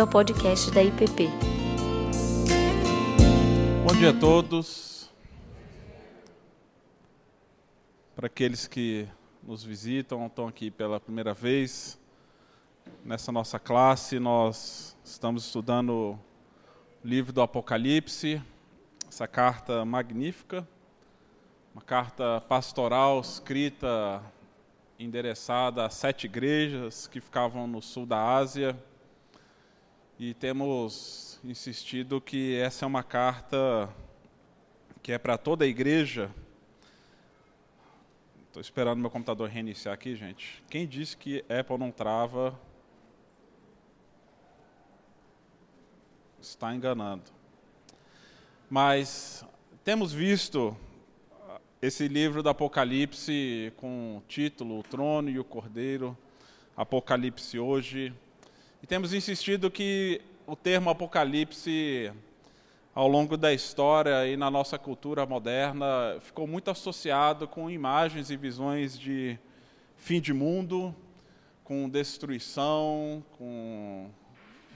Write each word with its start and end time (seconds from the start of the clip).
bem-vindo 0.00 0.02
ao 0.02 0.06
podcast 0.06 0.70
da 0.70 0.82
IPP. 0.82 1.28
Bom 3.86 3.94
dia 3.98 4.10
a 4.10 4.18
todos. 4.18 5.10
Para 8.16 8.26
aqueles 8.26 8.66
que 8.66 9.06
nos 9.42 9.62
visitam, 9.62 10.26
estão 10.26 10.48
aqui 10.48 10.70
pela 10.70 10.98
primeira 10.98 11.34
vez, 11.34 11.98
nessa 13.04 13.30
nossa 13.30 13.58
classe, 13.58 14.18
nós 14.18 14.96
estamos 15.04 15.44
estudando 15.46 15.90
o 15.92 16.18
livro 17.04 17.32
do 17.32 17.42
Apocalipse, 17.42 18.42
essa 19.08 19.26
carta 19.26 19.84
magnífica, 19.84 20.66
uma 21.74 21.82
carta 21.82 22.40
pastoral 22.48 23.20
escrita 23.20 24.22
endereçada 24.98 25.84
a 25.84 25.90
sete 25.90 26.24
igrejas 26.24 27.06
que 27.06 27.20
ficavam 27.20 27.66
no 27.66 27.82
sul 27.82 28.06
da 28.06 28.36
Ásia. 28.36 28.76
E 30.22 30.34
temos 30.34 31.40
insistido 31.42 32.20
que 32.20 32.54
essa 32.54 32.84
é 32.84 32.86
uma 32.86 33.02
carta 33.02 33.88
que 35.02 35.12
é 35.12 35.16
para 35.16 35.38
toda 35.38 35.64
a 35.64 35.66
igreja. 35.66 36.30
Estou 38.46 38.60
esperando 38.60 39.00
meu 39.00 39.08
computador 39.08 39.48
reiniciar 39.48 39.94
aqui, 39.94 40.14
gente. 40.14 40.62
Quem 40.68 40.86
disse 40.86 41.16
que 41.16 41.42
Apple 41.48 41.78
não 41.78 41.90
trava 41.90 42.54
está 46.38 46.74
enganando. 46.74 47.24
Mas 48.68 49.42
temos 49.82 50.12
visto 50.12 50.76
esse 51.80 52.08
livro 52.08 52.42
do 52.42 52.50
Apocalipse 52.50 53.72
com 53.78 54.18
o 54.18 54.22
título 54.28 54.80
O 54.80 54.82
Trono 54.82 55.30
e 55.30 55.38
o 55.38 55.44
Cordeiro, 55.44 56.14
Apocalipse 56.76 57.58
hoje. 57.58 58.12
E 58.82 58.86
temos 58.86 59.12
insistido 59.12 59.70
que 59.70 60.22
o 60.46 60.56
termo 60.56 60.88
Apocalipse, 60.88 62.10
ao 62.94 63.06
longo 63.06 63.36
da 63.36 63.52
história 63.52 64.26
e 64.26 64.38
na 64.38 64.50
nossa 64.50 64.78
cultura 64.78 65.26
moderna, 65.26 66.16
ficou 66.20 66.46
muito 66.46 66.70
associado 66.70 67.46
com 67.46 67.70
imagens 67.70 68.30
e 68.30 68.38
visões 68.38 68.98
de 68.98 69.38
fim 69.96 70.18
de 70.18 70.32
mundo, 70.32 70.94
com 71.62 71.90
destruição, 71.90 73.22
com 73.32 74.08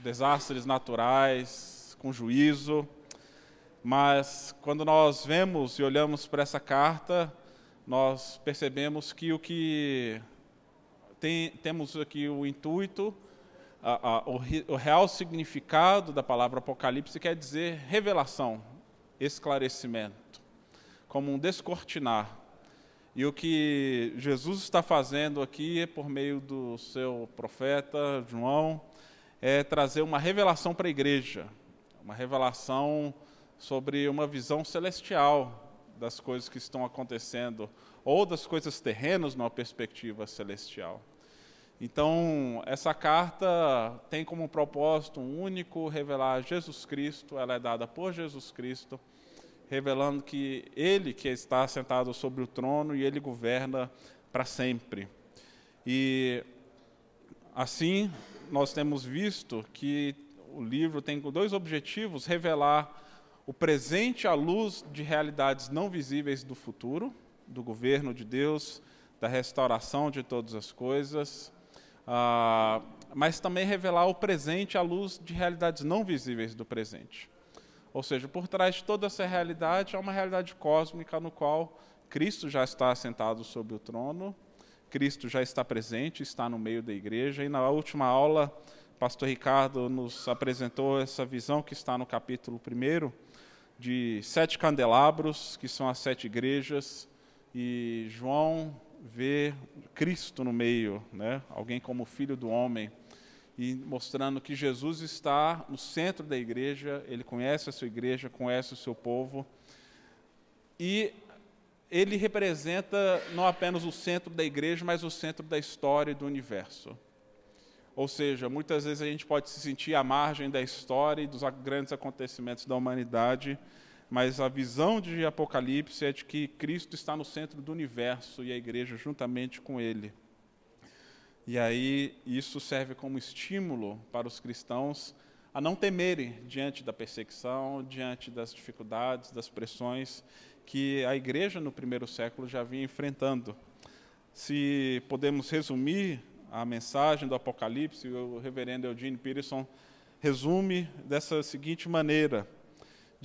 desastres 0.03 0.67
naturais, 0.67 1.97
com 1.99 2.13
juízo. 2.13 2.87
Mas 3.83 4.55
quando 4.61 4.85
nós 4.85 5.25
vemos 5.25 5.79
e 5.79 5.83
olhamos 5.83 6.27
para 6.27 6.43
essa 6.43 6.59
carta, 6.59 7.33
nós 7.87 8.39
percebemos 8.45 9.11
que 9.11 9.33
o 9.33 9.39
que 9.39 10.21
tem, 11.19 11.49
temos 11.63 11.97
aqui 11.97 12.29
o 12.29 12.45
intuito, 12.45 13.11
a, 13.87 14.17
a, 14.17 14.23
o, 14.27 14.41
o 14.69 14.75
real 14.75 15.07
significado 15.07 16.11
da 16.11 16.23
palavra 16.23 16.57
Apocalipse 16.57 17.19
quer 17.19 17.35
dizer 17.35 17.75
revelação, 17.87 18.63
esclarecimento, 19.19 20.41
como 21.07 21.31
um 21.31 21.37
descortinar. 21.37 22.35
E 23.15 23.23
o 23.27 23.31
que 23.31 24.11
Jesus 24.17 24.63
está 24.63 24.81
fazendo 24.81 25.39
aqui, 25.39 25.85
por 25.85 26.09
meio 26.09 26.39
do 26.39 26.79
seu 26.79 27.29
profeta 27.35 28.25
João, 28.27 28.81
é 29.39 29.63
trazer 29.63 30.01
uma 30.01 30.17
revelação 30.17 30.73
para 30.73 30.87
a 30.87 30.89
igreja, 30.89 31.45
uma 32.03 32.15
revelação 32.15 33.13
sobre 33.55 34.09
uma 34.09 34.25
visão 34.25 34.65
celestial 34.65 35.63
das 35.99 36.19
coisas 36.19 36.49
que 36.49 36.57
estão 36.57 36.83
acontecendo, 36.83 37.69
ou 38.03 38.25
das 38.25 38.47
coisas 38.47 38.81
terrenas 38.81 39.35
numa 39.35 39.51
perspectiva 39.51 40.25
celestial. 40.25 41.03
Então, 41.79 42.63
essa 42.65 42.93
carta 42.93 43.99
tem 44.09 44.23
como 44.23 44.47
propósito 44.47 45.19
único 45.19 45.89
revelar 45.89 46.41
Jesus 46.41 46.85
Cristo, 46.85 47.37
ela 47.37 47.55
é 47.55 47.59
dada 47.59 47.85
por 47.85 48.13
Jesus 48.13 48.49
Cristo, 48.49 48.99
revelando 49.69 50.23
que 50.23 50.65
Ele 50.75 51.13
que 51.13 51.27
está 51.27 51.67
sentado 51.67 52.13
sobre 52.13 52.43
o 52.43 52.47
trono 52.47 52.95
e 52.95 53.03
Ele 53.03 53.19
governa 53.19 53.91
para 54.31 54.45
sempre. 54.45 55.09
E 55.85 56.43
assim, 57.53 58.09
nós 58.49 58.71
temos 58.71 59.03
visto 59.03 59.65
que 59.73 60.15
o 60.53 60.63
livro 60.63 61.01
tem 61.01 61.19
dois 61.19 61.51
objetivos: 61.51 62.25
revelar 62.25 63.03
o 63.45 63.53
presente 63.53 64.27
à 64.27 64.33
luz 64.33 64.83
de 64.91 65.03
realidades 65.03 65.69
não 65.69 65.89
visíveis 65.89 66.43
do 66.43 66.55
futuro, 66.55 67.13
do 67.45 67.61
governo 67.61 68.13
de 68.13 68.23
Deus, 68.23 68.81
da 69.19 69.27
restauração 69.27 70.09
de 70.09 70.23
todas 70.23 70.55
as 70.55 70.71
coisas, 70.71 71.51
ah, 72.07 72.81
mas 73.13 73.39
também 73.39 73.65
revelar 73.65 74.05
o 74.07 74.13
presente 74.13 74.77
à 74.77 74.81
luz 74.81 75.19
de 75.23 75.33
realidades 75.33 75.83
não 75.83 76.03
visíveis 76.03 76.53
do 76.53 76.65
presente. 76.65 77.29
Ou 77.93 78.03
seja, 78.03 78.27
por 78.27 78.47
trás 78.47 78.75
de 78.75 78.83
toda 78.83 79.07
essa 79.07 79.25
realidade 79.25 79.95
há 79.95 79.99
uma 79.99 80.11
realidade 80.11 80.53
cósmica 80.55 81.19
no 81.19 81.31
qual 81.31 81.79
Cristo 82.09 82.49
já 82.49 82.63
está 82.63 82.91
assentado 82.91 83.43
sobre 83.43 83.73
o 83.73 83.79
trono, 83.79 84.35
Cristo 84.89 85.27
já 85.27 85.41
está 85.41 85.63
presente, 85.63 86.21
está 86.21 86.49
no 86.49 86.59
meio 86.59 86.83
da 86.83 86.93
igreja, 86.93 87.43
e 87.43 87.49
na 87.49 87.69
última 87.69 88.05
aula, 88.05 88.53
pastor 88.99 89.29
Ricardo 89.29 89.89
nos 89.89 90.27
apresentou 90.27 90.99
essa 90.99 91.25
visão 91.25 91.61
que 91.61 91.73
está 91.73 91.97
no 91.97 92.05
capítulo 92.05 92.61
1 92.65 93.11
de 93.77 94.21
sete 94.23 94.57
candelabros, 94.57 95.57
que 95.57 95.67
são 95.67 95.89
as 95.89 95.97
sete 95.97 96.27
igrejas, 96.27 97.07
e 97.53 98.07
João 98.09 98.75
vê 99.13 99.53
Cristo 99.93 100.43
no 100.43 100.51
meio, 100.51 101.03
né? 101.13 101.41
alguém 101.49 101.79
como 101.79 102.05
filho 102.05 102.35
do 102.35 102.49
homem, 102.49 102.91
e 103.57 103.75
mostrando 103.75 104.41
que 104.41 104.55
Jesus 104.55 105.01
está 105.01 105.63
no 105.69 105.77
centro 105.77 106.25
da 106.25 106.35
igreja, 106.35 107.05
ele 107.07 107.23
conhece 107.23 107.69
a 107.69 107.71
sua 107.71 107.87
igreja, 107.87 108.29
conhece 108.29 108.73
o 108.73 108.75
seu 108.75 108.95
povo, 108.95 109.45
e 110.79 111.13
ele 111.89 112.17
representa 112.17 113.21
não 113.33 113.47
apenas 113.47 113.85
o 113.85 113.91
centro 113.91 114.33
da 114.33 114.43
igreja, 114.43 114.83
mas 114.83 115.03
o 115.03 115.11
centro 115.11 115.45
da 115.45 115.57
história 115.57 116.11
e 116.11 116.15
do 116.15 116.25
universo. 116.25 116.97
Ou 117.95 118.07
seja, 118.09 118.49
muitas 118.49 118.83
vezes 118.83 119.01
a 119.01 119.05
gente 119.05 119.25
pode 119.25 119.49
se 119.49 119.59
sentir 119.59 119.95
à 119.95 120.03
margem 120.03 120.49
da 120.49 120.61
história 120.61 121.21
e 121.21 121.27
dos 121.27 121.43
grandes 121.63 121.93
acontecimentos 121.93 122.65
da 122.65 122.75
humanidade, 122.75 123.57
mas 124.09 124.39
a 124.39 124.47
visão 124.47 125.01
de 125.01 125.25
Apocalipse 125.25 126.05
é 126.05 126.11
de 126.11 126.25
que 126.25 126.47
Cristo 126.47 126.95
está 126.95 127.15
no 127.15 127.25
centro 127.25 127.61
do 127.61 127.71
universo 127.71 128.43
e 128.43 128.51
a 128.51 128.55
igreja 128.55 128.95
juntamente 128.95 129.59
com 129.59 129.81
ele. 129.81 130.13
E 131.47 131.59
aí 131.59 132.17
isso 132.25 132.59
serve 132.59 132.95
como 132.95 133.17
estímulo 133.17 133.99
para 134.11 134.27
os 134.27 134.39
cristãos 134.39 135.15
a 135.53 135.61
não 135.61 135.75
temerem 135.75 136.35
diante 136.47 136.83
da 136.83 136.91
perseguição, 136.91 137.83
diante 137.83 138.29
das 138.29 138.53
dificuldades, 138.53 139.31
das 139.31 139.47
pressões 139.47 140.23
que 140.65 141.05
a 141.05 141.15
igreja 141.15 141.61
no 141.61 141.71
primeiro 141.71 142.07
século 142.07 142.47
já 142.47 142.63
vinha 142.63 142.83
enfrentando. 142.83 143.55
Se 144.33 145.01
podemos 145.07 145.49
resumir 145.49 146.19
a 146.51 146.65
mensagem 146.65 147.27
do 147.27 147.35
Apocalipse, 147.35 148.07
o 148.07 148.39
reverendo 148.39 148.87
Eugene 148.87 149.17
Peterson 149.17 149.65
resume 150.19 150.89
dessa 151.05 151.43
seguinte 151.43 151.87
maneira, 151.87 152.47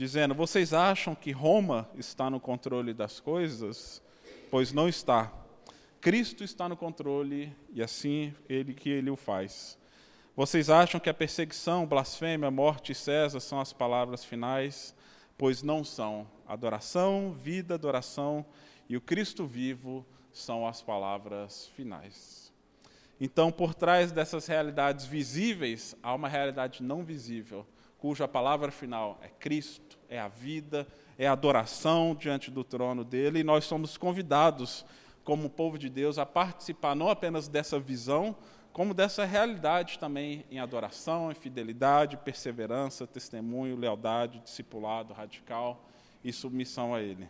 dizendo: 0.01 0.35
Vocês 0.35 0.73
acham 0.73 1.15
que 1.15 1.31
Roma 1.31 1.87
está 1.95 2.31
no 2.31 2.41
controle 2.41 2.95
das 2.95 3.21
coisas? 3.21 4.03
Pois 4.51 4.73
não 4.73 4.89
está. 4.89 5.31
Cristo 6.01 6.43
está 6.43 6.67
no 6.67 6.77
controle 6.77 7.55
e 7.71 7.83
assim 7.83 8.35
ele 8.49 8.73
que 8.73 8.89
ele 8.89 9.11
o 9.11 9.17
faz. 9.17 9.77
Vocês 10.35 10.71
acham 10.71 10.99
que 10.99 11.11
a 11.11 11.15
perseguição, 11.15 11.87
blasfêmia, 11.87 12.51
morte 12.51 12.93
e 12.93 12.95
César 12.95 13.41
são 13.41 13.61
as 13.61 13.75
palavras 13.75 14.25
finais? 14.25 14.95
Pois 15.37 15.63
não 15.63 15.85
são. 15.85 16.27
Adoração, 16.49 17.33
vida, 17.33 17.75
adoração 17.75 18.47
e 18.89 18.97
o 18.97 19.03
Cristo 19.03 19.47
vivo 19.47 20.07
são 20.33 20.67
as 20.67 20.81
palavras 20.81 21.67
finais. 21.77 22.51
Então, 23.21 23.53
por 23.53 23.75
trás 23.75 24.11
dessas 24.13 24.47
realidades 24.47 25.05
visíveis, 25.05 25.95
há 26.03 26.15
uma 26.15 26.27
realidade 26.27 26.83
não 26.83 27.05
visível, 27.05 27.67
cuja 28.01 28.27
palavra 28.27 28.71
final 28.71 29.19
é 29.23 29.29
Cristo, 29.29 29.99
é 30.09 30.19
a 30.19 30.27
vida, 30.27 30.87
é 31.19 31.27
a 31.27 31.33
adoração 31.33 32.17
diante 32.19 32.51
do 32.51 32.65
trono 32.65 33.05
dele, 33.05 33.41
e 33.41 33.45
nós 33.45 33.67
somos 33.67 33.99
convidados, 33.99 34.85
como 35.23 35.51
povo 35.51 35.79
de 35.79 35.91
Deus, 35.91 36.19
a 36.19 36.25
participar 36.25 36.97
não 36.97 37.11
apenas 37.11 37.47
dessa 37.47 37.79
visão, 37.79 38.35
como 38.73 38.95
dessa 38.95 39.25
realidade 39.27 39.99
também 39.99 40.47
em 40.51 40.59
adoração, 40.59 41.31
em 41.31 41.35
fidelidade, 41.35 42.17
perseverança, 42.17 43.07
testemunho, 43.07 43.77
lealdade, 43.77 44.41
discipulado 44.41 45.13
radical 45.13 45.85
e 46.25 46.33
submissão 46.33 46.95
a 46.95 47.03
Ele. 47.03 47.29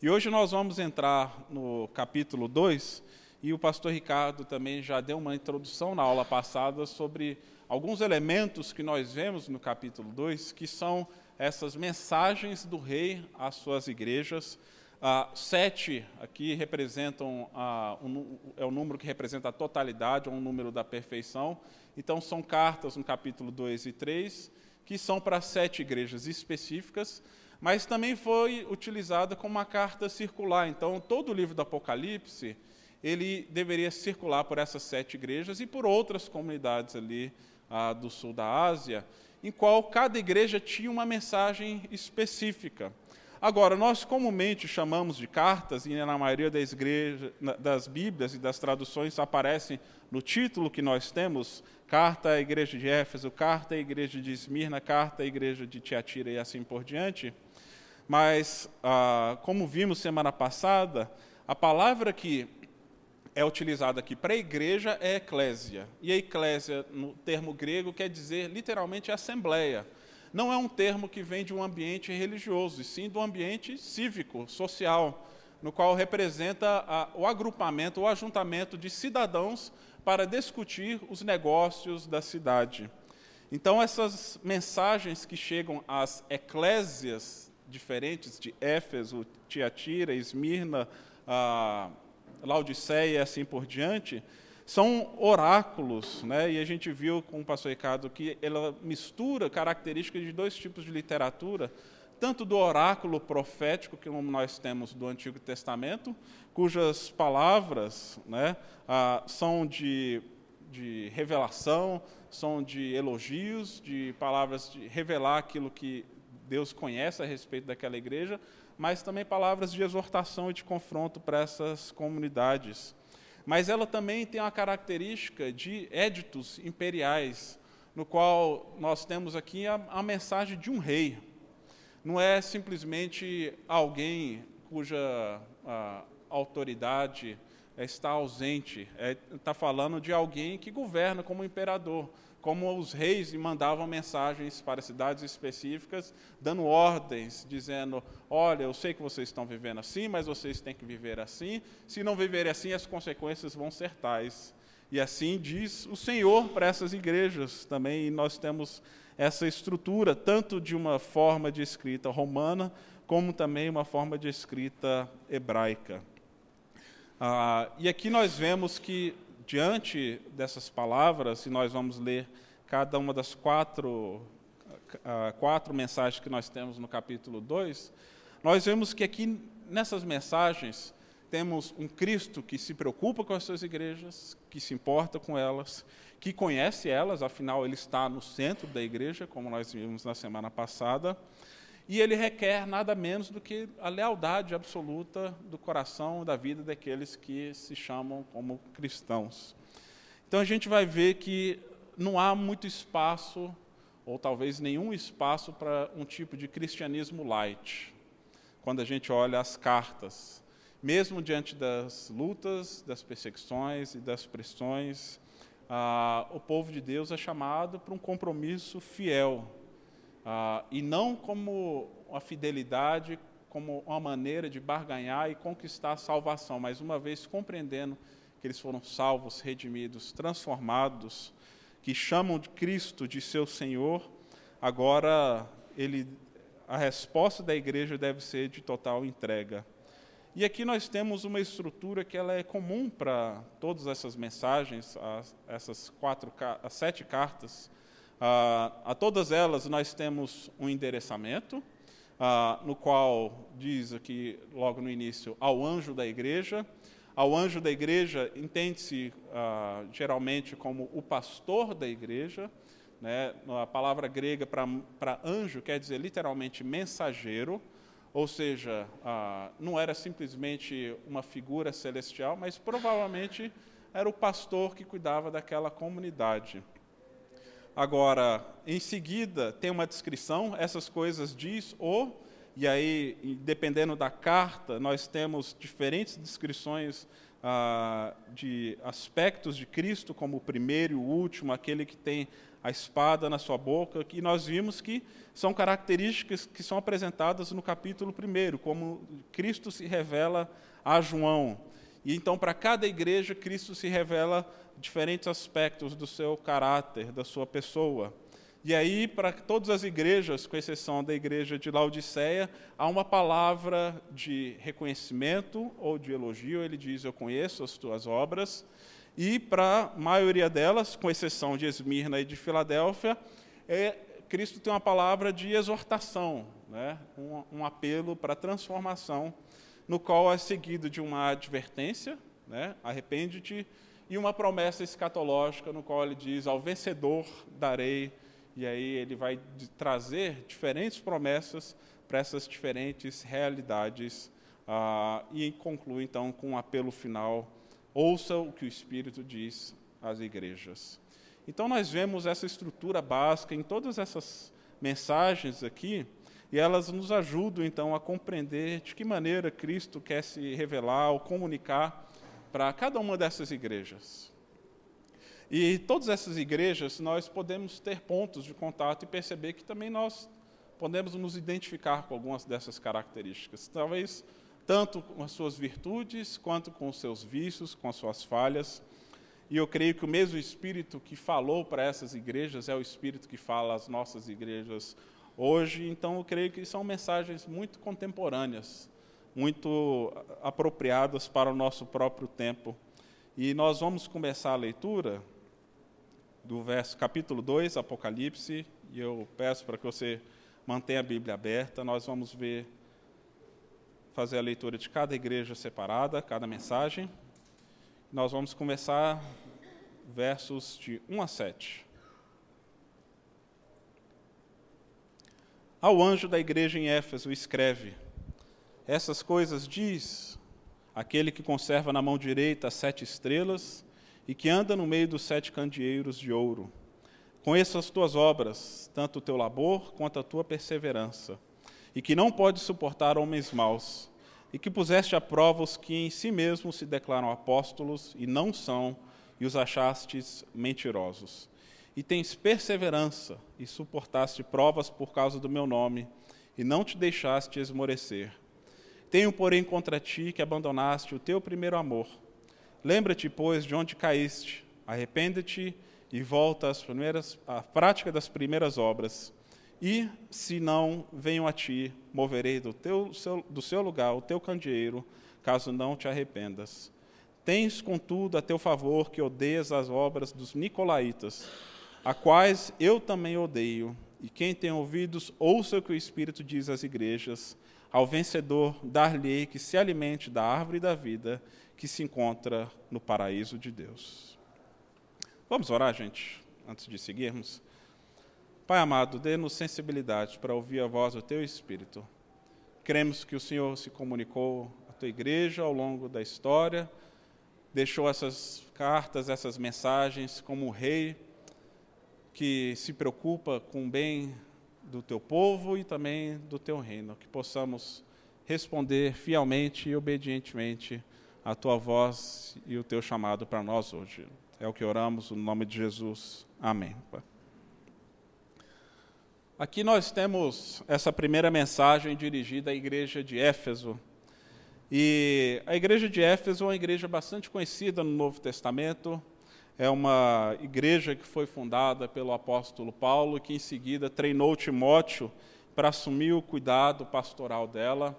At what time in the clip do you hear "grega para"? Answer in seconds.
264.08-265.20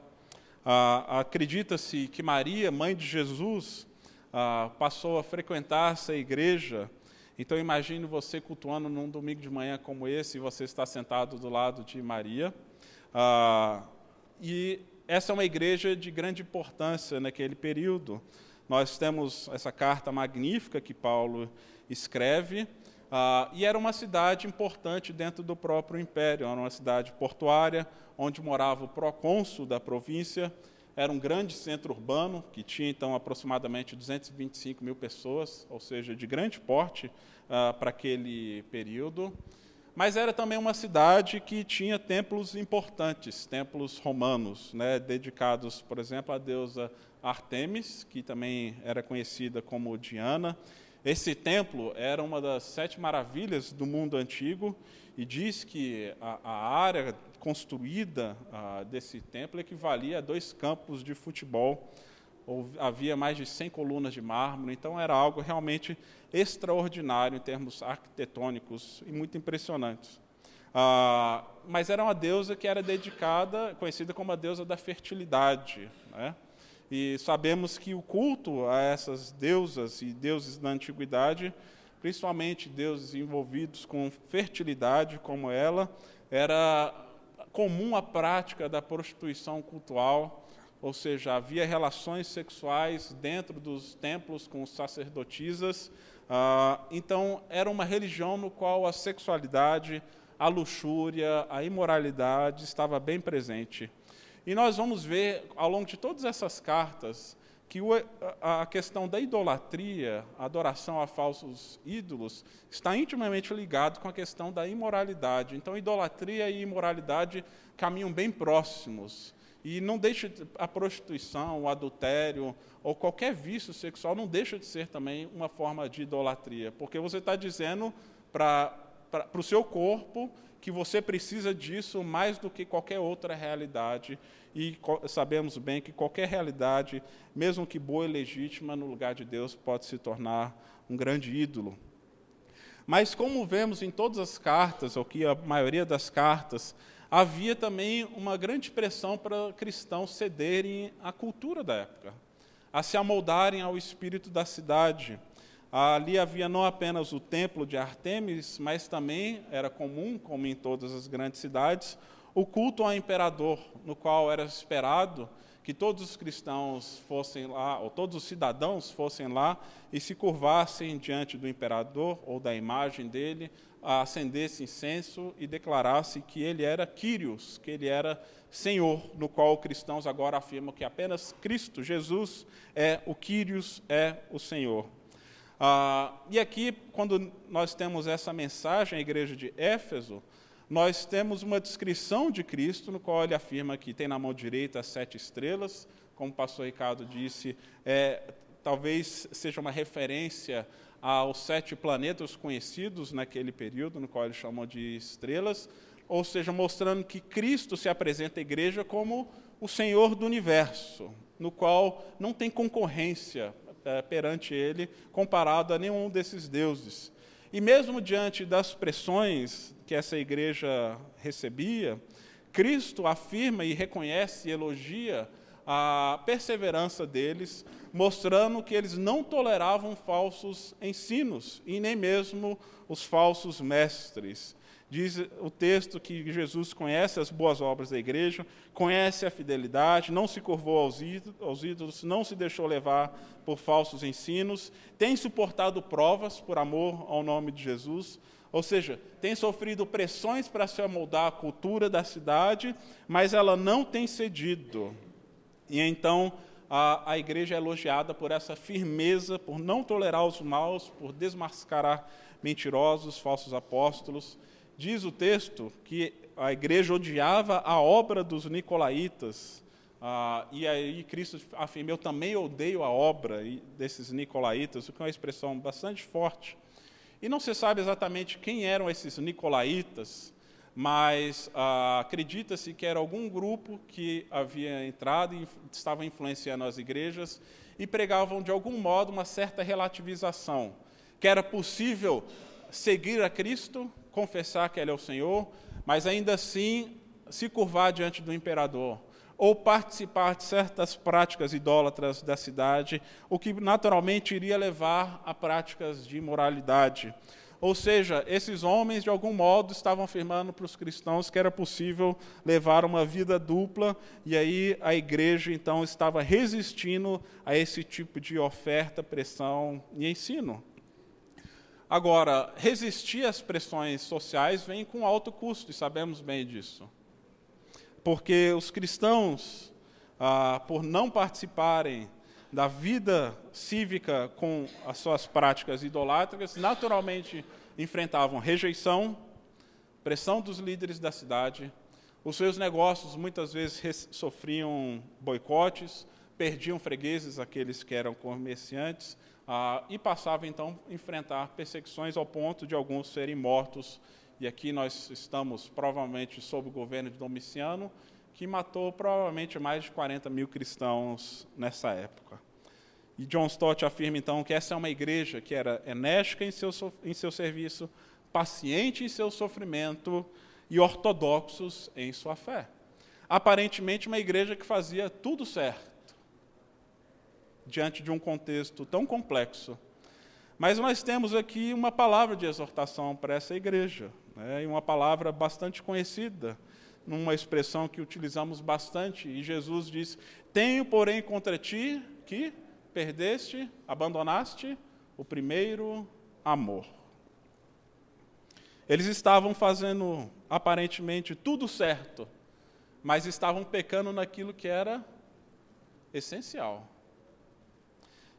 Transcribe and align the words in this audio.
Ah, 0.66 1.20
Acredita-se 1.20 2.08
que 2.08 2.24
Maria, 2.24 2.72
mãe 2.72 2.96
de 2.96 3.06
Jesus, 3.06 3.86
ah, 4.32 4.72
passou 4.80 5.20
a 5.20 5.24
frequentar 5.24 5.92
essa 5.92 6.16
igreja. 6.16 6.90
Então 7.38 7.60
imagine 7.60 8.06
você 8.06 8.40
cultuando 8.40 8.88
num 8.88 9.10
domingo 9.10 9.42
de 9.42 9.50
manhã 9.50 9.78
como 9.78 10.08
esse 10.08 10.38
e 10.38 10.40
você 10.40 10.64
está 10.64 10.86
sentado 10.86 11.38
do 11.38 11.50
lado 11.50 11.84
de 11.84 12.02
Maria. 12.02 12.54
Ah, 13.14 13.84
e 14.42 14.80
essa 15.10 15.34
é 15.34 15.34
uma 15.34 15.44
igreja 15.44 15.94
de 15.94 16.10
grande 16.10 16.42
importância 16.42 17.20
naquele 17.20 17.54
período. 17.54 18.22
Nós 18.70 19.00
temos 19.00 19.50
essa 19.52 19.72
carta 19.72 20.12
magnífica 20.12 20.80
que 20.80 20.94
Paulo 20.94 21.50
escreve, 21.90 22.68
ah, 23.12 23.50
e 23.52 23.66
era 23.66 23.76
uma 23.76 23.92
cidade 23.92 24.46
importante 24.46 25.12
dentro 25.12 25.42
do 25.42 25.56
próprio 25.56 26.00
império, 26.00 26.46
era 26.46 26.56
uma 26.56 26.70
cidade 26.70 27.12
portuária, 27.14 27.88
onde 28.16 28.40
morava 28.44 28.86
o 28.86 28.88
procônsul 28.88 29.66
da 29.66 29.80
província. 29.80 30.54
Era 30.96 31.12
um 31.12 31.18
grande 31.18 31.56
centro 31.56 31.92
urbano, 31.92 32.44
que 32.54 32.62
tinha 32.62 32.88
então 32.88 33.16
aproximadamente 33.16 33.96
225 33.96 34.84
mil 34.84 34.96
pessoas, 34.96 35.66
ou 35.68 35.80
seja, 35.80 36.16
de 36.16 36.28
grande 36.28 36.60
porte 36.60 37.10
ah, 37.50 37.74
para 37.74 37.90
aquele 37.90 38.62
período. 38.70 39.34
Mas 40.00 40.16
era 40.16 40.32
também 40.32 40.58
uma 40.58 40.74
cidade 40.74 41.42
que 41.42 41.62
tinha 41.62 42.00
templos 42.00 42.56
importantes, 42.56 43.46
templos 43.46 43.98
romanos, 43.98 44.74
né, 44.74 44.98
dedicados, 44.98 45.82
por 45.82 46.00
exemplo, 46.00 46.34
à 46.34 46.38
deusa 46.38 46.90
Artemis, 47.22 48.08
que 48.10 48.24
também 48.24 48.78
era 48.86 49.04
conhecida 49.04 49.62
como 49.62 49.98
Diana, 49.98 50.58
esse 51.04 51.36
templo 51.36 51.92
era 51.98 52.24
uma 52.24 52.40
das 52.40 52.64
sete 52.64 52.98
maravilhas 52.98 53.74
do 53.74 53.86
mundo 53.86 54.16
antigo 54.16 54.74
e 55.18 55.26
diz 55.26 55.66
que 55.66 56.16
a, 56.22 56.40
a 56.46 56.78
área 56.78 57.14
construída 57.38 58.38
a, 58.54 58.84
desse 58.84 59.20
templo 59.20 59.60
equivalia 59.60 60.20
a 60.20 60.22
dois 60.22 60.54
campos 60.54 61.04
de 61.04 61.14
futebol. 61.14 61.94
Havia 62.80 63.16
mais 63.16 63.38
de 63.38 63.46
100 63.46 63.70
colunas 63.70 64.14
de 64.14 64.22
mármore, 64.22 64.74
então 64.74 65.00
era 65.00 65.14
algo 65.14 65.40
realmente 65.40 65.98
extraordinário 66.34 67.36
em 67.36 67.40
termos 67.40 67.84
arquitetônicos 67.84 69.04
e 69.06 69.12
muito 69.12 69.38
impressionante. 69.38 70.20
Ah, 70.74 71.44
mas 71.68 71.90
era 71.90 72.04
uma 72.04 72.14
deusa 72.14 72.56
que 72.56 72.68
era 72.68 72.82
dedicada, 72.82 73.76
conhecida 73.80 74.14
como 74.14 74.32
a 74.32 74.36
deusa 74.36 74.66
da 74.66 74.78
fertilidade. 74.78 75.90
Né? 76.12 76.36
E 76.90 77.18
sabemos 77.20 77.78
que 77.78 77.94
o 77.94 78.02
culto 78.02 78.68
a 78.68 78.82
essas 78.82 79.32
deusas 79.32 80.02
e 80.02 80.14
deuses 80.14 80.58
da 80.58 80.70
antiguidade, 80.70 81.54
principalmente 82.02 82.70
deuses 82.70 83.14
envolvidos 83.14 83.86
com 83.86 84.12
fertilidade 84.30 85.20
como 85.20 85.52
ela, 85.52 85.96
era 86.32 86.94
comum 87.52 87.96
a 87.96 88.02
prática 88.02 88.70
da 88.70 88.82
prostituição 88.82 89.62
cultual, 89.62 90.48
ou 90.82 90.94
seja, 90.94 91.36
havia 91.36 91.66
relações 91.66 92.28
sexuais 92.28 93.16
dentro 93.22 93.60
dos 93.60 93.96
templos 93.96 94.48
com 94.48 94.64
os 94.64 94.70
sacerdotisas. 94.70 95.92
Ah, 96.30 96.80
então, 96.90 97.42
era 97.50 97.70
uma 97.70 97.84
religião 97.84 98.38
no 98.38 98.50
qual 98.50 98.86
a 98.86 98.94
sexualidade, 98.94 100.02
a 100.38 100.48
luxúria, 100.48 101.46
a 101.50 101.64
imoralidade 101.64 102.64
estava 102.64 103.00
bem 103.00 103.20
presente. 103.20 103.92
E 104.46 104.56
nós 104.56 104.78
vamos 104.78 105.04
ver, 105.04 105.46
ao 105.56 105.70
longo 105.70 105.86
de 105.86 105.98
todas 105.98 106.24
essas 106.24 106.60
cartas, 106.60 107.38
que 107.68 107.80
a 108.42 108.66
questão 108.66 109.08
da 109.08 109.20
idolatria, 109.20 110.26
a 110.40 110.46
adoração 110.46 111.00
a 111.00 111.06
falsos 111.06 111.80
ídolos, 111.86 112.44
está 112.70 112.98
intimamente 112.98 113.54
ligado 113.54 114.00
com 114.00 114.08
a 114.08 114.14
questão 114.14 114.52
da 114.52 114.68
imoralidade. 114.68 115.56
Então, 115.56 115.78
idolatria 115.78 116.50
e 116.50 116.62
imoralidade 116.62 117.46
caminham 117.78 118.12
bem 118.12 118.32
próximos. 118.32 119.36
E 119.64 119.82
não 119.82 119.98
deixa 119.98 120.32
a 120.56 120.68
prostituição, 120.68 121.64
o 121.64 121.68
adultério 121.68 122.56
ou 122.82 122.96
qualquer 122.96 123.34
vício 123.34 123.74
sexual 123.74 124.16
não 124.16 124.26
deixa 124.26 124.58
de 124.58 124.66
ser 124.66 124.88
também 124.88 125.30
uma 125.36 125.50
forma 125.50 125.90
de 125.90 126.04
idolatria, 126.04 126.72
porque 126.72 126.98
você 127.00 127.18
está 127.18 127.36
dizendo 127.36 127.94
para 128.32 128.74
o 129.34 129.44
seu 129.44 129.64
corpo 129.64 130.32
que 130.62 130.72
você 130.72 131.02
precisa 131.02 131.54
disso 131.54 132.04
mais 132.04 132.38
do 132.38 132.50
que 132.50 132.66
qualquer 132.66 133.00
outra 133.00 133.36
realidade 133.36 134.18
e 134.56 134.78
sabemos 135.08 135.58
bem 135.58 135.82
que 135.82 135.92
qualquer 135.92 136.28
realidade, 136.28 137.04
mesmo 137.36 137.68
que 137.68 137.78
boa 137.78 138.06
e 138.06 138.08
legítima, 138.08 138.76
no 138.76 138.88
lugar 138.88 139.14
de 139.14 139.24
Deus, 139.24 139.56
pode 139.56 139.86
se 139.86 139.98
tornar 139.98 140.56
um 140.90 140.98
grande 140.98 141.36
ídolo. 141.36 141.78
Mas, 142.86 143.14
como 143.14 143.46
vemos 143.46 143.84
em 143.84 143.92
todas 143.92 144.18
as 144.18 144.38
cartas, 144.40 144.98
ou 144.98 145.06
que 145.06 145.24
a 145.24 145.36
maioria 145.36 145.86
das 145.86 146.10
cartas, 146.10 146.76
havia 147.12 147.56
também 147.56 148.06
uma 148.16 148.38
grande 148.38 148.70
pressão 148.70 149.18
para 149.18 149.52
cristãos 149.54 150.16
cederem 150.16 150.94
à 151.02 151.12
cultura 151.12 151.64
da 151.64 151.76
época, 151.76 152.14
a 152.72 152.84
se 152.84 152.98
amoldarem 152.98 153.62
ao 153.62 153.78
espírito 153.78 154.30
da 154.30 154.46
cidade. 154.46 155.20
Ali 155.72 156.18
havia 156.18 156.48
não 156.50 156.64
apenas 156.64 157.12
o 157.14 157.20
templo 157.20 157.66
de 157.66 157.78
Artemis, 157.78 158.58
mas 158.60 158.88
também 158.88 159.44
era 159.52 159.70
comum, 159.70 160.18
como 160.18 160.46
em 160.46 160.56
todas 160.56 160.94
as 160.94 161.08
grandes 161.08 161.40
cidades, 161.40 161.98
o 162.34 162.46
culto 162.46 162.84
ao 162.84 162.94
imperador, 162.94 163.60
no 163.86 163.96
qual 163.96 164.32
era 164.32 164.44
esperado 164.44 165.28
que 165.70 165.74
todos 165.76 166.02
os 166.02 166.18
cristãos 166.18 166.98
fossem 167.08 167.46
lá, 167.46 167.78
ou 167.78 167.92
todos 167.92 168.16
os 168.16 168.24
cidadãos 168.24 168.90
fossem 168.90 169.28
lá 169.28 169.56
e 169.94 170.00
se 170.00 170.16
curvassem 170.16 170.98
diante 170.98 171.38
do 171.38 171.48
imperador 171.48 172.18
ou 172.26 172.40
da 172.40 172.56
imagem 172.56 173.08
dele, 173.08 173.52
acendesse 173.80 174.64
incenso 174.64 175.32
e 175.38 175.46
declarasse 175.46 176.22
que 176.22 176.42
ele 176.42 176.64
era 176.64 176.88
Quírios, 176.88 177.60
que 177.60 177.70
ele 177.70 177.88
era 177.88 178.20
Senhor, 178.50 179.12
no 179.14 179.30
qual 179.30 179.54
os 179.54 179.60
cristãos 179.60 180.08
agora 180.08 180.38
afirmam 180.38 180.74
que 180.74 180.84
apenas 180.84 181.36
Cristo, 181.40 181.84
Jesus, 181.84 182.48
é 182.76 183.02
o 183.06 183.14
Quírios, 183.14 183.84
é 183.88 184.16
o 184.32 184.40
Senhor. 184.40 184.88
Ah, 185.60 186.16
e 186.32 186.40
aqui, 186.40 186.72
quando 186.92 187.32
nós 187.48 187.76
temos 187.76 188.08
essa 188.08 188.34
mensagem 188.34 188.98
à 188.98 189.02
igreja 189.02 189.36
de 189.36 189.54
Éfeso, 189.56 190.24
nós 190.70 191.04
temos 191.04 191.42
uma 191.42 191.60
descrição 191.60 192.30
de 192.30 192.44
Cristo, 192.44 192.92
no 192.92 193.00
qual 193.00 193.24
ele 193.24 193.34
afirma 193.34 193.76
que 193.76 193.92
tem 193.92 194.08
na 194.08 194.20
mão 194.20 194.34
direita 194.34 194.80
as 194.80 194.86
sete 194.86 195.18
estrelas, 195.18 195.88
como 196.16 196.32
o 196.32 196.36
pastor 196.36 196.68
Ricardo 196.68 197.06
disse, 197.06 197.58
é, 197.84 198.22
talvez 198.62 199.28
seja 199.32 199.60
uma 199.60 199.72
referência 199.72 200.68
aos 201.02 201.40
sete 201.40 201.76
planetas 201.76 202.36
conhecidos 202.36 203.12
naquele 203.12 203.52
período, 203.52 204.00
no 204.00 204.08
qual 204.08 204.26
ele 204.26 204.34
chamou 204.34 204.66
de 204.68 204.96
estrelas, 204.96 205.68
ou 206.08 206.24
seja, 206.24 206.52
mostrando 206.52 207.04
que 207.04 207.20
Cristo 207.20 207.76
se 207.76 207.90
apresenta 207.90 208.40
à 208.40 208.42
igreja 208.42 208.84
como 208.84 209.28
o 209.60 209.68
Senhor 209.68 210.14
do 210.14 210.26
universo, 210.26 211.12
no 211.40 211.50
qual 211.50 212.06
não 212.20 212.32
tem 212.32 212.50
concorrência 212.50 213.56
é, 213.86 214.02
perante 214.04 214.54
ele 214.54 214.88
comparado 215.12 215.74
a 215.74 215.80
nenhum 215.80 216.10
desses 216.10 216.48
deuses. 216.48 217.12
E 217.52 217.60
mesmo 217.60 218.00
diante 218.00 218.46
das 218.46 218.76
pressões 218.76 219.74
que 219.90 219.96
essa 219.96 220.16
igreja 220.16 221.00
recebia, 221.18 222.00
Cristo 222.54 223.08
afirma 223.08 223.66
e 223.66 223.74
reconhece 223.74 224.48
e 224.48 224.52
elogia 224.52 225.28
a 225.66 226.22
perseverança 226.28 227.08
deles, 227.08 227.66
mostrando 227.92 228.62
que 228.62 228.76
eles 228.76 228.96
não 228.96 229.24
toleravam 229.24 229.96
falsos 229.96 230.76
ensinos 230.80 231.60
e 231.66 231.80
nem 231.80 231.96
mesmo 231.96 232.56
os 232.88 233.02
falsos 233.04 233.60
mestres. 233.60 234.56
Diz 234.92 235.18
o 235.42 235.50
texto 235.50 236.00
que 236.00 236.32
Jesus 236.32 236.72
conhece 236.72 237.20
as 237.20 237.32
boas 237.32 237.60
obras 237.60 237.90
da 237.90 237.98
igreja, 237.98 238.46
conhece 238.76 239.26
a 239.26 239.32
fidelidade, 239.32 240.12
não 240.12 240.28
se 240.28 240.40
curvou 240.40 240.78
aos 240.78 241.02
ídolos, 241.64 242.04
não 242.04 242.24
se 242.24 242.36
deixou 242.36 242.68
levar 242.68 243.20
por 243.44 243.58
falsos 243.58 244.04
ensinos, 244.04 244.72
tem 245.00 245.16
suportado 245.16 245.82
provas 245.82 246.40
por 246.40 246.60
amor 246.60 247.08
ao 247.10 247.24
nome 247.24 247.52
de 247.52 247.64
Jesus, 247.64 248.20
ou 248.52 248.64
seja, 248.64 249.00
tem 249.22 249.36
sofrido 249.36 249.86
pressões 249.86 250.48
para 250.48 250.66
se 250.66 250.82
amoldar 250.82 251.28
à 251.28 251.32
cultura 251.32 251.90
da 251.90 252.04
cidade, 252.04 252.76
mas 253.08 253.34
ela 253.34 253.56
não 253.56 253.86
tem 253.86 254.08
cedido. 254.08 254.96
E 255.70 255.80
então 255.80 256.34
a, 256.70 257.12
a 257.12 257.18
igreja 257.18 257.56
é 257.56 257.58
elogiada 257.58 258.14
por 258.14 258.32
essa 258.32 258.56
firmeza, 258.56 259.38
por 259.38 259.60
não 259.60 259.84
tolerar 259.84 260.26
os 260.26 260.42
maus, 260.42 260.90
por 260.90 261.14
desmascarar 261.14 262.10
mentirosos, 262.42 263.20
falsos 263.20 263.54
apóstolos. 263.54 264.38
Diz 264.78 265.04
o 265.04 265.12
texto 265.12 265.72
que 265.84 266.14
a 266.36 266.52
igreja 266.52 266.94
odiava 266.94 267.62
a 267.66 267.80
obra 267.80 268.24
dos 268.24 268.46
nicolaítas, 268.46 269.64
ah, 270.02 270.48
e 270.52 270.66
aí 270.66 271.04
Cristo 271.04 271.40
afirma: 271.54 271.92
Eu 271.92 271.98
também 271.98 272.36
odeio 272.36 272.84
a 272.84 272.90
obra 272.90 273.44
desses 273.78 274.12
nicolaítas, 274.12 274.88
o 274.88 274.94
que 274.94 275.02
é 275.02 275.04
uma 275.04 275.10
expressão 275.10 275.60
bastante 275.60 276.04
forte. 276.04 276.58
E 277.22 277.28
não 277.28 277.40
se 277.40 277.54
sabe 277.54 277.82
exatamente 277.82 278.38
quem 278.38 278.66
eram 278.66 278.90
esses 278.90 279.18
nicolaítas, 279.18 280.34
mas 280.74 281.52
ah, 281.54 282.00
acredita-se 282.00 282.74
que 282.74 282.86
era 282.86 282.98
algum 283.00 283.28
grupo 283.28 283.80
que 283.88 284.26
havia 284.32 284.86
entrado 284.86 285.36
e 285.36 285.48
estava 285.72 286.06
influenciando 286.06 286.64
as 286.64 286.78
igrejas 286.78 287.42
e 287.78 287.86
pregavam 287.86 288.42
de 288.42 288.52
algum 288.52 288.78
modo 288.78 289.12
uma 289.12 289.26
certa 289.26 289.62
relativização, 289.62 290.74
que 291.20 291.28
era 291.28 291.44
possível 291.44 292.24
seguir 292.72 293.22
a 293.22 293.30
Cristo, 293.30 293.92
confessar 294.12 294.70
que 294.70 294.80
Ele 294.80 294.92
é 294.92 294.94
o 294.94 294.98
Senhor, 294.98 295.48
mas 295.86 296.08
ainda 296.08 296.36
assim 296.36 296.98
se 297.30 297.50
curvar 297.50 297.92
diante 297.92 298.22
do 298.22 298.34
imperador, 298.34 299.00
ou 299.40 299.56
participar 299.56 300.36
de 300.36 300.44
certas 300.44 300.98
práticas 300.98 301.54
idólatras 301.54 302.22
da 302.22 302.36
cidade, 302.36 303.02
o 303.30 303.40
que 303.40 303.54
naturalmente 303.54 304.36
iria 304.36 304.58
levar 304.58 305.24
a 305.26 305.34
práticas 305.34 306.06
de 306.06 306.18
imoralidade. 306.18 307.16
Ou 307.62 307.74
seja, 307.74 308.22
esses 308.28 308.64
homens, 308.64 309.02
de 309.02 309.10
algum 309.10 309.34
modo, 309.34 309.72
estavam 309.72 310.04
afirmando 310.04 310.52
para 310.52 310.66
os 310.66 310.76
cristãos 310.76 311.30
que 311.30 311.40
era 311.40 311.50
possível 311.50 312.18
levar 312.46 312.84
uma 312.84 313.06
vida 313.06 313.40
dupla, 313.40 313.96
e 314.26 314.36
aí 314.36 314.78
a 314.82 314.94
igreja, 314.94 315.54
então, 315.54 315.86
estava 315.86 316.22
resistindo 316.22 317.22
a 317.46 317.56
esse 317.56 317.82
tipo 317.82 318.20
de 318.20 318.38
oferta, 318.38 319.02
pressão 319.02 319.82
e 319.96 320.06
ensino. 320.06 320.62
Agora, 321.90 322.54
resistir 322.58 323.26
às 323.26 323.42
pressões 323.42 324.02
sociais 324.02 324.66
vem 324.66 324.84
com 324.84 325.06
alto 325.06 325.32
custo, 325.32 325.72
e 325.72 325.74
sabemos 325.74 326.20
bem 326.20 326.46
disso. 326.46 326.90
Porque 328.04 328.54
os 328.56 328.72
cristãos, 328.72 329.74
ah, 330.20 330.62
por 330.68 330.84
não 330.84 331.10
participarem 331.10 332.10
da 332.52 332.68
vida 332.68 333.38
cívica 333.52 334.30
com 334.36 334.66
as 334.86 334.98
suas 334.98 335.28
práticas 335.28 335.84
idolátricas, 335.84 336.56
naturalmente 336.56 337.46
enfrentavam 337.78 338.40
rejeição, 338.40 339.18
pressão 340.04 340.42
dos 340.42 340.60
líderes 340.60 341.00
da 341.00 341.12
cidade, 341.12 341.72
os 342.24 342.36
seus 342.36 342.58
negócios 342.58 343.16
muitas 343.16 343.54
vezes 343.54 344.08
sofriam 344.12 345.02
boicotes, 345.22 346.06
perdiam 346.38 346.78
fregueses, 346.78 347.40
aqueles 347.40 347.82
que 347.84 347.96
eram 347.96 348.14
comerciantes, 348.14 349.18
ah, 349.48 349.84
e 349.90 349.98
passava 349.98 350.46
então 350.46 350.78
a 350.90 350.94
enfrentar 350.94 351.48
perseguições 351.50 352.18
ao 352.18 352.26
ponto 352.26 352.68
de 352.68 352.76
alguns 352.76 353.08
serem 353.08 353.36
mortos. 353.36 354.00
E 354.40 354.48
aqui 354.48 354.72
nós 354.72 355.10
estamos 355.10 355.68
provavelmente 355.68 356.40
sob 356.42 356.70
o 356.70 356.72
governo 356.72 357.10
de 357.10 357.18
Domiciano, 357.18 357.92
que 358.34 358.48
matou 358.48 358.94
provavelmente 358.94 359.60
mais 359.60 359.84
de 359.84 359.92
40 359.92 360.30
mil 360.30 360.48
cristãos 360.48 361.46
nessa 361.58 361.92
época. 361.92 362.40
E 363.18 363.26
John 363.26 363.48
Stott 363.48 363.84
afirma 363.84 364.18
então 364.18 364.42
que 364.42 364.54
essa 364.54 364.74
é 364.74 364.78
uma 364.78 364.90
igreja 364.90 365.42
que 365.42 365.54
era 365.54 365.84
enérgica 365.86 366.46
em 366.46 366.52
seu, 366.52 366.70
em 367.04 367.14
seu 367.14 367.32
serviço, 367.32 367.90
paciente 368.32 369.04
em 369.04 369.10
seu 369.10 369.30
sofrimento 369.30 370.26
e 370.70 370.80
ortodoxos 370.80 371.92
em 371.94 372.14
sua 372.14 372.38
fé. 372.38 372.70
Aparentemente, 373.28 374.08
uma 374.08 374.20
igreja 374.20 374.56
que 374.56 374.66
fazia 374.66 375.10
tudo 375.10 375.46
certo, 375.46 376.16
diante 377.66 378.02
de 378.02 378.10
um 378.10 378.18
contexto 378.18 378.86
tão 378.86 379.06
complexo. 379.06 379.78
Mas 380.58 380.80
nós 380.80 381.04
temos 381.04 381.36
aqui 381.36 381.74
uma 381.74 381.92
palavra 381.92 382.38
de 382.38 382.46
exortação 382.46 383.16
para 383.16 383.36
essa 383.36 383.54
igreja, 383.54 384.12
né, 384.40 384.64
e 384.64 384.66
uma 384.66 384.82
palavra 384.82 385.32
bastante 385.32 385.84
conhecida, 385.84 386.58
numa 387.06 387.34
expressão 387.34 387.88
que 387.88 388.00
utilizamos 388.00 388.62
bastante, 388.62 389.28
e 389.28 389.44
Jesus 389.44 389.88
diz: 389.88 390.18
Tenho, 390.54 390.86
porém, 390.86 391.22
contra 391.22 391.58
ti 391.58 392.02
que 392.26 392.54
perdeste, 392.94 393.70
abandonaste 393.88 394.78
o 395.18 395.26
primeiro 395.26 396.08
amor. 396.44 396.86
Eles 398.88 399.06
estavam 399.06 399.54
fazendo 399.54 400.30
aparentemente 400.50 401.36
tudo 401.36 401.68
certo, 401.68 402.28
mas 403.04 403.26
estavam 403.26 403.64
pecando 403.64 404.12
naquilo 404.12 404.54
que 404.54 404.68
era 404.68 405.04
essencial. 406.14 406.88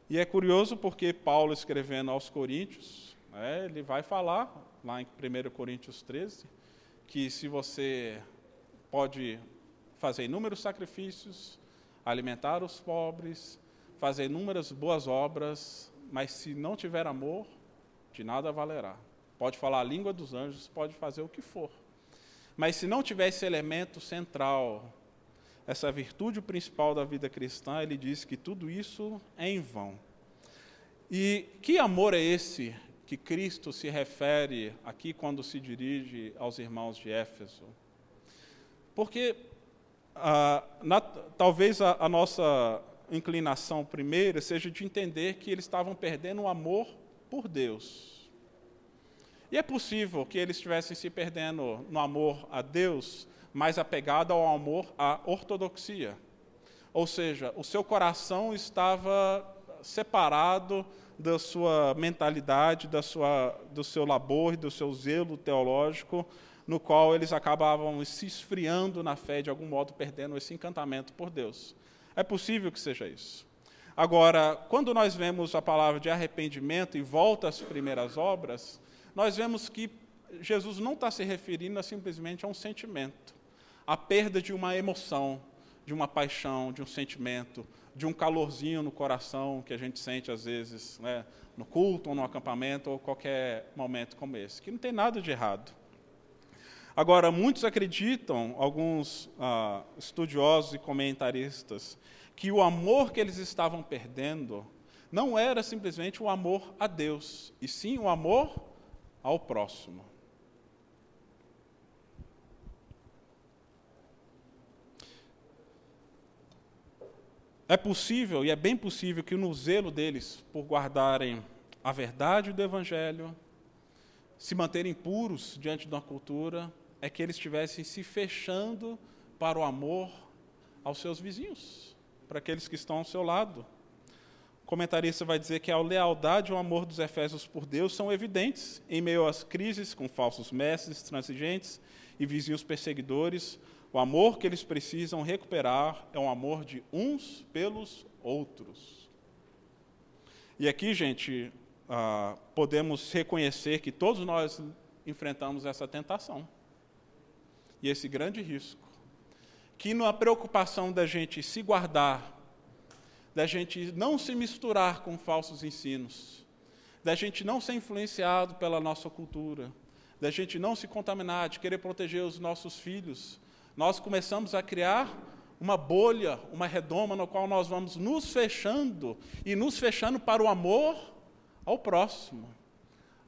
E 0.09 0.17
é 0.17 0.25
curioso 0.25 0.75
porque 0.75 1.13
Paulo, 1.13 1.53
escrevendo 1.53 2.11
aos 2.11 2.29
Coríntios, 2.29 3.15
né, 3.31 3.65
ele 3.65 3.81
vai 3.81 4.03
falar, 4.03 4.53
lá 4.83 5.01
em 5.01 5.05
1 5.05 5.49
Coríntios 5.51 6.01
13, 6.01 6.45
que 7.07 7.29
se 7.29 7.47
você 7.47 8.21
pode 8.89 9.39
fazer 9.99 10.25
inúmeros 10.25 10.59
sacrifícios, 10.59 11.59
alimentar 12.05 12.63
os 12.63 12.79
pobres, 12.79 13.59
fazer 13.99 14.25
inúmeras 14.25 14.71
boas 14.71 15.07
obras, 15.07 15.91
mas 16.11 16.31
se 16.31 16.53
não 16.55 16.75
tiver 16.75 17.05
amor, 17.05 17.45
de 18.11 18.23
nada 18.23 18.51
valerá. 18.51 18.97
Pode 19.37 19.57
falar 19.57 19.81
a 19.81 19.83
língua 19.83 20.11
dos 20.11 20.33
anjos, 20.33 20.67
pode 20.67 20.93
fazer 20.95 21.21
o 21.21 21.29
que 21.29 21.41
for. 21.41 21.69
Mas 22.57 22.75
se 22.75 22.87
não 22.87 23.01
tiver 23.01 23.27
esse 23.27 23.45
elemento 23.45 23.99
central, 23.99 24.93
essa 25.65 25.91
virtude 25.91 26.41
principal 26.41 26.93
da 26.93 27.03
vida 27.03 27.29
cristã, 27.29 27.81
ele 27.81 27.97
diz 27.97 28.25
que 28.25 28.35
tudo 28.35 28.69
isso 28.69 29.21
é 29.37 29.47
em 29.47 29.61
vão. 29.61 29.97
E 31.09 31.45
que 31.61 31.77
amor 31.77 32.13
é 32.13 32.19
esse 32.19 32.75
que 33.11 33.17
Cristo 33.17 33.73
se 33.73 33.89
refere 33.89 34.73
aqui 34.85 35.11
quando 35.11 35.43
se 35.43 35.59
dirige 35.59 36.33
aos 36.39 36.59
irmãos 36.59 36.95
de 36.95 37.11
Éfeso? 37.11 37.65
Porque 38.95 39.35
ah, 40.15 40.63
na, 40.81 41.01
talvez 41.01 41.81
a, 41.81 41.97
a 41.99 42.07
nossa 42.07 42.81
inclinação 43.11 43.83
primeira 43.83 44.39
seja 44.39 44.71
de 44.71 44.85
entender 44.85 45.33
que 45.33 45.51
eles 45.51 45.65
estavam 45.65 45.93
perdendo 45.93 46.43
o 46.43 46.47
amor 46.47 46.87
por 47.29 47.49
Deus. 47.49 48.31
E 49.51 49.57
é 49.57 49.61
possível 49.61 50.25
que 50.25 50.37
eles 50.37 50.55
estivessem 50.55 50.95
se 50.95 51.09
perdendo 51.09 51.85
no 51.89 51.99
amor 51.99 52.47
a 52.49 52.61
Deus 52.61 53.27
mais 53.51 53.77
apegado 53.77 54.31
ao 54.31 54.55
amor 54.55 54.85
à 54.97 55.19
ortodoxia. 55.25 56.17
Ou 56.93 57.05
seja, 57.05 57.53
o 57.57 57.63
seu 57.65 57.83
coração 57.83 58.53
estava 58.53 59.45
separado 59.81 60.85
da 61.21 61.39
sua 61.39 61.93
mentalidade, 61.97 62.87
da 62.87 63.01
sua, 63.01 63.57
do 63.71 63.83
seu 63.83 64.05
labor, 64.05 64.57
do 64.57 64.69
seu 64.69 64.93
zelo 64.93 65.37
teológico, 65.37 66.25
no 66.67 66.79
qual 66.79 67.15
eles 67.15 67.31
acabavam 67.31 68.03
se 68.03 68.25
esfriando 68.25 69.03
na 69.03 69.15
fé, 69.15 69.41
de 69.41 69.49
algum 69.49 69.65
modo 69.65 69.93
perdendo 69.93 70.37
esse 70.37 70.53
encantamento 70.53 71.13
por 71.13 71.29
Deus. 71.29 71.75
É 72.15 72.23
possível 72.23 72.71
que 72.71 72.79
seja 72.79 73.07
isso. 73.07 73.45
Agora, 73.95 74.55
quando 74.67 74.93
nós 74.93 75.15
vemos 75.15 75.53
a 75.53 75.61
palavra 75.61 75.99
de 75.99 76.09
arrependimento 76.09 76.97
e 76.97 77.01
volta 77.01 77.47
às 77.47 77.61
primeiras 77.61 78.17
obras, 78.17 78.79
nós 79.15 79.37
vemos 79.37 79.69
que 79.69 79.89
Jesus 80.39 80.79
não 80.79 80.93
está 80.93 81.11
se 81.11 81.23
referindo 81.23 81.79
a 81.79 81.83
simplesmente 81.83 82.45
a 82.45 82.47
um 82.47 82.53
sentimento 82.53 83.41
a 83.85 83.97
perda 83.97 84.41
de 84.41 84.53
uma 84.53 84.75
emoção, 84.75 85.41
de 85.85 85.93
uma 85.93 86.07
paixão, 86.07 86.71
de 86.71 86.81
um 86.81 86.85
sentimento, 86.85 87.65
de 87.95 88.05
um 88.05 88.13
calorzinho 88.13 88.81
no 88.81 88.91
coração 88.91 89.63
que 89.65 89.73
a 89.73 89.77
gente 89.77 89.99
sente 89.99 90.31
às 90.31 90.45
vezes 90.45 90.99
né, 90.99 91.25
no 91.57 91.65
culto 91.65 92.09
ou 92.09 92.15
no 92.15 92.23
acampamento 92.23 92.89
ou 92.89 92.99
qualquer 92.99 93.71
momento 93.75 94.15
como 94.15 94.37
esse, 94.37 94.61
que 94.61 94.71
não 94.71 94.77
tem 94.77 94.91
nada 94.91 95.21
de 95.21 95.31
errado. 95.31 95.71
Agora, 96.95 97.31
muitos 97.31 97.63
acreditam, 97.63 98.55
alguns 98.57 99.29
ah, 99.39 99.83
estudiosos 99.97 100.73
e 100.73 100.77
comentaristas, 100.77 101.97
que 102.35 102.51
o 102.51 102.61
amor 102.61 103.13
que 103.13 103.19
eles 103.19 103.37
estavam 103.37 103.81
perdendo 103.81 104.65
não 105.11 105.37
era 105.37 105.63
simplesmente 105.63 106.21
o 106.21 106.29
amor 106.29 106.73
a 106.79 106.87
Deus, 106.87 107.53
e 107.61 107.67
sim 107.67 107.97
o 107.97 108.09
amor 108.09 108.55
ao 109.23 109.39
próximo. 109.39 110.10
É 117.71 117.77
possível, 117.77 118.43
e 118.43 118.51
é 118.51 118.55
bem 118.57 118.75
possível, 118.75 119.23
que 119.23 119.33
no 119.33 119.53
zelo 119.53 119.91
deles 119.91 120.43
por 120.51 120.63
guardarem 120.63 121.41
a 121.81 121.93
verdade 121.93 122.51
do 122.51 122.61
Evangelho, 122.61 123.33
se 124.37 124.53
manterem 124.53 124.93
puros 124.93 125.57
diante 125.57 125.87
de 125.87 125.93
uma 125.95 126.01
cultura, 126.01 126.69
é 127.01 127.09
que 127.09 127.23
eles 127.23 127.37
estivessem 127.37 127.85
se 127.85 128.03
fechando 128.03 128.99
para 129.39 129.57
o 129.57 129.63
amor 129.63 130.11
aos 130.83 130.97
seus 130.97 131.17
vizinhos, 131.17 131.95
para 132.27 132.39
aqueles 132.39 132.67
que 132.67 132.75
estão 132.75 132.97
ao 132.97 133.05
seu 133.05 133.23
lado. 133.23 133.65
O 134.65 134.65
comentarista 134.65 135.23
vai 135.23 135.39
dizer 135.39 135.61
que 135.61 135.71
a 135.71 135.79
lealdade 135.79 136.51
e 136.51 136.53
o 136.53 136.57
amor 136.57 136.85
dos 136.85 136.99
Efésios 136.99 137.47
por 137.47 137.65
Deus 137.65 137.95
são 137.95 138.11
evidentes 138.11 138.83
em 138.89 138.99
meio 138.99 139.25
às 139.25 139.45
crises 139.45 139.93
com 139.93 140.09
falsos 140.09 140.51
mestres, 140.51 141.01
transigentes 141.03 141.79
e 142.19 142.25
vizinhos 142.25 142.65
perseguidores, 142.65 143.57
o 143.93 143.99
amor 143.99 144.37
que 144.37 144.47
eles 144.47 144.63
precisam 144.63 145.21
recuperar 145.21 146.07
é 146.13 146.19
um 146.19 146.29
amor 146.29 146.63
de 146.63 146.83
uns 146.93 147.45
pelos 147.51 148.05
outros. 148.23 149.09
E 150.57 150.67
aqui, 150.69 150.93
gente, 150.93 151.51
ah, 151.89 152.37
podemos 152.55 153.11
reconhecer 153.11 153.79
que 153.79 153.91
todos 153.91 154.25
nós 154.25 154.61
enfrentamos 155.05 155.65
essa 155.65 155.85
tentação 155.85 156.47
e 157.81 157.89
esse 157.89 158.07
grande 158.07 158.41
risco. 158.41 158.87
Que 159.77 159.93
na 159.93 160.13
preocupação 160.13 160.91
da 160.91 161.05
gente 161.05 161.43
se 161.43 161.61
guardar, 161.61 162.39
da 163.35 163.45
gente 163.45 163.91
não 163.91 164.17
se 164.17 164.33
misturar 164.35 165.01
com 165.01 165.17
falsos 165.17 165.63
ensinos, 165.63 166.45
da 167.03 167.15
gente 167.15 167.43
não 167.43 167.59
ser 167.59 167.73
influenciado 167.73 168.55
pela 168.55 168.79
nossa 168.79 169.09
cultura, 169.09 169.69
da 170.21 170.31
gente 170.31 170.59
não 170.59 170.77
se 170.77 170.87
contaminar, 170.87 171.49
de 171.49 171.59
querer 171.59 171.79
proteger 171.79 172.23
os 172.23 172.37
nossos 172.39 172.79
filhos, 172.79 173.40
nós 173.75 173.99
começamos 173.99 174.53
a 174.53 174.61
criar 174.61 175.09
uma 175.59 175.77
bolha, 175.77 176.39
uma 176.51 176.65
redoma 176.65 177.15
no 177.15 177.27
qual 177.27 177.47
nós 177.47 177.67
vamos 177.67 177.95
nos 177.95 178.33
fechando 178.33 179.17
e 179.45 179.55
nos 179.55 179.77
fechando 179.77 180.19
para 180.19 180.41
o 180.41 180.47
amor 180.47 180.97
ao 181.63 181.77
próximo, 181.77 182.49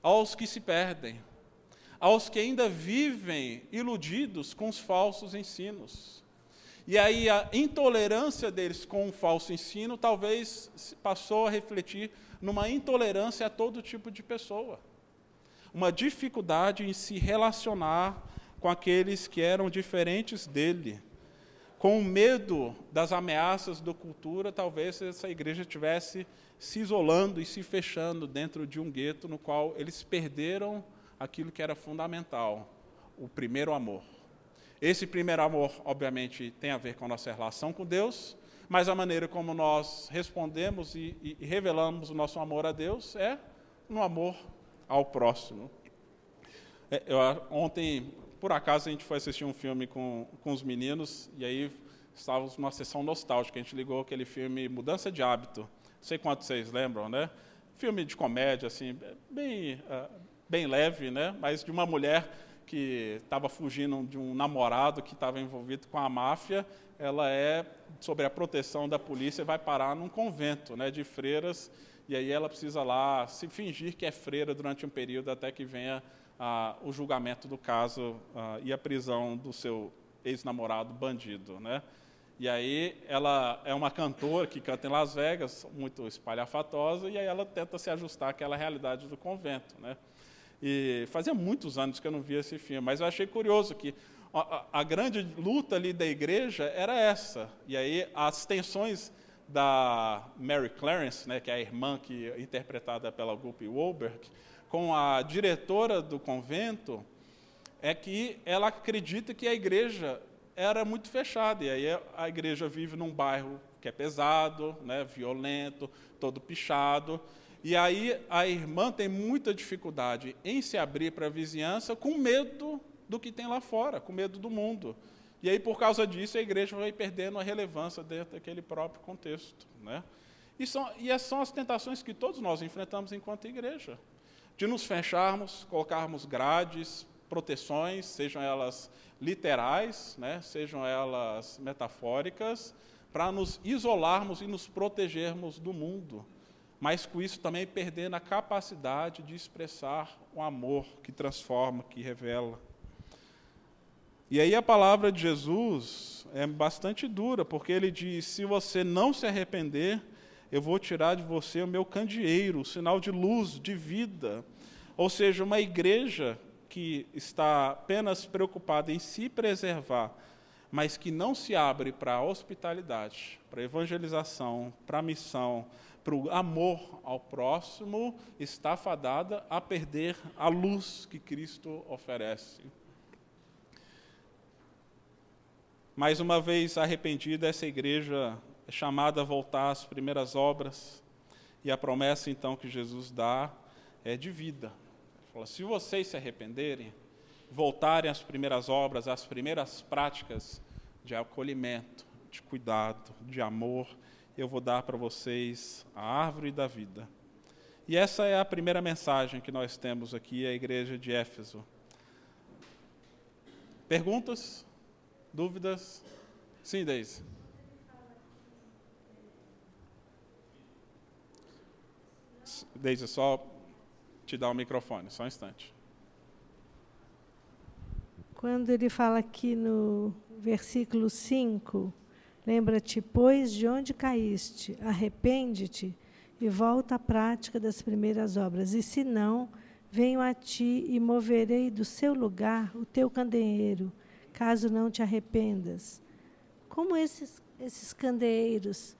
aos 0.01 0.33
que 0.33 0.47
se 0.47 0.59
perdem, 0.59 1.21
aos 1.99 2.29
que 2.29 2.39
ainda 2.39 2.67
vivem 2.67 3.63
iludidos 3.71 4.53
com 4.53 4.67
os 4.67 4.79
falsos 4.79 5.35
ensinos. 5.35 6.23
E 6.85 6.97
aí 6.97 7.29
a 7.29 7.47
intolerância 7.53 8.51
deles 8.51 8.83
com 8.83 9.07
o 9.07 9.13
falso 9.13 9.53
ensino 9.53 9.95
talvez 9.95 10.95
passou 11.01 11.47
a 11.47 11.49
refletir 11.49 12.11
numa 12.41 12.67
intolerância 12.67 13.45
a 13.45 13.49
todo 13.49 13.81
tipo 13.81 14.11
de 14.11 14.21
pessoa. 14.21 14.79
Uma 15.73 15.91
dificuldade 15.91 16.83
em 16.83 16.93
se 16.93 17.17
relacionar 17.17 18.21
com 18.63 18.69
aqueles 18.69 19.27
que 19.27 19.41
eram 19.41 19.69
diferentes 19.69 20.47
dele. 20.47 21.01
Com 21.77 22.01
medo 22.01 22.73
das 22.93 23.11
ameaças 23.11 23.81
da 23.81 23.93
cultura, 23.93 24.53
talvez 24.53 25.01
essa 25.01 25.29
igreja 25.29 25.65
tivesse 25.65 26.25
se 26.57 26.79
isolando 26.79 27.41
e 27.41 27.45
se 27.45 27.61
fechando 27.61 28.25
dentro 28.25 28.65
de 28.65 28.79
um 28.79 28.89
gueto 28.89 29.27
no 29.27 29.37
qual 29.37 29.73
eles 29.75 30.01
perderam 30.01 30.81
aquilo 31.19 31.51
que 31.51 31.61
era 31.61 31.75
fundamental, 31.75 32.73
o 33.17 33.27
primeiro 33.27 33.73
amor. 33.73 34.01
Esse 34.81 35.05
primeiro 35.05 35.41
amor, 35.41 35.73
obviamente, 35.83 36.53
tem 36.61 36.71
a 36.71 36.77
ver 36.77 36.95
com 36.95 37.03
a 37.03 37.09
nossa 37.09 37.33
relação 37.33 37.73
com 37.73 37.85
Deus, 37.85 38.37
mas 38.69 38.87
a 38.87 38.95
maneira 38.95 39.27
como 39.27 39.53
nós 39.53 40.07
respondemos 40.09 40.95
e, 40.95 41.17
e 41.21 41.45
revelamos 41.45 42.09
o 42.09 42.13
nosso 42.13 42.39
amor 42.39 42.65
a 42.65 42.71
Deus 42.71 43.13
é 43.17 43.37
no 43.89 44.01
amor 44.01 44.37
ao 44.87 45.03
próximo. 45.03 45.69
É, 46.89 47.03
eu, 47.05 47.17
ontem 47.51 48.22
por 48.43 48.51
acaso 48.51 48.89
a 48.89 48.91
gente 48.91 49.05
foi 49.05 49.15
assistir 49.15 49.45
um 49.45 49.53
filme 49.53 49.87
com, 49.87 50.27
com 50.41 50.51
os 50.51 50.61
meninos 50.61 51.31
e 51.37 51.45
aí 51.45 51.71
estávamos 52.13 52.57
numa 52.57 52.71
sessão 52.71 53.01
nostálgica. 53.01 53.57
A 53.57 53.63
gente 53.63 53.73
ligou 53.73 54.01
aquele 54.01 54.25
filme 54.25 54.67
Mudança 54.67 55.09
de 55.09 55.23
Hábito. 55.23 55.61
Não 55.61 55.69
sei 56.01 56.17
quantos 56.17 56.45
vocês 56.45 56.69
lembram, 56.69 57.07
né? 57.07 57.29
Filme 57.77 58.03
de 58.03 58.17
comédia, 58.17 58.67
assim, 58.67 58.99
bem, 59.31 59.75
uh, 59.75 60.09
bem 60.49 60.67
leve, 60.67 61.09
né? 61.09 61.33
Mas 61.39 61.63
de 61.63 61.71
uma 61.71 61.85
mulher 61.85 62.29
que 62.65 63.21
estava 63.23 63.47
fugindo 63.47 64.03
de 64.03 64.17
um 64.17 64.35
namorado 64.35 65.01
que 65.01 65.13
estava 65.13 65.39
envolvido 65.39 65.87
com 65.87 65.97
a 65.97 66.09
máfia. 66.09 66.65
Ela 66.99 67.31
é 67.31 67.65
sobre 68.01 68.25
a 68.25 68.29
proteção 68.29 68.89
da 68.89 68.99
polícia 68.99 69.43
e 69.43 69.45
vai 69.45 69.57
parar 69.57 69.95
num 69.95 70.09
convento, 70.09 70.75
né? 70.75 70.91
De 70.91 71.05
freiras 71.05 71.71
e 72.07 72.15
aí 72.15 72.29
ela 72.31 72.49
precisa 72.49 72.83
lá 72.83 73.25
se 73.27 73.47
fingir 73.47 73.95
que 73.95 74.05
é 74.05 74.11
freira 74.11 74.53
durante 74.53 74.85
um 74.85 74.89
período 74.89 75.31
até 75.31 75.51
que 75.51 75.63
venha 75.63 76.03
ah, 76.39 76.75
o 76.83 76.91
julgamento 76.91 77.47
do 77.47 77.57
caso 77.57 78.15
ah, 78.35 78.59
e 78.63 78.73
a 78.73 78.77
prisão 78.77 79.37
do 79.37 79.53
seu 79.53 79.91
ex-namorado 80.23 80.93
bandido, 80.93 81.59
né? 81.59 81.81
E 82.39 82.49
aí 82.49 82.97
ela 83.07 83.61
é 83.63 83.73
uma 83.73 83.91
cantora 83.91 84.47
que 84.47 84.59
canta 84.59 84.87
em 84.87 84.89
Las 84.89 85.13
Vegas, 85.13 85.67
muito 85.73 86.07
espalhafatosa, 86.07 87.09
e 87.09 87.17
aí 87.17 87.25
ela 87.25 87.45
tenta 87.45 87.77
se 87.77 87.89
ajustar 87.89 88.29
àquela 88.29 88.57
realidade 88.57 89.07
do 89.07 89.15
convento, 89.15 89.75
né? 89.79 89.95
E 90.61 91.05
fazia 91.11 91.33
muitos 91.33 91.77
anos 91.77 91.99
que 91.99 92.07
eu 92.07 92.11
não 92.11 92.21
via 92.21 92.39
esse 92.39 92.57
filme, 92.57 92.83
mas 92.83 93.01
eu 93.01 93.05
achei 93.05 93.27
curioso 93.27 93.75
que 93.75 93.93
a, 94.33 94.65
a 94.73 94.83
grande 94.83 95.21
luta 95.37 95.75
ali 95.75 95.93
da 95.93 96.05
igreja 96.05 96.63
era 96.75 96.99
essa. 96.99 97.49
E 97.67 97.77
aí 97.77 98.07
as 98.15 98.45
tensões 98.45 99.11
da 99.53 100.27
Mary 100.35 100.69
Clarence, 100.69 101.29
né, 101.29 101.39
que 101.39 101.51
é 101.51 101.53
a 101.53 101.59
irmã 101.59 101.99
que 102.01 102.31
é 102.31 102.41
interpretada 102.41 103.11
pela 103.11 103.35
Guppy 103.35 103.67
Wolberg, 103.67 104.19
com 104.67 104.95
a 104.95 105.21
diretora 105.21 106.01
do 106.01 106.19
convento, 106.19 107.05
é 107.79 107.93
que 107.93 108.39
ela 108.43 108.67
acredita 108.69 109.31
que 109.31 109.47
a 109.47 109.53
igreja 109.53 110.19
era 110.55 110.83
muito 110.83 111.07
fechada. 111.07 111.63
E 111.63 111.69
aí 111.69 111.85
a 112.17 112.27
igreja 112.27 112.67
vive 112.67 112.97
num 112.97 113.11
bairro 113.11 113.61
que 113.79 113.87
é 113.87 113.91
pesado, 113.91 114.75
né, 114.83 115.03
violento, 115.03 115.87
todo 116.19 116.41
pichado. 116.41 117.21
E 117.63 117.75
aí 117.75 118.19
a 118.29 118.47
irmã 118.47 118.91
tem 118.91 119.07
muita 119.07 119.53
dificuldade 119.53 120.35
em 120.43 120.63
se 120.63 120.79
abrir 120.79 121.11
para 121.11 121.27
a 121.27 121.29
vizinhança 121.29 121.95
com 121.95 122.17
medo 122.17 122.81
do 123.07 123.19
que 123.19 123.31
tem 123.31 123.45
lá 123.45 123.61
fora, 123.61 123.99
com 123.99 124.11
medo 124.11 124.39
do 124.39 124.49
mundo. 124.49 124.95
E 125.43 125.49
aí, 125.49 125.59
por 125.59 125.77
causa 125.77 126.07
disso, 126.07 126.37
a 126.37 126.41
igreja 126.41 126.73
vai 126.73 126.93
perdendo 126.93 127.37
a 127.37 127.43
relevância 127.43 128.01
dentro 128.01 128.33
daquele 128.33 128.61
próprio 128.61 129.01
contexto. 129.01 129.67
Né? 129.81 130.01
E, 130.57 130.65
são, 130.65 130.89
e 130.97 131.19
são 131.19 131.41
as 131.41 131.51
tentações 131.51 132.01
que 132.01 132.13
todos 132.13 132.39
nós 132.39 132.61
enfrentamos 132.61 133.11
enquanto 133.11 133.45
igreja. 133.45 133.99
De 134.55 134.65
nos 134.65 134.85
fecharmos, 134.85 135.67
colocarmos 135.69 136.23
grades, 136.23 137.05
proteções, 137.27 138.05
sejam 138.05 138.41
elas 138.41 138.89
literais, 139.19 140.15
né, 140.17 140.39
sejam 140.41 140.85
elas 140.85 141.57
metafóricas, 141.57 142.73
para 143.11 143.29
nos 143.29 143.59
isolarmos 143.65 144.41
e 144.41 144.47
nos 144.47 144.67
protegermos 144.67 145.59
do 145.59 145.73
mundo, 145.73 146.25
mas 146.79 147.05
com 147.05 147.21
isso 147.21 147.39
também 147.39 147.67
perdendo 147.67 148.15
a 148.15 148.19
capacidade 148.19 149.21
de 149.23 149.35
expressar 149.35 150.17
o 150.33 150.41
amor 150.41 150.85
que 151.03 151.11
transforma, 151.11 151.83
que 151.83 152.01
revela. 152.01 152.59
E 154.33 154.41
aí 154.41 154.55
a 154.55 154.63
palavra 154.63 155.11
de 155.11 155.21
Jesus 155.21 156.25
é 156.33 156.47
bastante 156.47 157.07
dura, 157.07 157.45
porque 157.45 157.71
ele 157.71 157.91
diz: 157.91 158.25
se 158.25 158.43
você 158.45 158.83
não 158.83 159.13
se 159.13 159.27
arrepender, 159.27 160.01
eu 160.51 160.59
vou 160.59 160.79
tirar 160.79 161.13
de 161.13 161.21
você 161.21 161.61
o 161.61 161.67
meu 161.67 161.85
candeeiro, 161.85 162.61
o 162.61 162.65
sinal 162.65 162.99
de 162.99 163.11
luz, 163.11 163.59
de 163.59 163.75
vida. 163.75 164.43
Ou 164.97 165.07
seja, 165.07 165.43
uma 165.43 165.59
igreja 165.59 166.35
que 166.67 167.05
está 167.13 167.69
apenas 167.69 168.25
preocupada 168.25 168.91
em 168.91 168.97
se 168.97 169.29
preservar, 169.29 170.11
mas 170.71 170.97
que 170.97 171.11
não 171.11 171.35
se 171.35 171.55
abre 171.55 171.91
para 171.91 172.15
a 172.15 172.23
hospitalidade, 172.23 173.39
para 173.51 173.61
a 173.61 173.65
evangelização, 173.65 174.73
para 174.87 174.97
a 174.97 175.03
missão, 175.03 175.63
para 176.03 176.15
o 176.15 176.31
amor 176.31 177.01
ao 177.03 177.19
próximo, 177.19 178.17
está 178.39 178.75
fadada 178.75 179.45
a 179.47 179.61
perder 179.61 180.17
a 180.35 180.47
luz 180.47 181.05
que 181.05 181.19
Cristo 181.19 181.85
oferece. 181.87 182.63
Mais 185.95 186.19
uma 186.19 186.41
vez 186.41 186.75
arrependida, 186.75 187.47
essa 187.47 187.67
igreja 187.67 188.35
é 188.67 188.71
chamada 188.71 189.21
a 189.21 189.23
voltar 189.23 189.69
às 189.69 189.85
primeiras 189.85 190.35
obras, 190.35 191.03
e 191.63 191.69
a 191.69 191.77
promessa 191.77 192.31
então 192.31 192.55
que 192.55 192.67
Jesus 192.67 193.11
dá 193.11 193.53
é 194.03 194.17
de 194.17 194.31
vida. 194.31 194.67
Ele 194.67 195.33
fala: 195.33 195.45
se 195.45 195.61
vocês 195.63 196.07
se 196.07 196.17
arrependerem, 196.17 196.91
voltarem 197.51 198.09
às 198.09 198.23
primeiras 198.23 198.69
obras, 198.69 199.07
às 199.07 199.23
primeiras 199.23 199.83
práticas 199.83 200.59
de 201.05 201.13
acolhimento, 201.13 202.07
de 202.31 202.41
cuidado, 202.41 203.13
de 203.21 203.39
amor, 203.39 203.87
eu 204.35 204.47
vou 204.47 204.59
dar 204.59 204.81
para 204.81 204.97
vocês 204.97 205.85
a 205.95 206.01
árvore 206.01 206.51
da 206.51 206.65
vida. 206.65 207.07
E 207.87 207.95
essa 207.95 208.25
é 208.25 208.39
a 208.39 208.43
primeira 208.43 208.81
mensagem 208.81 209.39
que 209.39 209.51
nós 209.51 209.77
temos 209.77 210.15
aqui, 210.15 210.43
a 210.43 210.53
igreja 210.53 210.97
de 210.97 211.11
Éfeso. 211.11 211.63
Perguntas? 213.87 214.65
Dúvidas? 215.33 216.03
Sim, 216.61 216.85
Deise. 216.85 217.23
Deise, 222.75 223.07
só 223.07 223.43
te 224.27 224.37
dar 224.37 224.49
o 224.51 224.53
microfone, 224.53 225.09
só 225.09 225.23
um 225.23 225.27
instante. 225.27 225.73
Quando 228.35 228.69
ele 228.69 228.89
fala 228.89 229.19
aqui 229.19 229.55
no 229.55 230.13
versículo 230.37 231.09
5, 231.09 231.91
lembra-te, 232.45 233.01
pois, 233.01 233.51
de 233.51 233.67
onde 233.67 233.93
caíste, 233.93 234.77
arrepende-te 234.81 235.97
e 236.39 236.49
volta 236.49 236.95
à 236.95 236.99
prática 236.99 237.59
das 237.59 237.81
primeiras 237.81 238.37
obras, 238.37 238.73
e 238.73 238.83
se 238.83 239.03
não, 239.03 239.49
venho 239.89 240.19
a 240.19 240.33
ti 240.33 240.85
e 240.87 240.99
moverei 240.99 241.71
do 241.71 241.85
seu 241.85 242.13
lugar 242.13 242.75
o 242.75 242.85
teu 242.85 243.09
candeeiro, 243.09 243.91
caso 244.33 244.69
não 244.69 244.89
te 244.89 245.01
arrependas. 245.01 246.01
Como 246.67 246.95
esses, 246.95 247.41
esses 247.59 247.93
candeeiros 247.93 248.97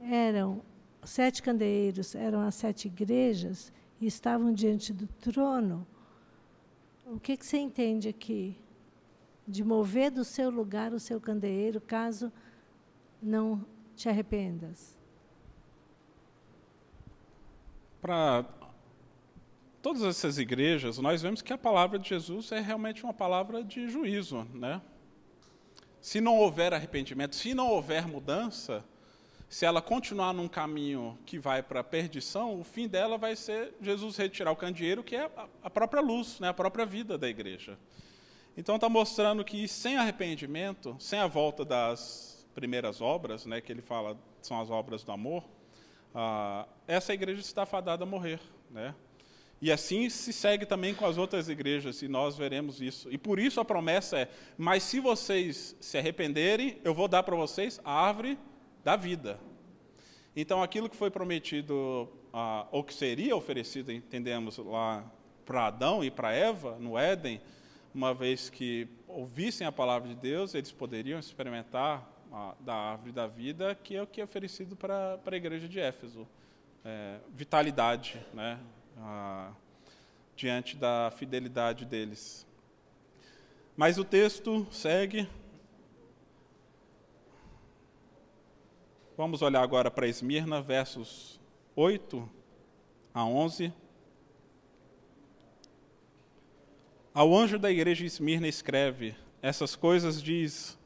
eram, 0.00 0.62
sete 1.02 1.42
candeeiros 1.42 2.14
eram 2.14 2.40
as 2.40 2.54
sete 2.54 2.86
igrejas 2.86 3.72
e 4.00 4.06
estavam 4.06 4.52
diante 4.52 4.92
do 4.92 5.06
trono, 5.06 5.86
o 7.06 7.18
que, 7.18 7.36
que 7.36 7.44
você 7.44 7.58
entende 7.58 8.08
aqui? 8.08 8.56
De 9.46 9.62
mover 9.62 10.10
do 10.10 10.24
seu 10.24 10.50
lugar 10.50 10.92
o 10.92 11.00
seu 11.00 11.20
candeeiro, 11.20 11.80
caso 11.80 12.32
não 13.22 13.64
te 13.94 14.08
arrependas. 14.08 14.96
Para 18.00 18.44
todas 19.84 20.02
essas 20.02 20.38
igrejas, 20.38 20.96
nós 20.96 21.20
vemos 21.20 21.42
que 21.42 21.52
a 21.52 21.58
palavra 21.58 21.98
de 21.98 22.08
Jesus 22.08 22.50
é 22.52 22.58
realmente 22.58 23.04
uma 23.04 23.12
palavra 23.12 23.62
de 23.62 23.86
juízo, 23.86 24.48
né? 24.54 24.80
Se 26.00 26.22
não 26.22 26.38
houver 26.38 26.72
arrependimento, 26.72 27.36
se 27.36 27.52
não 27.52 27.68
houver 27.68 28.08
mudança, 28.08 28.82
se 29.46 29.66
ela 29.66 29.82
continuar 29.82 30.32
num 30.32 30.48
caminho 30.48 31.18
que 31.26 31.38
vai 31.38 31.62
para 31.62 31.80
a 31.80 31.84
perdição, 31.84 32.58
o 32.58 32.64
fim 32.64 32.88
dela 32.88 33.18
vai 33.18 33.36
ser 33.36 33.74
Jesus 33.78 34.16
retirar 34.16 34.52
o 34.52 34.56
candeeiro, 34.56 35.04
que 35.04 35.16
é 35.16 35.30
a 35.62 35.68
própria 35.68 36.00
luz, 36.00 36.40
né, 36.40 36.48
a 36.48 36.54
própria 36.54 36.86
vida 36.86 37.18
da 37.18 37.28
igreja. 37.28 37.78
Então 38.56 38.76
está 38.76 38.88
mostrando 38.88 39.44
que 39.44 39.68
sem 39.68 39.98
arrependimento, 39.98 40.96
sem 40.98 41.18
a 41.18 41.26
volta 41.26 41.62
das 41.62 42.48
primeiras 42.54 43.02
obras, 43.02 43.44
né, 43.44 43.60
que 43.60 43.70
ele 43.70 43.82
fala 43.82 44.16
são 44.40 44.58
as 44.58 44.70
obras 44.70 45.04
do 45.04 45.12
amor, 45.12 45.44
ah, 46.14 46.66
essa 46.88 47.12
igreja 47.12 47.42
está 47.42 47.66
fadada 47.66 48.04
a 48.04 48.06
morrer, 48.06 48.40
né? 48.70 48.94
E 49.64 49.72
assim 49.72 50.10
se 50.10 50.30
segue 50.30 50.66
também 50.66 50.94
com 50.94 51.06
as 51.06 51.16
outras 51.16 51.48
igrejas, 51.48 52.02
e 52.02 52.06
nós 52.06 52.36
veremos 52.36 52.82
isso. 52.82 53.10
E 53.10 53.16
por 53.16 53.38
isso 53.38 53.58
a 53.60 53.64
promessa 53.64 54.18
é: 54.18 54.28
mas 54.58 54.82
se 54.82 55.00
vocês 55.00 55.74
se 55.80 55.96
arrependerem, 55.96 56.76
eu 56.84 56.92
vou 56.92 57.08
dar 57.08 57.22
para 57.22 57.34
vocês 57.34 57.80
a 57.82 57.90
árvore 57.90 58.38
da 58.84 58.94
vida. 58.94 59.40
Então 60.36 60.62
aquilo 60.62 60.86
que 60.86 60.94
foi 60.94 61.10
prometido, 61.10 62.10
ah, 62.30 62.66
ou 62.70 62.84
que 62.84 62.92
seria 62.92 63.34
oferecido, 63.34 63.90
entendemos 63.90 64.58
lá 64.58 65.02
para 65.46 65.68
Adão 65.68 66.04
e 66.04 66.10
para 66.10 66.30
Eva 66.34 66.76
no 66.78 66.98
Éden, 66.98 67.40
uma 67.94 68.12
vez 68.12 68.50
que 68.50 68.86
ouvissem 69.08 69.66
a 69.66 69.72
palavra 69.72 70.10
de 70.10 70.14
Deus, 70.14 70.54
eles 70.54 70.72
poderiam 70.72 71.18
experimentar 71.18 72.06
ah, 72.30 72.54
da 72.60 72.74
árvore 72.74 73.12
da 73.12 73.26
vida, 73.26 73.74
que 73.74 73.96
é 73.96 74.02
o 74.02 74.06
que 74.06 74.20
é 74.20 74.24
oferecido 74.24 74.76
para, 74.76 75.16
para 75.24 75.34
a 75.34 75.38
igreja 75.38 75.66
de 75.66 75.80
Éfeso. 75.80 76.28
É, 76.84 77.16
vitalidade, 77.34 78.20
né? 78.34 78.60
Ah, 78.98 79.52
diante 80.36 80.76
da 80.76 81.12
fidelidade 81.16 81.84
deles. 81.84 82.46
Mas 83.76 83.98
o 83.98 84.04
texto 84.04 84.66
segue. 84.70 85.28
Vamos 89.16 89.42
olhar 89.42 89.62
agora 89.62 89.90
para 89.90 90.06
Esmirna, 90.06 90.60
versos 90.60 91.40
8 91.76 92.28
a 93.12 93.24
11. 93.24 93.72
Ao 97.12 97.32
anjo 97.34 97.58
da 97.58 97.70
igreja 97.70 98.00
de 98.00 98.06
Esmirna 98.06 98.48
escreve: 98.48 99.14
Essas 99.40 99.76
coisas 99.76 100.22
diz 100.22 100.78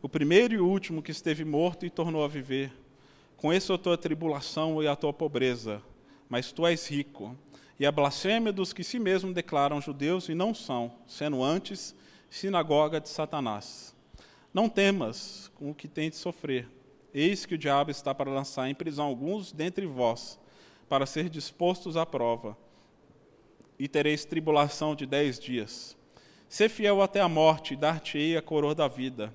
o 0.00 0.08
primeiro 0.08 0.54
e 0.54 0.58
último 0.58 1.02
que 1.02 1.10
esteve 1.10 1.44
morto 1.44 1.84
e 1.84 1.90
tornou 1.90 2.24
a 2.24 2.28
viver. 2.28 2.72
Conheço 3.36 3.72
a 3.72 3.78
tua 3.78 3.98
tribulação 3.98 4.82
e 4.82 4.88
a 4.88 4.96
tua 4.96 5.12
pobreza, 5.12 5.82
mas 6.28 6.52
tu 6.52 6.66
és 6.66 6.86
rico 6.88 7.36
e 7.78 7.84
a 7.84 7.92
blasfêmia 7.92 8.52
dos 8.52 8.72
que 8.72 8.82
si 8.82 8.98
mesmos 8.98 9.34
declaram 9.34 9.80
judeus 9.80 10.28
e 10.28 10.34
não 10.34 10.54
são, 10.54 10.92
sendo 11.06 11.42
antes 11.42 11.94
sinagoga 12.30 13.00
de 13.00 13.08
Satanás. 13.08 13.94
Não 14.52 14.68
temas 14.68 15.50
com 15.54 15.70
o 15.70 15.74
que 15.74 15.86
tem 15.86 16.08
de 16.08 16.16
sofrer. 16.16 16.68
Eis 17.12 17.44
que 17.44 17.54
o 17.54 17.58
diabo 17.58 17.90
está 17.90 18.14
para 18.14 18.30
lançar 18.30 18.68
em 18.68 18.74
prisão 18.74 19.06
alguns 19.06 19.52
dentre 19.52 19.86
vós, 19.86 20.38
para 20.88 21.06
ser 21.06 21.28
dispostos 21.28 21.96
à 21.96 22.06
prova, 22.06 22.56
e 23.78 23.86
tereis 23.88 24.24
tribulação 24.24 24.94
de 24.94 25.04
dez 25.04 25.38
dias. 25.38 25.96
Ser 26.48 26.68
fiel 26.68 27.02
até 27.02 27.20
a 27.20 27.28
morte, 27.28 27.74
e 27.74 27.76
dar-te-ei 27.76 28.36
a 28.36 28.42
coroa 28.42 28.74
da 28.74 28.88
vida. 28.88 29.32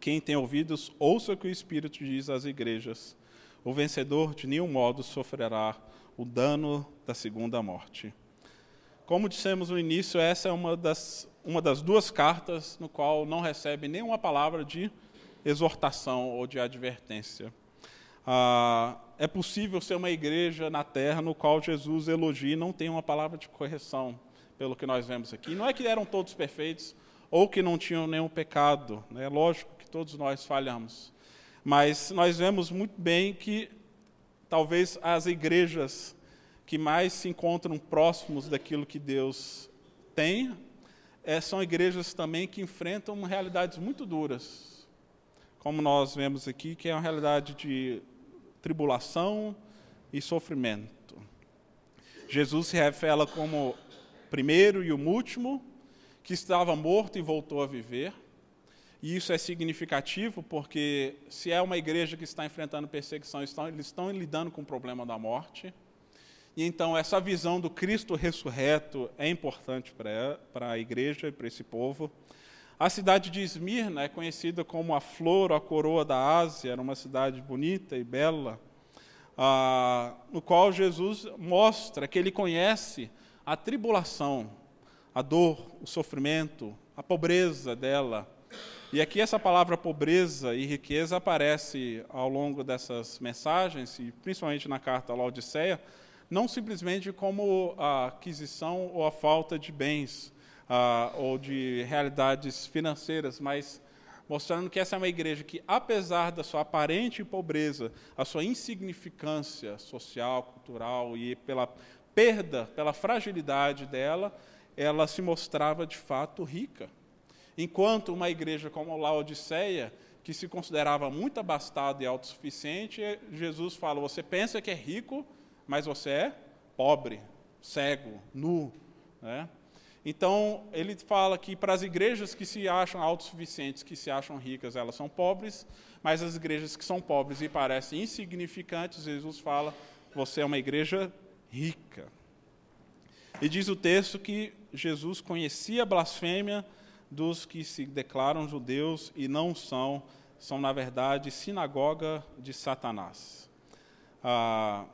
Quem 0.00 0.20
tem 0.20 0.36
ouvidos, 0.36 0.90
ouça 0.98 1.32
o 1.32 1.36
que 1.36 1.46
o 1.46 1.50
Espírito 1.50 2.02
diz 2.02 2.30
às 2.30 2.44
igrejas. 2.44 3.16
O 3.64 3.72
vencedor 3.72 4.34
de 4.34 4.46
nenhum 4.46 4.68
modo 4.68 5.02
sofrerá 5.02 5.76
o 6.16 6.24
dano 6.24 6.86
da 7.06 7.14
segunda 7.14 7.62
morte. 7.62 8.14
Como 9.06 9.28
dissemos 9.28 9.70
no 9.70 9.78
início, 9.78 10.20
essa 10.20 10.48
é 10.48 10.52
uma 10.52 10.76
das, 10.76 11.28
uma 11.44 11.60
das 11.60 11.82
duas 11.82 12.10
cartas 12.10 12.78
no 12.80 12.88
qual 12.88 13.26
não 13.26 13.40
recebe 13.40 13.88
nenhuma 13.88 14.16
palavra 14.16 14.64
de 14.64 14.90
exortação 15.44 16.30
ou 16.30 16.46
de 16.46 16.60
advertência. 16.60 17.52
Ah, 18.26 18.96
é 19.18 19.26
possível 19.26 19.80
ser 19.80 19.96
uma 19.96 20.10
igreja 20.10 20.70
na 20.70 20.84
terra 20.84 21.20
no 21.20 21.34
qual 21.34 21.60
Jesus 21.60 22.08
elogia 22.08 22.52
e 22.52 22.56
não 22.56 22.72
tem 22.72 22.88
uma 22.88 23.02
palavra 23.02 23.36
de 23.36 23.48
correção, 23.48 24.18
pelo 24.56 24.76
que 24.76 24.86
nós 24.86 25.06
vemos 25.06 25.34
aqui. 25.34 25.54
Não 25.54 25.66
é 25.66 25.72
que 25.72 25.86
eram 25.86 26.04
todos 26.04 26.34
perfeitos 26.34 26.94
ou 27.30 27.48
que 27.48 27.62
não 27.62 27.76
tinham 27.76 28.06
nenhum 28.06 28.28
pecado, 28.28 29.04
é 29.10 29.14
né? 29.14 29.28
lógico 29.28 29.74
que 29.76 29.90
todos 29.90 30.14
nós 30.14 30.44
falhamos, 30.44 31.12
mas 31.64 32.10
nós 32.10 32.38
vemos 32.38 32.70
muito 32.70 32.94
bem 33.00 33.32
que 33.32 33.70
talvez 34.52 34.98
as 35.00 35.24
igrejas 35.24 36.14
que 36.66 36.76
mais 36.76 37.14
se 37.14 37.26
encontram 37.26 37.78
próximos 37.78 38.50
daquilo 38.50 38.84
que 38.84 38.98
Deus 38.98 39.70
tem 40.14 40.54
é, 41.24 41.40
são 41.40 41.62
igrejas 41.62 42.12
também 42.12 42.46
que 42.46 42.60
enfrentam 42.60 43.22
realidades 43.22 43.78
muito 43.78 44.04
duras, 44.04 44.86
como 45.58 45.80
nós 45.80 46.14
vemos 46.14 46.46
aqui, 46.46 46.74
que 46.74 46.90
é 46.90 46.94
uma 46.94 47.00
realidade 47.00 47.54
de 47.54 48.02
tribulação 48.60 49.56
e 50.12 50.20
sofrimento. 50.20 51.16
Jesus 52.28 52.66
se 52.66 52.76
revela 52.76 53.26
como 53.26 53.74
primeiro 54.28 54.84
e 54.84 54.92
o 54.92 54.98
último, 54.98 55.64
que 56.22 56.34
estava 56.34 56.76
morto 56.76 57.18
e 57.18 57.22
voltou 57.22 57.62
a 57.62 57.66
viver. 57.66 58.12
E 59.02 59.16
isso 59.16 59.32
é 59.32 59.38
significativo 59.38 60.44
porque, 60.44 61.16
se 61.28 61.50
é 61.50 61.60
uma 61.60 61.76
igreja 61.76 62.16
que 62.16 62.22
está 62.22 62.46
enfrentando 62.46 62.86
perseguição, 62.86 63.42
eles 63.42 63.86
estão 63.86 64.10
lidando 64.12 64.50
com 64.50 64.62
o 64.62 64.64
problema 64.64 65.04
da 65.04 65.18
morte. 65.18 65.74
E 66.56 66.64
então, 66.64 66.96
essa 66.96 67.20
visão 67.20 67.60
do 67.60 67.68
Cristo 67.68 68.14
ressurreto 68.14 69.10
é 69.18 69.28
importante 69.28 69.92
para 69.92 70.70
a 70.70 70.78
igreja 70.78 71.26
e 71.26 71.32
para 71.32 71.48
esse 71.48 71.64
povo. 71.64 72.12
A 72.78 72.88
cidade 72.88 73.28
de 73.30 73.40
Esmirna 73.40 74.02
é 74.02 74.08
conhecida 74.08 74.64
como 74.64 74.94
a 74.94 75.00
flor, 75.00 75.52
a 75.52 75.60
coroa 75.60 76.04
da 76.04 76.38
Ásia, 76.38 76.72
era 76.72 76.80
uma 76.80 76.94
cidade 76.94 77.40
bonita 77.40 77.96
e 77.96 78.04
bela, 78.04 78.60
ah, 79.36 80.14
no 80.30 80.40
qual 80.40 80.70
Jesus 80.70 81.26
mostra 81.38 82.06
que 82.06 82.18
ele 82.18 82.30
conhece 82.30 83.10
a 83.44 83.56
tribulação, 83.56 84.50
a 85.14 85.22
dor, 85.22 85.74
o 85.80 85.86
sofrimento, 85.86 86.76
a 86.96 87.02
pobreza 87.02 87.74
dela. 87.74 88.28
E 88.94 89.00
aqui 89.00 89.22
essa 89.22 89.38
palavra 89.38 89.74
pobreza 89.78 90.54
e 90.54 90.66
riqueza 90.66 91.16
aparece 91.16 92.04
ao 92.10 92.28
longo 92.28 92.62
dessas 92.62 93.18
mensagens, 93.20 93.98
e 93.98 94.12
principalmente 94.12 94.68
na 94.68 94.78
carta 94.78 95.14
à 95.14 95.16
Laodiceia, 95.16 95.80
não 96.28 96.46
simplesmente 96.46 97.10
como 97.10 97.74
a 97.78 98.08
aquisição 98.08 98.90
ou 98.92 99.06
a 99.06 99.10
falta 99.10 99.58
de 99.58 99.72
bens, 99.72 100.30
ah, 100.68 101.10
ou 101.16 101.38
de 101.38 101.82
realidades 101.88 102.66
financeiras, 102.66 103.40
mas 103.40 103.80
mostrando 104.28 104.68
que 104.68 104.78
essa 104.78 104.94
é 104.94 104.98
uma 104.98 105.08
igreja 105.08 105.42
que, 105.42 105.64
apesar 105.66 106.30
da 106.30 106.44
sua 106.44 106.60
aparente 106.60 107.24
pobreza, 107.24 107.90
a 108.14 108.26
sua 108.26 108.44
insignificância 108.44 109.78
social, 109.78 110.42
cultural 110.42 111.16
e 111.16 111.34
pela 111.34 111.66
perda, 112.14 112.66
pela 112.76 112.92
fragilidade 112.92 113.86
dela, 113.86 114.36
ela 114.76 115.06
se 115.06 115.22
mostrava 115.22 115.86
de 115.86 115.96
fato 115.96 116.44
rica. 116.44 116.90
Enquanto 117.56 118.12
uma 118.12 118.30
igreja 118.30 118.70
como 118.70 118.92
a 118.92 118.96
Laodiceia, 118.96 119.92
que 120.24 120.32
se 120.32 120.48
considerava 120.48 121.10
muito 121.10 121.38
abastada 121.40 122.02
e 122.02 122.06
autossuficiente, 122.06 123.02
Jesus 123.32 123.74
fala: 123.74 124.00
você 124.00 124.22
pensa 124.22 124.60
que 124.60 124.70
é 124.70 124.74
rico, 124.74 125.26
mas 125.66 125.86
você 125.86 126.10
é 126.10 126.34
pobre, 126.76 127.20
cego, 127.60 128.22
nu. 128.32 128.72
Né? 129.20 129.48
Então, 130.04 130.64
ele 130.72 130.96
fala 130.96 131.38
que 131.38 131.54
para 131.54 131.72
as 131.72 131.82
igrejas 131.82 132.34
que 132.34 132.44
se 132.44 132.68
acham 132.68 133.00
autossuficientes, 133.00 133.82
que 133.82 133.94
se 133.94 134.10
acham 134.10 134.36
ricas, 134.36 134.74
elas 134.74 134.96
são 134.96 135.08
pobres, 135.08 135.64
mas 136.02 136.22
as 136.22 136.34
igrejas 136.34 136.76
que 136.76 136.84
são 136.84 137.00
pobres 137.00 137.40
e 137.40 137.48
parecem 137.48 138.02
insignificantes, 138.02 139.04
Jesus 139.04 139.38
fala, 139.38 139.72
você 140.12 140.40
é 140.40 140.44
uma 140.44 140.58
igreja 140.58 141.12
rica. 141.50 142.08
E 143.40 143.48
diz 143.48 143.68
o 143.68 143.76
texto 143.76 144.18
que 144.18 144.52
Jesus 144.72 145.20
conhecia 145.20 145.82
a 145.82 145.86
blasfêmia 145.86 146.64
dos 147.12 147.44
que 147.44 147.62
se 147.62 147.84
declaram 147.84 148.48
judeus 148.48 149.12
e 149.14 149.28
não 149.28 149.54
são, 149.54 150.02
são, 150.38 150.58
na 150.58 150.72
verdade, 150.72 151.30
sinagoga 151.30 152.24
de 152.38 152.54
Satanás. 152.54 153.50
Ah, 154.24 154.86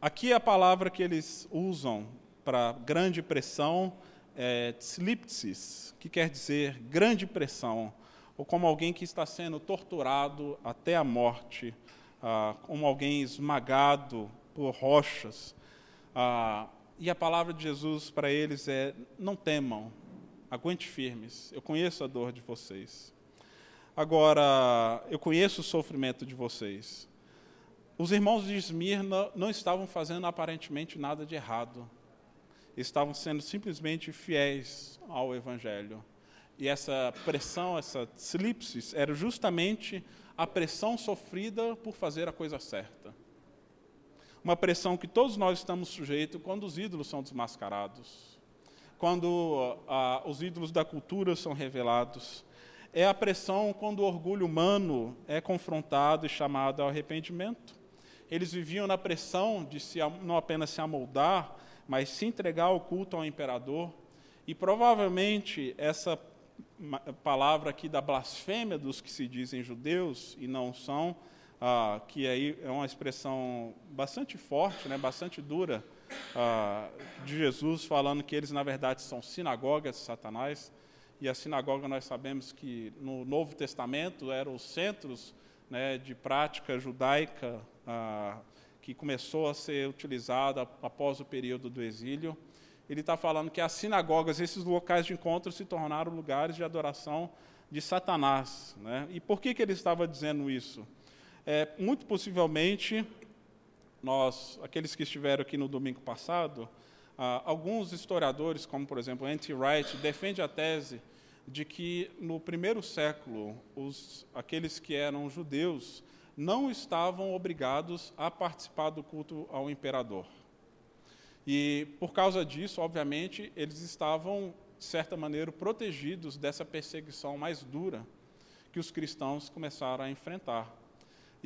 aqui 0.00 0.32
a 0.32 0.40
palavra 0.40 0.88
que 0.88 1.02
eles 1.02 1.46
usam 1.52 2.06
para 2.42 2.72
grande 2.72 3.22
pressão 3.22 3.92
é, 4.34 4.72
tslipsis, 4.72 5.94
que 6.00 6.08
quer 6.08 6.30
dizer 6.30 6.78
grande 6.84 7.26
pressão, 7.26 7.92
ou 8.36 8.44
como 8.44 8.66
alguém 8.66 8.92
que 8.92 9.04
está 9.04 9.26
sendo 9.26 9.60
torturado 9.60 10.58
até 10.64 10.96
a 10.96 11.04
morte, 11.04 11.74
ah, 12.22 12.56
como 12.62 12.86
alguém 12.86 13.20
esmagado 13.20 14.30
por 14.54 14.74
rochas. 14.74 15.54
Ah, 16.14 16.66
e 16.98 17.10
a 17.10 17.14
palavra 17.14 17.52
de 17.52 17.62
Jesus 17.62 18.10
para 18.10 18.30
eles 18.30 18.68
é: 18.68 18.94
não 19.18 19.36
temam, 19.36 19.92
aguente 20.50 20.86
firmes, 20.86 21.52
eu 21.52 21.62
conheço 21.62 22.04
a 22.04 22.06
dor 22.06 22.32
de 22.32 22.40
vocês. 22.40 23.12
Agora, 23.96 25.02
eu 25.08 25.18
conheço 25.18 25.60
o 25.60 25.64
sofrimento 25.64 26.26
de 26.26 26.34
vocês. 26.34 27.08
Os 27.98 28.12
irmãos 28.12 28.44
de 28.44 28.54
Esmirna 28.54 29.30
não 29.34 29.48
estavam 29.48 29.86
fazendo 29.86 30.26
aparentemente 30.26 30.98
nada 30.98 31.24
de 31.24 31.34
errado 31.34 31.88
estavam 32.76 33.14
sendo 33.14 33.40
simplesmente 33.42 34.12
fiéis 34.12 35.00
ao 35.08 35.34
Evangelho. 35.34 36.04
E 36.58 36.68
essa 36.68 37.12
pressão, 37.24 37.78
essa 37.78 38.08
slipsis, 38.16 38.94
era 38.94 39.14
justamente 39.14 40.04
a 40.36 40.46
pressão 40.46 40.96
sofrida 40.96 41.74
por 41.76 41.94
fazer 41.94 42.28
a 42.28 42.32
coisa 42.32 42.58
certa. 42.58 43.14
Uma 44.44 44.56
pressão 44.56 44.96
que 44.96 45.08
todos 45.08 45.36
nós 45.36 45.58
estamos 45.58 45.88
sujeitos 45.88 46.40
quando 46.42 46.64
os 46.64 46.78
ídolos 46.78 47.08
são 47.08 47.22
desmascarados, 47.22 48.35
quando 48.98 49.76
ah, 49.88 50.22
os 50.24 50.42
ídolos 50.42 50.72
da 50.72 50.84
cultura 50.84 51.36
são 51.36 51.52
revelados. 51.52 52.44
É 52.92 53.06
a 53.06 53.12
pressão 53.12 53.74
quando 53.78 54.00
o 54.00 54.04
orgulho 54.04 54.46
humano 54.46 55.16
é 55.28 55.40
confrontado 55.40 56.24
e 56.24 56.28
chamado 56.28 56.82
ao 56.82 56.88
arrependimento. 56.88 57.74
Eles 58.30 58.52
viviam 58.52 58.86
na 58.86 58.96
pressão 58.96 59.64
de 59.64 59.78
se, 59.78 59.98
não 60.22 60.36
apenas 60.36 60.70
se 60.70 60.80
amoldar, 60.80 61.54
mas 61.86 62.08
se 62.08 62.26
entregar 62.26 62.64
ao 62.64 62.80
culto 62.80 63.16
ao 63.16 63.24
imperador. 63.24 63.92
E 64.46 64.54
provavelmente 64.54 65.74
essa 65.76 66.18
palavra 67.22 67.70
aqui 67.70 67.88
da 67.88 68.00
blasfêmia 68.00 68.78
dos 68.78 69.00
que 69.00 69.10
se 69.10 69.26
dizem 69.26 69.62
judeus 69.62 70.36
e 70.40 70.46
não 70.46 70.72
são, 70.72 71.16
ah, 71.60 72.00
que 72.08 72.26
aí 72.26 72.58
é 72.62 72.70
uma 72.70 72.86
expressão 72.86 73.74
bastante 73.90 74.36
forte, 74.36 74.88
né, 74.88 74.96
bastante 74.98 75.40
dura, 75.40 75.84
ah, 76.34 76.88
de 77.24 77.36
Jesus 77.36 77.84
falando 77.84 78.22
que 78.22 78.34
eles 78.34 78.50
na 78.50 78.62
verdade 78.62 79.02
são 79.02 79.22
sinagogas 79.22 79.96
de 79.96 80.02
Satanás. 80.02 80.72
E 81.20 81.28
a 81.28 81.34
sinagoga 81.34 81.88
nós 81.88 82.04
sabemos 82.04 82.52
que 82.52 82.92
no 83.00 83.24
Novo 83.24 83.54
Testamento 83.54 84.30
eram 84.30 84.54
os 84.54 84.62
centros 84.62 85.34
né, 85.70 85.98
de 85.98 86.14
prática 86.14 86.78
judaica. 86.78 87.60
Ah, 87.86 88.38
que 88.86 88.94
começou 88.94 89.48
a 89.48 89.52
ser 89.52 89.88
utilizada 89.88 90.62
após 90.80 91.18
o 91.18 91.24
período 91.24 91.68
do 91.68 91.82
exílio. 91.82 92.36
Ele 92.88 93.00
está 93.00 93.16
falando 93.16 93.50
que 93.50 93.60
as 93.60 93.72
sinagogas, 93.72 94.38
esses 94.38 94.62
locais 94.62 95.04
de 95.04 95.12
encontro, 95.12 95.50
se 95.50 95.64
tornaram 95.64 96.14
lugares 96.14 96.54
de 96.54 96.62
adoração 96.62 97.28
de 97.68 97.80
Satanás. 97.80 98.76
Né? 98.80 99.08
E 99.10 99.18
por 99.18 99.40
que, 99.40 99.52
que 99.54 99.60
ele 99.60 99.72
estava 99.72 100.06
dizendo 100.06 100.48
isso? 100.48 100.86
É, 101.44 101.66
muito 101.76 102.06
possivelmente, 102.06 103.04
nós, 104.06 104.56
aqueles 104.62 104.94
que 104.94 105.02
estiveram 105.02 105.42
aqui 105.42 105.56
no 105.56 105.66
domingo 105.66 106.00
passado, 106.00 106.68
ah, 107.18 107.42
alguns 107.44 107.90
historiadores, 107.90 108.64
como 108.64 108.86
por 108.86 108.98
exemplo 108.98 109.26
N.T. 109.26 109.52
Wright, 109.52 109.96
defende 109.96 110.40
a 110.40 110.46
tese 110.46 111.02
de 111.44 111.64
que 111.64 112.08
no 112.20 112.38
primeiro 112.38 112.80
século, 112.84 113.60
os, 113.74 114.24
aqueles 114.32 114.78
que 114.78 114.94
eram 114.94 115.28
judeus 115.28 116.04
não 116.36 116.70
estavam 116.70 117.34
obrigados 117.34 118.14
a 118.16 118.30
participar 118.30 118.90
do 118.90 119.02
culto 119.02 119.48
ao 119.50 119.68
imperador. 119.68 120.24
E, 121.44 121.88
por 121.98 122.12
causa 122.12 122.44
disso, 122.44 122.80
obviamente, 122.80 123.52
eles 123.56 123.80
estavam, 123.80 124.54
de 124.78 124.84
certa 124.84 125.16
maneira, 125.16 125.50
protegidos 125.50 126.36
dessa 126.36 126.64
perseguição 126.64 127.36
mais 127.36 127.64
dura 127.64 128.06
que 128.72 128.78
os 128.78 128.92
cristãos 128.92 129.48
começaram 129.48 130.04
a 130.04 130.10
enfrentar. 130.10 130.72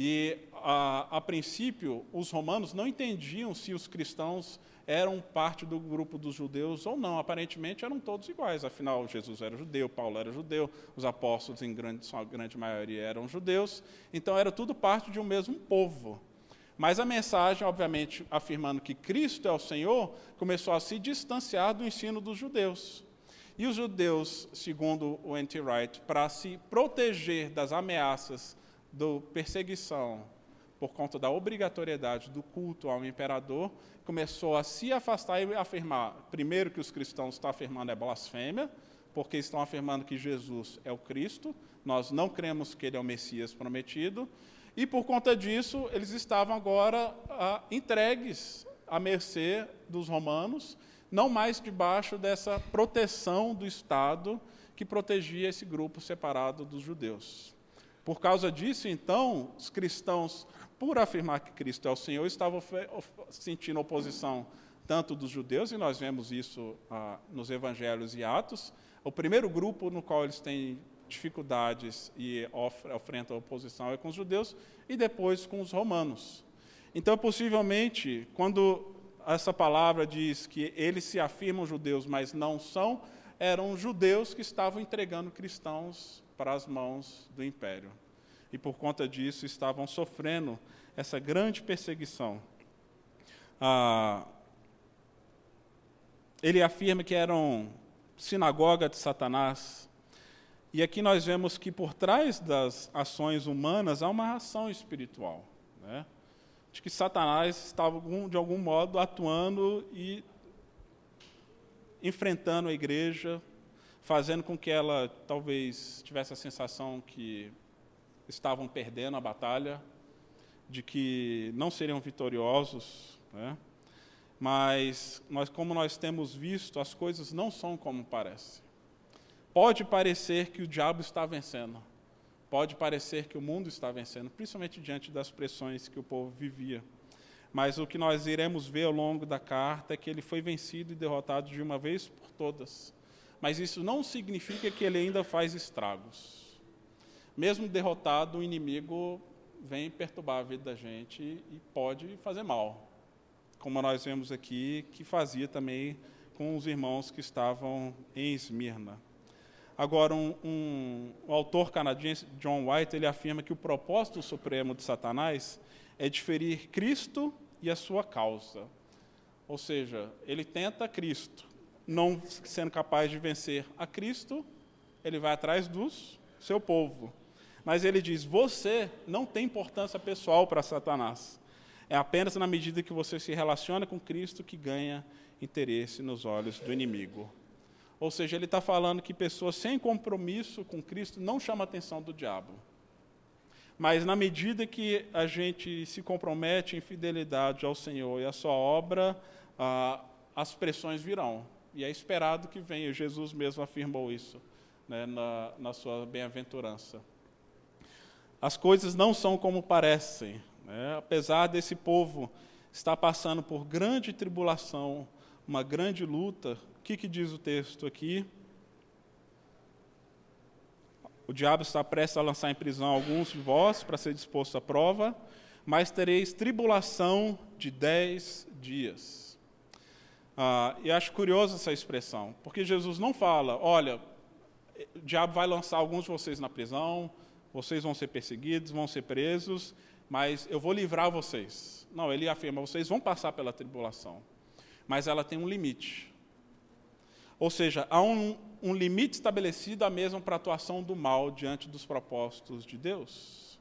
E, 0.03 0.38
a, 0.55 1.18
a 1.18 1.20
princípio, 1.20 2.07
os 2.11 2.30
romanos 2.30 2.72
não 2.72 2.86
entendiam 2.86 3.55
se 3.55 3.74
os 3.74 3.86
cristãos 3.86 4.59
eram 4.86 5.20
parte 5.20 5.66
do 5.66 5.78
grupo 5.78 6.16
dos 6.16 6.34
judeus 6.34 6.86
ou 6.86 6.96
não. 6.96 7.18
Aparentemente 7.18 7.84
eram 7.84 8.01
todos 8.01 8.26
iguais, 8.26 8.64
afinal, 8.64 9.07
Jesus 9.07 9.42
era 9.42 9.55
judeu, 9.55 9.90
Paulo 9.90 10.18
era 10.18 10.32
judeu, 10.32 10.70
os 10.96 11.05
apóstolos, 11.05 11.61
em 11.61 11.74
grande, 11.74 12.07
sua 12.07 12.24
grande 12.24 12.57
maioria, 12.57 13.03
eram 13.03 13.28
judeus, 13.28 13.82
então 14.11 14.38
era 14.38 14.51
tudo 14.51 14.74
parte 14.74 15.11
de 15.11 15.20
um 15.20 15.22
mesmo 15.22 15.57
povo. 15.57 16.18
Mas 16.78 16.98
a 16.98 17.05
mensagem, 17.05 17.68
obviamente, 17.68 18.26
afirmando 18.30 18.80
que 18.80 18.94
Cristo 18.94 19.46
é 19.46 19.53
o 19.53 19.59
Senhor, 19.59 20.14
começou 20.38 20.72
a 20.72 20.80
se 20.80 20.98
distanciar 20.98 21.74
do 21.74 21.84
ensino 21.84 22.22
dos 22.22 22.38
judeus. 22.38 23.05
E 23.59 23.66
os 23.66 23.76
judeus, 23.76 24.48
segundo 24.55 25.20
o 25.22 25.36
N.T. 25.36 25.61
Wright, 25.61 26.01
para 26.07 26.26
se 26.30 26.59
proteger 26.70 27.51
das 27.51 27.70
ameaças 27.70 28.57
da 28.93 29.20
perseguição 29.32 30.24
por 30.80 30.95
conta 30.95 31.18
da 31.18 31.30
obrigatoriedade 31.30 32.30
do 32.30 32.43
culto 32.43 32.88
ao 32.88 33.05
imperador, 33.05 33.70
começou 34.03 34.57
a 34.57 34.64
se 34.64 34.91
afastar 34.91 35.43
e 35.43 35.55
afirmar, 35.55 36.28
primeiro, 36.30 36.70
que 36.70 36.80
os 36.80 36.91
cristãos 36.91 37.34
estão 37.34 37.51
afirmando 37.51 37.93
é 37.93 37.95
blasfêmia, 37.95 38.70
porque 39.12 39.36
estão 39.36 39.61
afirmando 39.61 40.07
que 40.07 40.16
Jesus 40.16 40.80
é 40.82 40.91
o 40.91 40.97
Cristo, 40.97 41.55
nós 41.84 42.11
não 42.11 42.30
cremos 42.30 42.74
que 42.74 42.86
ele 42.86 42.97
é 42.97 43.01
o 43.01 43.05
Messias 43.05 43.53
prometido, 43.53 44.26
e 44.74 44.86
por 44.86 45.05
conta 45.05 45.36
disso, 45.36 45.86
eles 45.93 46.11
estavam 46.11 46.57
agora 46.57 47.14
ah, 47.28 47.62
entregues 47.70 48.66
à 48.86 48.99
mercê 48.99 49.66
dos 49.86 50.09
romanos, 50.09 50.78
não 51.11 51.28
mais 51.28 51.61
debaixo 51.61 52.16
dessa 52.16 52.59
proteção 52.59 53.55
do 53.55 53.66
Estado 53.66 54.41
que 54.74 54.84
protegia 54.84 55.49
esse 55.49 55.66
grupo 55.66 56.01
separado 56.01 56.64
dos 56.64 56.82
judeus. 56.82 57.55
Por 58.05 58.20
causa 58.20 58.51
disso, 58.51 58.88
então, 58.88 59.53
os 59.57 59.68
cristãos, 59.68 60.46
por 60.78 60.98
afirmar 60.98 61.40
que 61.40 61.53
Cristo 61.53 61.86
é 61.86 61.90
o 61.90 61.96
Senhor, 61.96 62.26
estavam 62.26 62.62
sentindo 63.30 63.78
oposição 63.78 64.46
tanto 64.86 65.14
dos 65.14 65.30
judeus, 65.30 65.70
e 65.70 65.76
nós 65.76 66.01
vemos 66.01 66.32
isso 66.32 66.74
ah, 66.90 67.18
nos 67.30 67.51
evangelhos 67.51 68.16
e 68.16 68.24
atos. 68.24 68.72
O 69.05 69.12
primeiro 69.12 69.48
grupo 69.48 69.88
no 69.88 70.03
qual 70.03 70.24
eles 70.24 70.40
têm 70.40 70.80
dificuldades 71.09 72.11
e 72.16 72.48
enfrentam 72.94 73.36
oposição 73.36 73.92
é 73.92 73.96
com 73.96 74.09
os 74.09 74.14
judeus, 74.14 74.57
e 74.88 74.96
depois 74.96 75.46
com 75.46 75.61
os 75.61 75.70
romanos. 75.70 76.44
Então, 76.94 77.16
possivelmente, 77.16 78.26
quando 78.34 78.96
essa 79.26 79.53
palavra 79.53 80.07
diz 80.07 80.46
que 80.46 80.72
eles 80.76 81.05
se 81.05 81.20
afirmam 81.20 81.66
judeus, 81.66 82.07
mas 82.07 82.32
não 82.32 82.59
são, 82.59 83.03
eram 83.41 83.74
judeus 83.74 84.34
que 84.34 84.43
estavam 84.43 84.82
entregando 84.82 85.30
cristãos 85.30 86.22
para 86.36 86.53
as 86.53 86.66
mãos 86.66 87.26
do 87.34 87.43
império. 87.43 87.91
E 88.53 88.59
por 88.59 88.74
conta 88.74 89.09
disso 89.09 89.47
estavam 89.47 89.86
sofrendo 89.86 90.59
essa 90.95 91.18
grande 91.18 91.62
perseguição. 91.62 92.43
Ah, 93.59 94.26
ele 96.43 96.62
afirma 96.62 97.03
que 97.03 97.14
eram 97.14 97.70
sinagoga 98.14 98.91
de 98.91 98.99
Satanás. 98.99 99.88
E 100.70 100.82
aqui 100.82 101.01
nós 101.01 101.24
vemos 101.24 101.57
que 101.57 101.72
por 101.72 101.95
trás 101.95 102.41
das 102.41 102.91
ações 102.93 103.47
humanas 103.47 104.03
há 104.03 104.09
uma 104.11 104.34
ação 104.34 104.68
espiritual. 104.68 105.45
Né? 105.80 106.05
De 106.70 106.82
que 106.82 106.91
Satanás 106.91 107.66
estava, 107.66 108.01
de 108.28 108.36
algum 108.36 108.59
modo, 108.59 108.99
atuando 108.99 109.86
e 109.95 110.22
enfrentando 112.03 112.68
a 112.68 112.72
igreja, 112.72 113.40
fazendo 114.03 114.42
com 114.42 114.57
que 114.57 114.70
ela 114.70 115.09
talvez 115.26 116.03
tivesse 116.05 116.32
a 116.32 116.36
sensação 116.36 117.03
que 117.07 117.53
estavam 118.28 118.66
perdendo 118.66 119.16
a 119.16 119.20
batalha, 119.20 119.80
de 120.68 120.82
que 120.82 121.51
não 121.55 121.70
seriam 121.70 122.01
vitoriosos, 122.01 123.18
né? 123.32 123.57
mas 124.38 125.22
nós, 125.28 125.48
como 125.48 125.74
nós 125.74 125.96
temos 125.96 126.34
visto, 126.34 126.80
as 126.80 126.94
coisas 126.94 127.32
não 127.32 127.51
são 127.51 127.76
como 127.76 128.05
parece. 128.05 128.62
Pode 129.53 129.84
parecer 129.84 130.51
que 130.51 130.62
o 130.62 130.66
diabo 130.66 131.01
está 131.01 131.26
vencendo, 131.26 131.82
pode 132.48 132.76
parecer 132.76 133.26
que 133.26 133.36
o 133.36 133.40
mundo 133.42 133.68
está 133.68 133.90
vencendo, 133.90 134.30
principalmente 134.30 134.80
diante 134.80 135.11
das 135.11 135.30
pressões 135.30 135.88
que 135.88 135.98
o 135.98 136.03
povo 136.03 136.30
vivia. 136.30 136.82
Mas 137.53 137.78
o 137.78 137.86
que 137.86 137.98
nós 137.98 138.26
iremos 138.26 138.66
ver 138.66 138.84
ao 138.84 138.92
longo 138.92 139.26
da 139.26 139.38
carta 139.38 139.94
é 139.94 139.96
que 139.96 140.09
ele 140.09 140.22
foi 140.22 140.40
vencido 140.40 140.92
e 140.92 140.96
derrotado 140.96 141.51
de 141.51 141.61
uma 141.61 141.78
vez 141.78 142.09
por 142.09 142.30
todas 142.32 142.94
mas 143.40 143.59
isso 143.59 143.82
não 143.82 144.03
significa 144.03 144.70
que 144.70 144.84
ele 144.84 144.98
ainda 144.98 145.24
faz 145.24 145.55
estragos. 145.55 146.61
Mesmo 147.36 147.66
derrotado, 147.66 148.38
o 148.38 148.42
inimigo 148.42 149.20
vem 149.62 149.90
perturbar 149.90 150.40
a 150.40 150.42
vida 150.42 150.64
da 150.64 150.74
gente 150.74 151.22
e 151.22 151.61
pode 151.72 152.18
fazer 152.18 152.42
mal, 152.42 152.90
como 153.59 153.80
nós 153.80 154.05
vemos 154.05 154.30
aqui 154.30 154.84
que 154.92 155.05
fazia 155.05 155.48
também 155.48 155.96
com 156.34 156.57
os 156.57 156.66
irmãos 156.66 157.11
que 157.11 157.20
estavam 157.20 157.94
em 158.14 158.34
Esmirna. 158.34 159.01
Agora, 159.76 160.14
um, 160.14 160.34
um, 160.44 161.12
um 161.26 161.32
autor 161.32 161.70
canadense, 161.70 162.26
John 162.38 162.70
White, 162.70 162.96
ele 162.96 163.07
afirma 163.07 163.42
que 163.42 163.53
o 163.53 163.57
propósito 163.57 164.20
supremo 164.20 164.74
de 164.74 164.82
Satanás 164.82 165.59
é 165.98 166.11
diferir 166.11 166.68
Cristo 166.68 167.32
e 167.63 167.71
a 167.71 167.77
sua 167.77 168.03
causa. 168.03 168.65
Ou 169.47 169.59
seja, 169.59 170.11
ele 170.27 170.45
tenta 170.45 170.89
Cristo, 170.89 171.47
não 171.87 172.23
sendo 172.27 172.71
capaz 172.71 173.11
de 173.11 173.19
vencer 173.19 173.67
a 173.77 173.87
Cristo, 173.87 174.45
ele 175.05 175.19
vai 175.19 175.33
atrás 175.33 175.67
do 175.67 175.91
seu 176.39 176.61
povo. 176.61 177.13
Mas 177.65 177.85
ele 177.85 178.01
diz: 178.01 178.25
você 178.25 178.91
não 179.07 179.27
tem 179.27 179.45
importância 179.45 179.99
pessoal 179.99 180.47
para 180.47 180.63
Satanás. 180.63 181.41
É 181.89 181.97
apenas 181.97 182.37
na 182.37 182.47
medida 182.47 182.83
que 182.83 182.93
você 182.93 183.19
se 183.19 183.35
relaciona 183.35 183.85
com 183.85 183.99
Cristo 183.99 184.45
que 184.45 184.57
ganha 184.57 185.05
interesse 185.43 186.03
nos 186.03 186.25
olhos 186.25 186.61
do 186.61 186.73
inimigo. 186.73 187.33
Ou 187.99 188.11
seja, 188.11 188.37
ele 188.37 188.45
está 188.45 188.61
falando 188.61 189.03
que 189.03 189.13
pessoas 189.13 189.57
sem 189.57 189.79
compromisso 189.79 190.65
com 190.65 190.81
Cristo 190.81 191.21
não 191.21 191.41
chamam 191.41 191.63
a 191.63 191.65
atenção 191.65 192.01
do 192.01 192.13
diabo. 192.13 192.53
Mas 193.81 194.05
na 194.05 194.14
medida 194.14 194.66
que 194.66 195.07
a 195.11 195.26
gente 195.26 195.87
se 195.87 196.03
compromete 196.03 196.76
em 196.76 196.83
fidelidade 196.83 197.64
ao 197.64 197.74
Senhor 197.74 198.20
e 198.20 198.26
à 198.26 198.31
sua 198.31 198.53
obra, 198.53 199.18
ah, 199.59 200.05
as 200.37 200.55
pressões 200.55 201.01
virão 201.01 201.47
e 201.74 201.83
é 201.83 201.89
esperado 201.89 202.49
que 202.49 202.61
venha. 202.61 202.93
Jesus 202.93 203.33
mesmo 203.33 203.62
afirmou 203.62 204.12
isso 204.12 204.39
né, 204.87 205.07
na, 205.07 205.53
na 205.59 205.72
sua 205.72 206.05
bem-aventurança. 206.05 207.01
As 208.39 208.55
coisas 208.55 208.95
não 208.95 209.14
são 209.14 209.39
como 209.39 209.62
parecem. 209.62 210.43
Né? 210.66 210.97
Apesar 210.99 211.47
desse 211.47 211.74
povo 211.74 212.31
estar 212.70 212.99
passando 212.99 213.43
por 213.43 213.64
grande 213.64 214.12
tribulação, 214.12 215.09
uma 215.49 215.62
grande 215.62 216.05
luta, 216.05 216.59
o 216.78 216.83
que, 216.85 216.99
que 216.99 217.09
diz 217.09 217.33
o 217.33 217.39
texto 217.39 217.87
aqui? 217.87 218.26
O 221.31 221.33
diabo 221.33 221.62
está 221.62 221.85
prestes 221.85 222.16
a 222.16 222.22
lançar 222.22 222.51
em 222.51 222.57
prisão 222.57 222.89
alguns 222.89 223.28
de 223.28 223.39
vós 223.39 223.85
para 223.85 223.97
ser 223.97 224.12
disposto 224.12 224.59
à 224.59 224.61
prova, 224.61 225.16
mas 225.64 225.89
tereis 225.89 226.33
tribulação 226.33 227.39
de 227.57 227.70
dez 227.70 228.49
dias. 228.61 229.39
Ah, 230.37 230.74
e 230.83 230.91
acho 230.91 231.12
curiosa 231.12 231.55
essa 231.55 231.72
expressão, 231.72 232.35
porque 232.43 232.64
Jesus 232.64 232.99
não 232.99 233.14
fala, 233.14 233.57
olha, 233.62 234.01
o 234.97 234.99
diabo 235.05 235.33
vai 235.33 235.47
lançar 235.47 235.76
alguns 235.76 236.03
de 236.03 236.11
vocês 236.11 236.41
na 236.41 236.49
prisão, 236.49 237.09
vocês 237.55 237.85
vão 237.85 237.95
ser 237.95 238.09
perseguidos, 238.09 238.72
vão 238.72 238.89
ser 238.89 239.03
presos, 239.03 239.72
mas 240.09 240.49
eu 240.51 240.59
vou 240.59 240.72
livrar 240.72 241.12
vocês. 241.12 241.87
Não, 241.93 242.12
ele 242.12 242.28
afirma, 242.28 242.61
vocês 242.61 242.89
vão 242.89 242.99
passar 242.99 243.31
pela 243.31 243.53
tribulação, 243.53 244.20
mas 244.85 245.07
ela 245.07 245.22
tem 245.22 245.39
um 245.39 245.49
limite. 245.49 246.12
Ou 247.39 247.51
seja, 247.51 247.87
há 247.89 248.03
um, 248.03 248.37
um 248.63 248.75
limite 248.75 249.15
estabelecido 249.15 249.85
a 249.85 249.91
mesmo 249.91 250.21
para 250.21 250.37
a 250.37 250.39
atuação 250.39 250.83
do 250.83 250.95
mal 250.95 251.31
diante 251.31 251.69
dos 251.69 251.87
propósitos 251.87 252.65
de 252.65 252.77
Deus. 252.77 253.59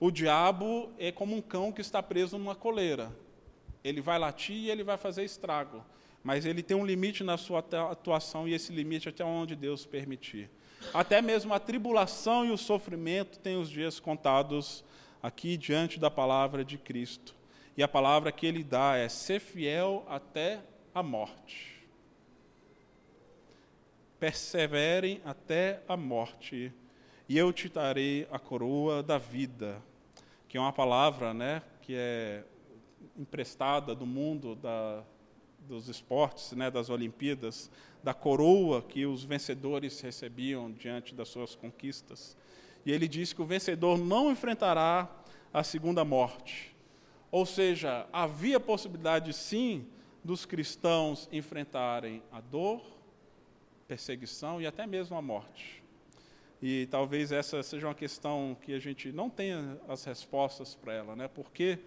O 0.00 0.10
diabo 0.10 0.90
é 0.98 1.10
como 1.10 1.36
um 1.36 1.42
cão 1.42 1.72
que 1.72 1.80
está 1.80 2.02
preso 2.02 2.38
numa 2.38 2.54
coleira. 2.54 3.10
Ele 3.82 4.00
vai 4.00 4.18
latir 4.18 4.56
e 4.56 4.70
ele 4.70 4.84
vai 4.84 4.96
fazer 4.96 5.24
estrago 5.24 5.84
mas 6.22 6.44
ele 6.44 6.62
tem 6.62 6.76
um 6.76 6.84
limite 6.84 7.22
na 7.24 7.36
sua 7.36 7.60
atuação 7.90 8.48
e 8.48 8.52
esse 8.52 8.72
limite 8.72 9.08
é 9.08 9.10
até 9.10 9.24
onde 9.24 9.54
Deus 9.56 9.86
permitir. 9.86 10.50
Até 10.92 11.22
mesmo 11.22 11.54
a 11.54 11.58
tribulação 11.58 12.44
e 12.44 12.50
o 12.50 12.58
sofrimento 12.58 13.38
têm 13.38 13.56
os 13.56 13.70
dias 13.70 13.98
contados 13.98 14.84
aqui 15.22 15.56
diante 15.56 15.98
da 15.98 16.10
palavra 16.10 16.64
de 16.64 16.76
Cristo. 16.76 17.34
E 17.76 17.82
a 17.82 17.88
palavra 17.88 18.32
que 18.32 18.46
ele 18.46 18.62
dá 18.62 18.96
é 18.96 19.08
ser 19.08 19.40
fiel 19.40 20.04
até 20.08 20.60
a 20.94 21.02
morte. 21.02 21.77
Perseverem 24.18 25.20
até 25.24 25.82
a 25.88 25.96
morte, 25.96 26.72
e 27.28 27.36
eu 27.38 27.52
te 27.52 27.68
darei 27.68 28.26
a 28.30 28.38
coroa 28.38 29.02
da 29.02 29.18
vida, 29.18 29.82
que 30.48 30.56
é 30.56 30.60
uma 30.60 30.72
palavra, 30.72 31.32
né, 31.32 31.62
que 31.82 31.94
é 31.94 32.44
emprestada 33.16 33.94
do 33.94 34.06
mundo 34.06 34.54
da 34.54 35.04
dos 35.68 35.88
esportes, 35.88 36.52
né, 36.52 36.70
das 36.70 36.88
Olimpíadas, 36.88 37.70
da 38.02 38.14
coroa 38.14 38.80
que 38.80 39.04
os 39.04 39.22
vencedores 39.22 40.00
recebiam 40.00 40.72
diante 40.72 41.14
das 41.14 41.28
suas 41.28 41.54
conquistas. 41.54 42.36
E 42.86 42.90
ele 42.90 43.06
diz 43.06 43.34
que 43.34 43.42
o 43.42 43.46
vencedor 43.46 43.98
não 43.98 44.30
enfrentará 44.30 45.08
a 45.52 45.62
segunda 45.62 46.04
morte. 46.04 46.74
Ou 47.30 47.44
seja, 47.44 48.06
havia 48.10 48.58
possibilidade 48.58 49.32
sim 49.34 49.86
dos 50.24 50.46
cristãos 50.46 51.28
enfrentarem 51.30 52.22
a 52.32 52.40
dor, 52.40 52.82
perseguição 53.88 54.60
e 54.60 54.66
até 54.66 54.86
mesmo 54.86 55.16
a 55.16 55.22
morte. 55.22 55.82
E 56.60 56.86
talvez 56.90 57.32
essa 57.32 57.62
seja 57.62 57.86
uma 57.86 57.94
questão 57.94 58.56
que 58.60 58.74
a 58.74 58.78
gente 58.78 59.10
não 59.10 59.30
tenha 59.30 59.80
as 59.88 60.04
respostas 60.04 60.74
para 60.74 60.92
ela, 60.92 61.16
né? 61.16 61.26
Por 61.26 61.50
que 61.50 61.78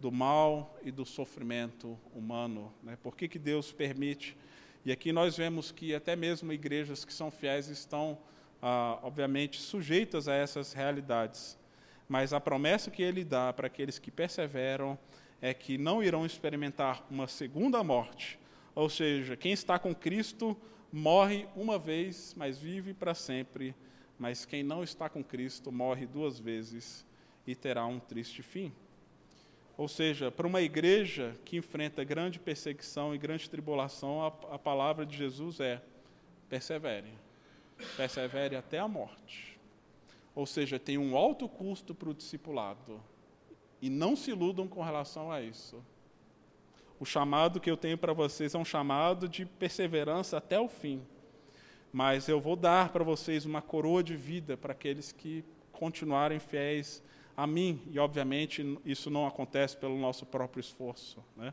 do 0.00 0.10
mal 0.10 0.76
e 0.82 0.90
do 0.90 1.06
sofrimento 1.06 1.96
humano, 2.12 2.74
né? 2.82 2.98
Por 3.00 3.16
que, 3.16 3.28
que 3.28 3.38
Deus 3.38 3.70
permite? 3.70 4.36
E 4.84 4.90
aqui 4.90 5.12
nós 5.12 5.36
vemos 5.36 5.70
que 5.70 5.94
até 5.94 6.16
mesmo 6.16 6.52
igrejas 6.52 7.04
que 7.04 7.12
são 7.12 7.30
fiéis 7.30 7.68
estão, 7.68 8.18
ah, 8.60 8.98
obviamente, 9.02 9.60
sujeitas 9.60 10.26
a 10.26 10.34
essas 10.34 10.72
realidades. 10.72 11.56
Mas 12.08 12.32
a 12.32 12.40
promessa 12.40 12.90
que 12.90 13.02
Ele 13.02 13.24
dá 13.24 13.52
para 13.52 13.68
aqueles 13.68 13.98
que 13.98 14.10
perseveram 14.10 14.98
é 15.40 15.54
que 15.54 15.78
não 15.78 16.02
irão 16.02 16.26
experimentar 16.26 17.06
uma 17.08 17.28
segunda 17.28 17.82
morte. 17.84 18.38
Ou 18.74 18.88
seja, 18.88 19.36
quem 19.36 19.52
está 19.52 19.78
com 19.78 19.94
Cristo 19.94 20.56
morre 20.94 21.48
uma 21.56 21.76
vez, 21.76 22.34
mas 22.36 22.56
vive 22.56 22.94
para 22.94 23.14
sempre. 23.14 23.74
Mas 24.16 24.44
quem 24.44 24.62
não 24.62 24.84
está 24.84 25.08
com 25.08 25.24
Cristo 25.24 25.72
morre 25.72 26.06
duas 26.06 26.38
vezes 26.38 27.04
e 27.44 27.54
terá 27.54 27.84
um 27.84 27.98
triste 27.98 28.42
fim. 28.42 28.72
Ou 29.76 29.88
seja, 29.88 30.30
para 30.30 30.46
uma 30.46 30.62
igreja 30.62 31.36
que 31.44 31.56
enfrenta 31.56 32.04
grande 32.04 32.38
perseguição 32.38 33.12
e 33.12 33.18
grande 33.18 33.50
tribulação, 33.50 34.22
a, 34.22 34.28
a 34.54 34.58
palavra 34.58 35.04
de 35.04 35.16
Jesus 35.16 35.58
é: 35.58 35.82
persevere. 36.48 37.12
Persevere 37.96 38.54
até 38.54 38.78
a 38.78 38.86
morte. 38.86 39.58
Ou 40.32 40.46
seja, 40.46 40.78
tem 40.78 40.96
um 40.96 41.16
alto 41.16 41.48
custo 41.48 41.92
para 41.92 42.08
o 42.08 42.14
discipulado 42.14 43.02
e 43.82 43.90
não 43.90 44.14
se 44.14 44.30
iludam 44.30 44.68
com 44.68 44.80
relação 44.80 45.32
a 45.32 45.42
isso. 45.42 45.84
O 46.98 47.04
chamado 47.04 47.60
que 47.60 47.70
eu 47.70 47.76
tenho 47.76 47.98
para 47.98 48.12
vocês 48.12 48.54
é 48.54 48.58
um 48.58 48.64
chamado 48.64 49.28
de 49.28 49.44
perseverança 49.44 50.36
até 50.36 50.58
o 50.58 50.68
fim. 50.68 51.02
Mas 51.92 52.28
eu 52.28 52.40
vou 52.40 52.56
dar 52.56 52.90
para 52.90 53.04
vocês 53.04 53.44
uma 53.44 53.62
coroa 53.62 54.02
de 54.02 54.16
vida 54.16 54.56
para 54.56 54.72
aqueles 54.72 55.12
que 55.12 55.44
continuarem 55.72 56.38
fiéis 56.38 57.02
a 57.36 57.46
mim. 57.46 57.80
E, 57.90 57.98
obviamente, 57.98 58.78
isso 58.84 59.10
não 59.10 59.26
acontece 59.26 59.76
pelo 59.76 59.98
nosso 59.98 60.24
próprio 60.24 60.60
esforço. 60.60 61.22
Né? 61.36 61.52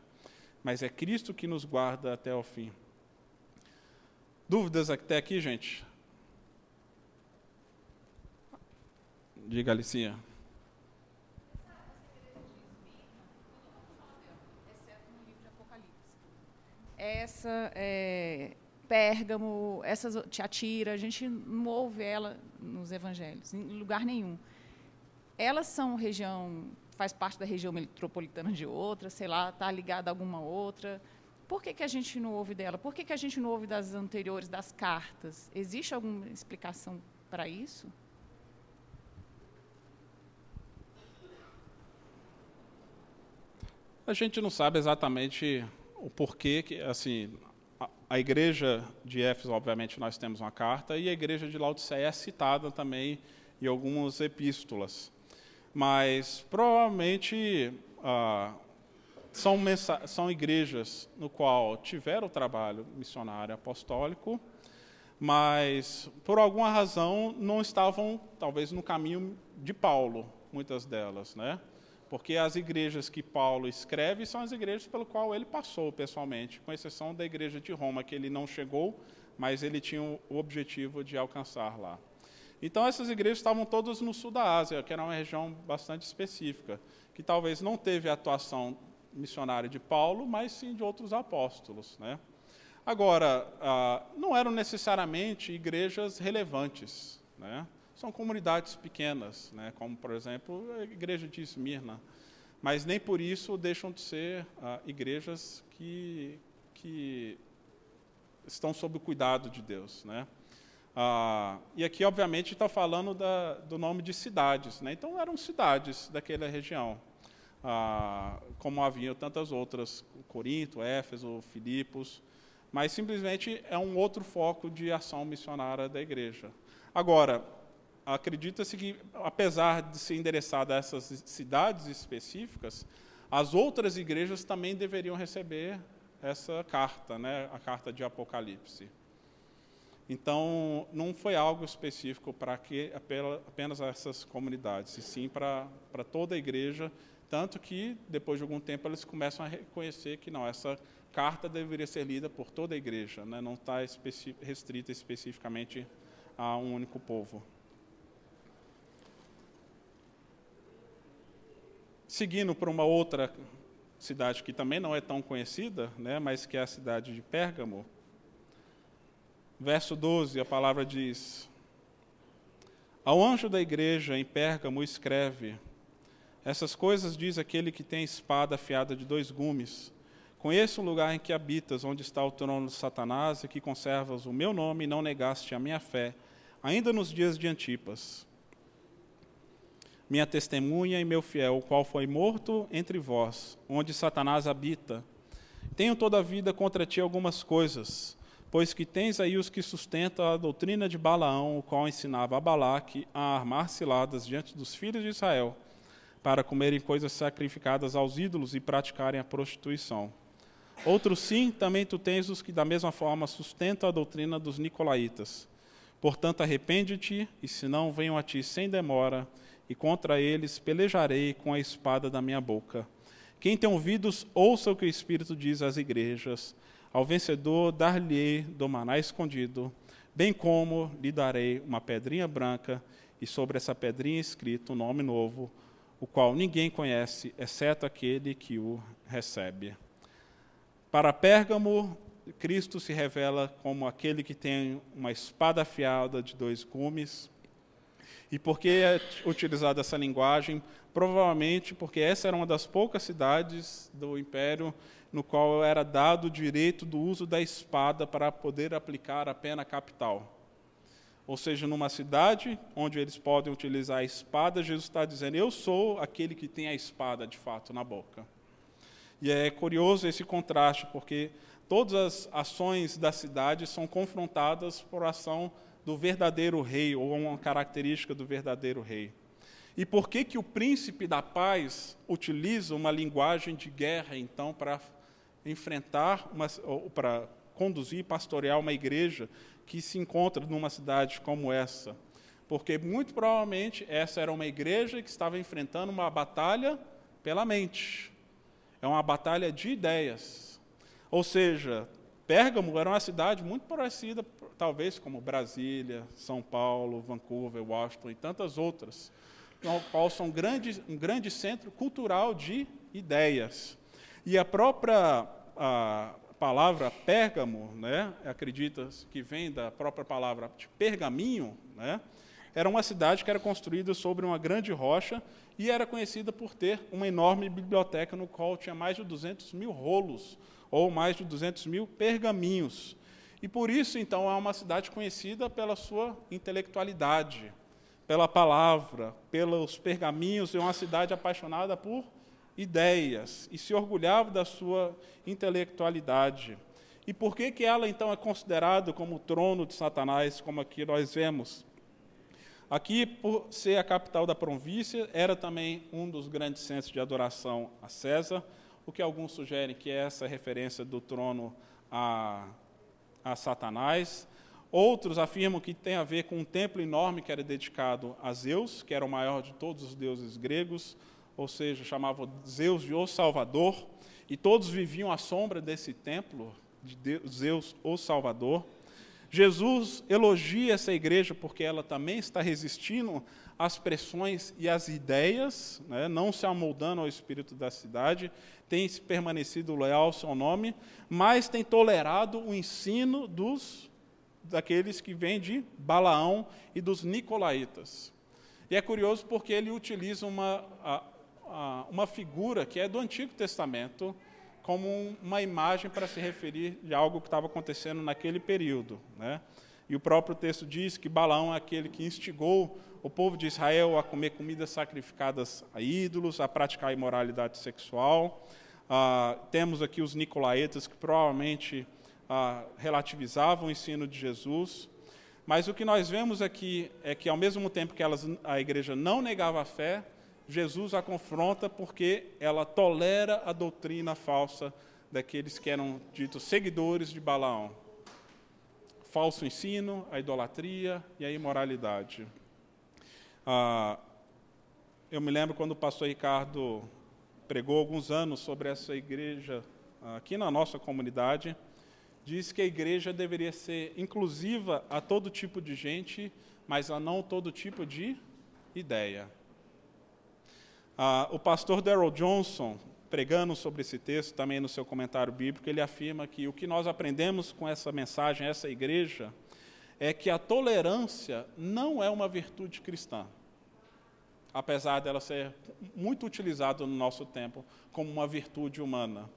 Mas 0.62 0.82
é 0.82 0.88
Cristo 0.88 1.34
que 1.34 1.46
nos 1.46 1.64
guarda 1.64 2.12
até 2.14 2.34
o 2.34 2.42
fim. 2.42 2.72
Dúvidas 4.48 4.90
até 4.90 5.16
aqui, 5.16 5.40
gente? 5.40 5.84
Diga, 9.46 9.72
Alicinha. 9.72 10.18
Essa 17.02 17.72
é, 17.74 18.52
Pérgamo, 18.88 19.80
essas 19.84 20.24
Tiatira, 20.30 20.92
a 20.92 20.96
gente 20.96 21.28
não 21.28 21.66
ouve 21.66 22.04
ela 22.04 22.38
nos 22.60 22.92
evangelhos, 22.92 23.52
em 23.52 23.78
lugar 23.78 24.04
nenhum. 24.04 24.38
Elas 25.36 25.66
são 25.66 25.96
região, 25.96 26.70
faz 26.96 27.12
parte 27.12 27.40
da 27.40 27.44
região 27.44 27.72
metropolitana 27.72 28.52
de 28.52 28.64
outra, 28.64 29.10
sei 29.10 29.26
lá, 29.26 29.48
está 29.48 29.68
ligada 29.70 30.10
a 30.10 30.12
alguma 30.12 30.40
outra. 30.40 31.02
Por 31.48 31.60
que, 31.60 31.74
que 31.74 31.82
a 31.82 31.88
gente 31.88 32.20
não 32.20 32.34
ouve 32.34 32.54
dela? 32.54 32.78
Por 32.78 32.94
que, 32.94 33.04
que 33.04 33.12
a 33.12 33.16
gente 33.16 33.40
não 33.40 33.50
ouve 33.50 33.66
das 33.66 33.94
anteriores, 33.94 34.48
das 34.48 34.70
cartas? 34.70 35.50
Existe 35.52 35.94
alguma 35.94 36.28
explicação 36.28 37.00
para 37.28 37.48
isso? 37.48 37.88
A 44.06 44.12
gente 44.12 44.40
não 44.40 44.50
sabe 44.50 44.78
exatamente 44.78 45.64
o 46.02 46.10
porquê 46.10 46.64
que, 46.64 46.80
assim, 46.80 47.32
a, 47.78 47.88
a, 48.10 48.18
igreja 48.18 48.84
de 49.04 49.22
Éfeso, 49.22 49.52
obviamente, 49.52 50.00
nós 50.00 50.18
temos 50.18 50.40
uma 50.40 50.50
carta, 50.50 50.98
e 50.98 51.08
a 51.08 51.12
igreja 51.12 51.48
de 51.48 51.56
Laodiceia 51.56 52.08
é 52.08 52.12
citada 52.12 52.72
também 52.72 53.20
em 53.60 53.68
algumas 53.68 54.20
epístolas. 54.20 55.12
Mas, 55.72 56.44
provavelmente, 56.50 57.72
ah, 58.02 58.52
são, 59.30 59.56
são 60.06 60.28
igrejas 60.28 61.08
no 61.16 61.30
qual 61.30 61.76
tiveram 61.76 62.26
o 62.26 62.30
trabalho 62.30 62.84
missionário 62.96 63.54
apostólico, 63.54 64.40
mas, 65.20 66.10
por 66.24 66.36
alguma 66.36 66.68
razão, 66.68 67.32
não 67.38 67.60
estavam, 67.60 68.20
talvez, 68.40 68.72
no 68.72 68.82
caminho 68.82 69.38
de 69.56 69.72
Paulo, 69.72 70.26
muitas 70.52 70.84
delas, 70.84 71.36
né? 71.36 71.60
Porque 72.12 72.36
as 72.36 72.56
igrejas 72.56 73.08
que 73.08 73.22
Paulo 73.22 73.66
escreve 73.66 74.26
são 74.26 74.42
as 74.42 74.52
igrejas 74.52 74.86
pelo 74.86 75.06
qual 75.06 75.34
ele 75.34 75.46
passou 75.46 75.90
pessoalmente, 75.90 76.60
com 76.60 76.70
exceção 76.70 77.14
da 77.14 77.24
igreja 77.24 77.58
de 77.58 77.72
Roma, 77.72 78.04
que 78.04 78.14
ele 78.14 78.28
não 78.28 78.46
chegou, 78.46 79.00
mas 79.38 79.62
ele 79.62 79.80
tinha 79.80 80.02
o 80.02 80.20
objetivo 80.28 81.02
de 81.02 81.16
alcançar 81.16 81.80
lá. 81.80 81.98
Então, 82.60 82.86
essas 82.86 83.08
igrejas 83.08 83.38
estavam 83.38 83.64
todas 83.64 84.02
no 84.02 84.12
sul 84.12 84.30
da 84.30 84.58
Ásia, 84.58 84.82
que 84.82 84.92
era 84.92 85.02
uma 85.02 85.14
região 85.14 85.52
bastante 85.66 86.02
específica, 86.02 86.78
que 87.14 87.22
talvez 87.22 87.62
não 87.62 87.78
teve 87.78 88.10
a 88.10 88.12
atuação 88.12 88.76
missionária 89.10 89.66
de 89.66 89.80
Paulo, 89.80 90.26
mas 90.26 90.52
sim 90.52 90.74
de 90.74 90.82
outros 90.82 91.14
apóstolos. 91.14 91.96
Né? 91.98 92.18
Agora, 92.84 93.50
ah, 93.58 94.02
não 94.18 94.36
eram 94.36 94.50
necessariamente 94.50 95.50
igrejas 95.50 96.18
relevantes. 96.18 97.18
Né? 97.38 97.66
São 98.02 98.10
comunidades 98.10 98.74
pequenas, 98.74 99.52
né, 99.52 99.72
como, 99.76 99.96
por 99.96 100.10
exemplo, 100.10 100.66
a 100.72 100.82
igreja 100.82 101.28
de 101.28 101.40
Esmirna. 101.40 102.00
Mas 102.60 102.84
nem 102.84 102.98
por 102.98 103.20
isso 103.20 103.56
deixam 103.56 103.92
de 103.92 104.00
ser 104.00 104.44
ah, 104.60 104.80
igrejas 104.84 105.62
que, 105.70 106.36
que 106.74 107.38
estão 108.44 108.74
sob 108.74 108.96
o 108.96 109.00
cuidado 109.00 109.48
de 109.48 109.62
Deus. 109.62 110.04
Né? 110.04 110.26
Ah, 110.96 111.58
e 111.76 111.84
aqui, 111.84 112.04
obviamente, 112.04 112.54
está 112.54 112.68
falando 112.68 113.14
da, 113.14 113.54
do 113.54 113.78
nome 113.78 114.02
de 114.02 114.12
cidades. 114.12 114.80
Né? 114.80 114.94
Então, 114.94 115.20
eram 115.20 115.36
cidades 115.36 116.08
daquela 116.08 116.48
região, 116.48 117.00
ah, 117.62 118.42
como 118.58 118.82
haviam 118.82 119.14
tantas 119.14 119.52
outras, 119.52 120.04
Corinto, 120.26 120.82
Éfeso, 120.82 121.40
Filipos, 121.52 122.20
mas 122.72 122.90
simplesmente 122.90 123.64
é 123.70 123.78
um 123.78 123.96
outro 123.96 124.24
foco 124.24 124.68
de 124.68 124.90
ação 124.90 125.24
missionária 125.24 125.88
da 125.88 126.00
igreja. 126.00 126.50
Agora, 126.92 127.61
acredita-se 128.04 128.76
que, 128.76 128.96
apesar 129.14 129.82
de 129.82 129.98
ser 129.98 130.16
endereçada 130.16 130.74
a 130.74 130.78
essas 130.78 131.04
cidades 131.24 131.86
específicas, 131.86 132.86
as 133.30 133.54
outras 133.54 133.96
igrejas 133.96 134.44
também 134.44 134.74
deveriam 134.74 135.16
receber 135.16 135.80
essa 136.20 136.64
carta, 136.64 137.18
né, 137.18 137.48
a 137.52 137.58
carta 137.58 137.92
de 137.92 138.04
Apocalipse. 138.04 138.88
Então, 140.08 140.86
não 140.92 141.14
foi 141.14 141.34
algo 141.34 141.64
específico 141.64 142.32
para 142.32 142.58
que 142.58 142.92
apenas 143.46 143.80
essas 143.80 144.24
comunidades, 144.24 144.98
e 144.98 145.02
sim 145.02 145.28
para, 145.28 145.66
para 145.90 146.04
toda 146.04 146.34
a 146.34 146.38
igreja, 146.38 146.92
tanto 147.30 147.58
que 147.58 147.96
depois 148.08 148.38
de 148.38 148.42
algum 148.42 148.60
tempo 148.60 148.86
eles 148.86 149.04
começam 149.04 149.46
a 149.46 149.48
reconhecer 149.48 150.18
que 150.18 150.30
não, 150.30 150.46
essa 150.46 150.78
carta 151.12 151.48
deveria 151.48 151.86
ser 151.86 152.04
lida 152.04 152.28
por 152.28 152.50
toda 152.50 152.74
a 152.74 152.76
igreja, 152.76 153.24
né, 153.24 153.40
não 153.40 153.54
está 153.54 153.78
restrita 154.42 154.92
especificamente 154.92 155.86
a 156.36 156.56
um 156.56 156.74
único 156.74 157.00
povo. 157.00 157.42
Seguindo 162.12 162.54
para 162.54 162.68
uma 162.68 162.84
outra 162.84 163.32
cidade 163.98 164.42
que 164.42 164.52
também 164.52 164.78
não 164.78 164.94
é 164.94 165.00
tão 165.00 165.22
conhecida, 165.22 165.90
né, 165.96 166.18
mas 166.18 166.44
que 166.44 166.58
é 166.58 166.60
a 166.60 166.66
cidade 166.66 167.14
de 167.14 167.22
Pérgamo. 167.22 167.86
Verso 169.58 169.96
12, 169.96 170.38
a 170.38 170.44
palavra 170.44 170.84
diz: 170.84 171.48
Ao 173.02 173.24
anjo 173.24 173.48
da 173.48 173.62
igreja 173.62 174.18
em 174.18 174.26
Pérgamo 174.26 174.82
escreve: 174.82 175.58
Essas 176.44 176.74
coisas 176.74 177.16
diz 177.16 177.38
aquele 177.38 177.72
que 177.72 177.82
tem 177.82 178.04
espada 178.04 178.56
afiada 178.56 178.94
de 178.94 179.06
dois 179.06 179.30
gumes. 179.30 179.90
Conheço 180.38 180.82
o 180.82 180.84
lugar 180.84 181.14
em 181.14 181.18
que 181.18 181.32
habitas, 181.32 181.82
onde 181.82 182.02
está 182.02 182.22
o 182.22 182.30
trono 182.30 182.66
de 182.66 182.74
Satanás, 182.74 183.42
e 183.42 183.48
que 183.48 183.58
conservas 183.58 184.26
o 184.26 184.34
meu 184.34 184.52
nome 184.52 184.84
e 184.84 184.86
não 184.86 185.00
negaste 185.00 185.54
a 185.54 185.58
minha 185.58 185.80
fé, 185.80 186.14
ainda 186.62 186.92
nos 186.92 187.10
dias 187.10 187.38
de 187.38 187.48
Antipas 187.48 188.30
minha 190.12 190.26
testemunha 190.26 191.00
e 191.00 191.06
meu 191.06 191.22
fiel, 191.22 191.56
o 191.56 191.62
qual 191.62 191.86
foi 191.86 192.06
morto 192.06 192.68
entre 192.70 192.98
vós, 192.98 193.56
onde 193.66 193.94
Satanás 193.94 194.46
habita. 194.46 195.02
Tenho 195.74 195.96
toda 195.96 196.18
a 196.18 196.22
vida 196.22 196.52
contra 196.52 196.84
ti 196.84 197.00
algumas 197.00 197.42
coisas, 197.42 198.14
pois 198.50 198.74
que 198.74 198.84
tens 198.84 199.20
aí 199.20 199.38
os 199.38 199.48
que 199.48 199.62
sustentam 199.62 200.26
a 200.26 200.36
doutrina 200.36 200.86
de 200.86 200.98
Balaão, 200.98 201.56
o 201.56 201.62
qual 201.62 201.88
ensinava 201.88 202.36
a 202.36 202.40
Balaque 202.40 203.08
a 203.14 203.38
armar 203.38 203.70
ciladas 203.70 204.26
diante 204.26 204.54
dos 204.54 204.74
filhos 204.74 205.02
de 205.02 205.08
Israel, 205.08 205.56
para 206.22 206.44
comerem 206.44 206.78
coisas 206.78 207.10
sacrificadas 207.10 207.96
aos 207.96 208.18
ídolos 208.18 208.54
e 208.54 208.60
praticarem 208.60 209.18
a 209.18 209.24
prostituição. 209.24 210.12
Outros 210.84 211.20
sim, 211.20 211.50
também 211.50 211.86
tu 211.86 211.98
tens 211.98 212.28
os 212.28 212.42
que 212.42 212.52
da 212.52 212.66
mesma 212.66 212.92
forma 212.92 213.26
sustentam 213.26 213.88
a 213.88 213.92
doutrina 213.92 214.38
dos 214.38 214.58
nicolaítas. 214.58 215.48
Portanto, 216.02 216.42
arrepende-te, 216.42 217.26
e 217.42 217.48
se 217.48 217.66
não 217.66 217.90
venham 217.90 218.18
a 218.18 218.22
ti 218.22 218.42
sem 218.42 218.68
demora, 218.68 219.26
e 219.68 219.74
contra 219.74 220.20
eles 220.20 220.58
pelejarei 220.58 221.34
com 221.34 221.52
a 221.52 221.58
espada 221.58 222.10
da 222.10 222.22
minha 222.22 222.40
boca. 222.40 222.86
Quem 223.40 223.56
tem 223.56 223.68
ouvidos, 223.68 224.26
ouça 224.34 224.70
o 224.70 224.76
que 224.76 224.84
o 224.84 224.88
Espírito 224.88 225.34
diz 225.34 225.62
às 225.62 225.76
igrejas. 225.76 226.54
Ao 226.92 227.04
vencedor 227.04 227.72
dar-lhe 227.72 228.42
do 228.42 228.68
maná 228.68 228.98
escondido, 228.98 229.72
bem 230.14 230.32
como 230.32 230.90
lhe 231.02 231.10
darei 231.10 231.60
uma 231.60 231.80
pedrinha 231.80 232.28
branca, 232.28 232.82
e 233.20 233.26
sobre 233.26 233.56
essa 233.56 233.74
pedrinha 233.74 234.20
escrito 234.20 234.72
um 234.72 234.76
nome 234.76 235.02
novo, 235.02 235.50
o 236.00 236.06
qual 236.06 236.34
ninguém 236.34 236.68
conhece, 236.68 237.32
exceto 237.38 237.86
aquele 237.86 238.34
que 238.34 238.58
o 238.58 238.82
recebe. 239.06 239.76
Para 240.90 241.12
Pérgamo, 241.12 241.96
Cristo 242.38 242.78
se 242.80 242.92
revela 242.92 243.48
como 243.62 243.86
aquele 243.86 244.22
que 244.22 244.34
tem 244.34 244.82
uma 244.94 245.12
espada 245.12 245.62
afiada 245.62 246.22
de 246.22 246.34
dois 246.34 246.64
gumes. 246.64 247.30
E 248.32 248.38
por 248.38 248.58
que 248.58 248.70
é 248.70 248.98
utilizada 249.26 249.82
essa 249.82 249.98
linguagem? 249.98 250.62
Provavelmente 250.94 251.74
porque 251.74 252.00
essa 252.00 252.28
era 252.28 252.36
uma 252.36 252.46
das 252.46 252.66
poucas 252.66 253.02
cidades 253.02 253.90
do 253.92 254.16
império 254.16 254.72
no 255.12 255.22
qual 255.22 255.62
era 255.62 255.82
dado 255.82 256.28
o 256.28 256.30
direito 256.30 256.86
do 256.86 256.98
uso 256.98 257.26
da 257.26 257.42
espada 257.42 258.06
para 258.06 258.32
poder 258.32 258.72
aplicar 258.72 259.28
a 259.28 259.34
pena 259.34 259.66
capital. 259.66 260.38
Ou 261.26 261.36
seja, 261.36 261.66
numa 261.66 261.90
cidade 261.90 262.58
onde 262.74 262.98
eles 262.98 263.18
podem 263.18 263.52
utilizar 263.52 263.98
a 263.98 264.04
espada, 264.04 264.62
Jesus 264.62 264.84
está 264.84 265.04
dizendo: 265.04 265.36
Eu 265.36 265.50
sou 265.50 266.00
aquele 266.00 266.34
que 266.34 266.48
tem 266.48 266.68
a 266.68 266.74
espada 266.74 267.26
de 267.26 267.36
fato 267.36 267.74
na 267.74 267.84
boca. 267.84 268.26
E 269.20 269.30
é 269.30 269.50
curioso 269.50 270.08
esse 270.08 270.24
contraste, 270.24 270.86
porque 270.86 271.30
todas 271.68 271.92
as 271.94 272.28
ações 272.32 272.96
da 272.96 273.12
cidade 273.12 273.66
são 273.66 273.86
confrontadas 273.86 274.80
por 274.80 275.04
ação 275.04 275.52
do 275.84 275.96
verdadeiro 275.96 276.60
rei, 276.60 276.94
ou 276.94 277.12
uma 277.14 277.38
característica 277.38 278.14
do 278.14 278.24
verdadeiro 278.24 278.80
rei. 278.80 279.12
E 279.76 279.86
por 279.86 280.08
que, 280.08 280.24
que 280.24 280.38
o 280.38 280.42
príncipe 280.42 281.06
da 281.06 281.22
paz 281.22 281.96
utiliza 282.06 282.74
uma 282.74 282.90
linguagem 282.90 283.54
de 283.54 283.70
guerra, 283.70 284.16
então, 284.16 284.52
para 284.52 284.80
enfrentar, 285.44 286.28
uma, 286.32 286.46
para 286.94 287.28
conduzir 287.54 288.00
e 288.00 288.04
pastorear 288.04 288.58
uma 288.58 288.72
igreja 288.72 289.28
que 289.66 289.80
se 289.80 289.98
encontra 289.98 290.44
numa 290.44 290.68
cidade 290.68 291.20
como 291.20 291.52
essa? 291.52 291.96
Porque, 292.46 292.76
muito 292.76 293.14
provavelmente, 293.14 293.86
essa 293.88 294.20
era 294.20 294.30
uma 294.30 294.46
igreja 294.46 295.02
que 295.02 295.08
estava 295.08 295.38
enfrentando 295.38 295.90
uma 295.90 296.10
batalha 296.10 296.78
pela 297.22 297.44
mente 297.44 298.12
é 298.82 298.86
uma 298.86 299.02
batalha 299.02 299.52
de 299.52 299.70
ideias. 299.70 300.60
Ou 301.08 301.22
seja, 301.22 301.88
Pérgamo 302.32 302.78
era 302.78 302.88
uma 302.88 302.98
cidade 302.98 303.44
muito 303.44 303.66
parecida, 303.66 304.24
talvez, 304.56 304.98
como 304.98 305.20
Brasília, 305.20 306.08
São 306.14 306.40
Paulo, 306.40 307.02
Vancouver, 307.02 307.62
Washington 307.62 308.08
e 308.08 308.14
tantas 308.14 308.56
outras, 308.56 309.12
no 309.62 309.78
qual 309.90 310.08
são 310.08 310.30
grande, 310.30 310.82
um 310.88 310.96
grande 310.96 311.30
centro 311.30 311.70
cultural 311.70 312.32
de 312.32 312.66
ideias. 312.94 313.76
E 314.24 314.38
a 314.38 314.46
própria 314.46 315.28
a 315.54 316.14
palavra 316.40 316.90
Pérgamo, 316.90 317.70
né, 317.74 318.14
acredita 318.24 318.88
que 319.10 319.20
vem 319.20 319.52
da 319.52 319.70
própria 319.70 320.02
palavra 320.02 320.50
pergaminho, 320.78 321.54
né, 321.76 322.00
era 322.54 322.66
uma 322.66 322.82
cidade 322.82 323.24
que 323.24 323.30
era 323.30 323.38
construída 323.38 323.92
sobre 323.92 324.24
uma 324.24 324.38
grande 324.38 324.72
rocha 324.72 325.22
e 325.58 325.70
era 325.70 325.84
conhecida 325.84 326.32
por 326.32 326.54
ter 326.54 326.80
uma 326.90 327.06
enorme 327.06 327.50
biblioteca 327.50 328.16
no 328.16 328.26
qual 328.26 328.56
tinha 328.56 328.74
mais 328.74 328.96
de 328.96 329.04
200 329.04 329.52
mil 329.52 329.70
rolos, 329.70 330.38
ou 330.72 330.90
mais 330.90 331.14
de 331.14 331.22
200 331.22 331.66
mil 331.66 331.86
pergaminhos. 331.86 332.96
E 333.42 333.46
por 333.46 333.68
isso, 333.68 333.98
então, 333.98 334.28
é 334.28 334.34
uma 334.34 334.54
cidade 334.54 334.90
conhecida 334.90 335.50
pela 335.50 335.76
sua 335.76 336.16
intelectualidade, 336.30 337.52
pela 338.06 338.26
palavra, 338.26 339.14
pelos 339.30 339.76
pergaminhos, 339.76 340.54
é 340.54 340.58
uma 340.58 340.72
cidade 340.72 341.12
apaixonada 341.12 341.76
por 341.76 342.04
ideias 342.56 343.48
e 343.52 343.58
se 343.58 343.74
orgulhava 343.74 344.30
da 344.30 344.44
sua 344.44 344.96
intelectualidade. 345.26 346.58
E 347.06 347.12
por 347.12 347.36
que, 347.36 347.50
que 347.52 347.64
ela, 347.64 347.88
então, 347.88 348.10
é 348.10 348.16
considerada 348.16 348.92
como 348.92 349.16
o 349.16 349.18
trono 349.18 349.66
de 349.66 349.74
Satanás, 349.74 350.40
como 350.40 350.60
aqui 350.60 350.86
nós 350.86 351.14
vemos? 351.14 351.66
Aqui, 352.70 353.04
por 353.04 353.48
ser 353.50 353.76
a 353.76 353.84
capital 353.84 354.24
da 354.24 354.34
província, 354.34 355.10
era 355.12 355.36
também 355.36 355.82
um 355.92 356.08
dos 356.08 356.28
grandes 356.28 356.62
centros 356.62 356.90
de 356.90 357.00
adoração 357.00 357.70
a 357.82 357.88
César, 357.88 358.42
o 358.86 358.92
que 358.92 359.02
alguns 359.02 359.32
sugerem 359.32 359.74
que 359.74 359.90
é 359.90 360.04
essa 360.04 360.26
referência 360.26 360.84
do 360.84 361.00
trono 361.00 361.54
a, 361.90 362.48
a 363.24 363.36
Satanás. 363.36 364.28
Outros 364.70 365.18
afirmam 365.18 365.60
que 365.60 365.74
tem 365.74 365.96
a 365.96 366.04
ver 366.04 366.24
com 366.24 366.38
um 366.38 366.44
templo 366.44 366.80
enorme 366.80 367.20
que 367.22 367.30
era 367.30 367.42
dedicado 367.42 368.16
a 368.22 368.32
Zeus, 368.32 368.82
que 368.82 368.94
era 368.94 369.04
o 369.04 369.08
maior 369.08 369.42
de 369.42 369.52
todos 369.52 369.82
os 369.82 369.94
deuses 369.94 370.36
gregos, 370.36 370.96
ou 371.36 371.46
seja, 371.46 371.84
chamava 371.84 372.28
Zeus 372.46 372.82
de 372.82 372.94
O 372.94 373.06
Salvador, 373.06 373.86
e 374.28 374.36
todos 374.36 374.70
viviam 374.70 375.12
à 375.12 375.18
sombra 375.18 375.60
desse 375.60 375.92
templo 375.92 376.54
de 376.82 376.96
Deus, 376.96 377.34
Zeus, 377.34 377.76
o 377.82 377.96
Salvador. 377.96 378.64
Jesus 379.30 380.04
elogia 380.08 380.74
essa 380.74 380.92
igreja 380.92 381.34
porque 381.34 381.64
ela 381.64 381.82
também 381.82 382.18
está 382.18 382.40
resistindo 382.40 383.22
às 383.58 383.78
pressões 383.78 384.54
e 384.58 384.68
às 384.68 384.88
ideias, 384.88 385.82
né, 385.88 386.08
não 386.08 386.32
se 386.32 386.44
amoldando 386.44 387.00
ao 387.00 387.08
espírito 387.08 387.54
da 387.54 387.70
cidade, 387.70 388.30
tem 388.72 388.88
permanecido 388.88 389.76
leal 389.76 390.04
ao 390.04 390.12
seu 390.14 390.34
nome, 390.34 390.74
mas 391.06 391.46
tem 391.46 391.62
tolerado 391.62 392.38
o 392.40 392.54
ensino 392.54 393.28
dos 393.28 393.90
daqueles 394.44 394.98
que 394.98 395.12
vêm 395.12 395.38
de 395.38 395.62
Balaão 395.76 396.46
e 396.74 396.80
dos 396.80 397.04
nicolaítas. 397.04 398.10
E 398.70 398.74
é 398.74 398.80
curioso 398.80 399.26
porque 399.26 399.52
ele 399.52 399.70
utiliza 399.70 400.26
uma, 400.26 400.64
uma 401.90 402.06
figura 402.06 402.64
que 402.64 402.80
é 402.80 402.88
do 402.88 402.98
Antigo 402.98 403.34
Testamento, 403.34 404.16
como 404.62 405.14
uma 405.22 405.42
imagem 405.42 405.90
para 405.90 406.06
se 406.06 406.18
referir 406.18 406.78
de 406.82 406.94
algo 406.94 407.20
que 407.20 407.26
estava 407.26 407.48
acontecendo 407.48 408.00
naquele 408.00 408.40
período. 408.40 408.98
Né? 409.18 409.38
E 409.86 409.94
o 409.94 410.00
próprio 410.00 410.34
texto 410.34 410.64
diz 410.64 410.96
que 410.96 411.10
Balaão 411.10 411.52
é 411.52 411.58
aquele 411.58 411.90
que 411.90 412.06
instigou 412.06 412.80
o 413.02 413.10
povo 413.10 413.36
de 413.36 413.46
Israel 413.46 413.98
a 413.98 414.02
comer 414.02 414.30
comidas 414.30 414.70
sacrificadas 414.70 415.62
a 415.74 415.80
ídolos, 415.82 416.40
a 416.40 416.48
praticar 416.48 416.90
imoralidade 416.90 417.58
sexual. 417.58 418.48
Ah, 418.88 419.36
temos 419.50 419.82
aqui 419.82 420.02
os 420.02 420.14
nicolaítas 420.14 420.86
que 420.86 420.94
provavelmente 420.94 421.86
ah, 422.28 422.64
relativizavam 422.76 423.68
o 423.68 423.70
ensino 423.70 424.06
de 424.06 424.18
Jesus. 424.18 424.88
Mas 425.46 425.68
o 425.68 425.74
que 425.74 425.84
nós 425.84 426.08
vemos 426.08 426.40
aqui 426.40 426.90
é 427.02 427.14
que, 427.14 427.28
ao 427.28 427.36
mesmo 427.36 427.68
tempo 427.68 427.94
que 427.94 428.02
elas, 428.02 428.26
a 428.44 428.60
igreja 428.60 428.94
não 428.94 429.20
negava 429.20 429.60
a 429.60 429.64
fé, 429.64 430.04
Jesus 430.48 430.94
a 430.94 431.02
confronta 431.02 431.68
porque 431.68 432.26
ela 432.38 432.64
tolera 432.64 433.42
a 433.44 433.52
doutrina 433.52 434.14
falsa 434.14 434.72
daqueles 435.10 435.58
que 435.58 435.70
eram 435.70 436.00
ditos 436.12 436.42
seguidores 436.42 437.10
de 437.10 437.20
Balaão. 437.20 437.70
Falso 439.10 439.44
ensino, 439.44 440.06
a 440.10 440.18
idolatria 440.18 441.04
e 441.18 441.24
a 441.24 441.30
imoralidade. 441.30 442.26
Ah, 443.46 443.98
eu 445.10 445.20
me 445.20 445.30
lembro 445.30 445.54
quando 445.54 445.72
o 445.72 445.76
pastor 445.76 446.08
Ricardo 446.08 446.82
pregou 447.52 447.76
alguns 447.76 448.10
anos 448.10 448.40
sobre 448.40 448.70
essa 448.70 448.96
igreja 448.96 449.62
aqui 450.16 450.38
na 450.38 450.50
nossa 450.50 450.78
comunidade, 450.78 451.54
disse 452.24 452.54
que 452.54 452.62
a 452.62 452.64
igreja 452.64 453.12
deveria 453.12 453.52
ser 453.52 453.92
inclusiva 453.94 454.82
a 454.88 455.02
todo 455.02 455.28
tipo 455.28 455.60
de 455.60 455.74
gente, 455.74 456.32
mas 456.66 456.90
a 456.90 456.98
não 456.98 457.22
todo 457.22 457.52
tipo 457.52 457.84
de 457.84 458.16
ideia. 458.74 459.30
Ah, 460.96 461.28
o 461.30 461.38
pastor 461.38 461.82
Darrell 461.82 462.10
Johnson, 462.10 462.78
pregando 463.10 463.54
sobre 463.54 463.82
esse 463.82 463.98
texto, 463.98 464.34
também 464.34 464.58
no 464.58 464.66
seu 464.66 464.86
comentário 464.86 465.30
bíblico, 465.30 465.68
ele 465.68 465.82
afirma 465.82 466.26
que 466.26 466.48
o 466.48 466.54
que 466.54 466.66
nós 466.66 466.86
aprendemos 466.86 467.52
com 467.52 467.68
essa 467.68 467.92
mensagem, 467.92 468.46
essa 468.46 468.70
igreja, 468.70 469.30
é 470.00 470.14
que 470.14 470.30
a 470.30 470.38
tolerância 470.38 471.46
não 471.58 472.02
é 472.02 472.08
uma 472.08 472.26
virtude 472.26 472.80
cristã, 472.80 473.26
apesar 474.52 475.00
dela 475.00 475.20
ser 475.20 475.54
muito 475.94 476.26
utilizada 476.26 476.86
no 476.86 476.94
nosso 476.94 477.24
tempo 477.24 477.64
como 477.90 478.10
uma 478.10 478.26
virtude 478.26 478.80
humana. 478.80 479.28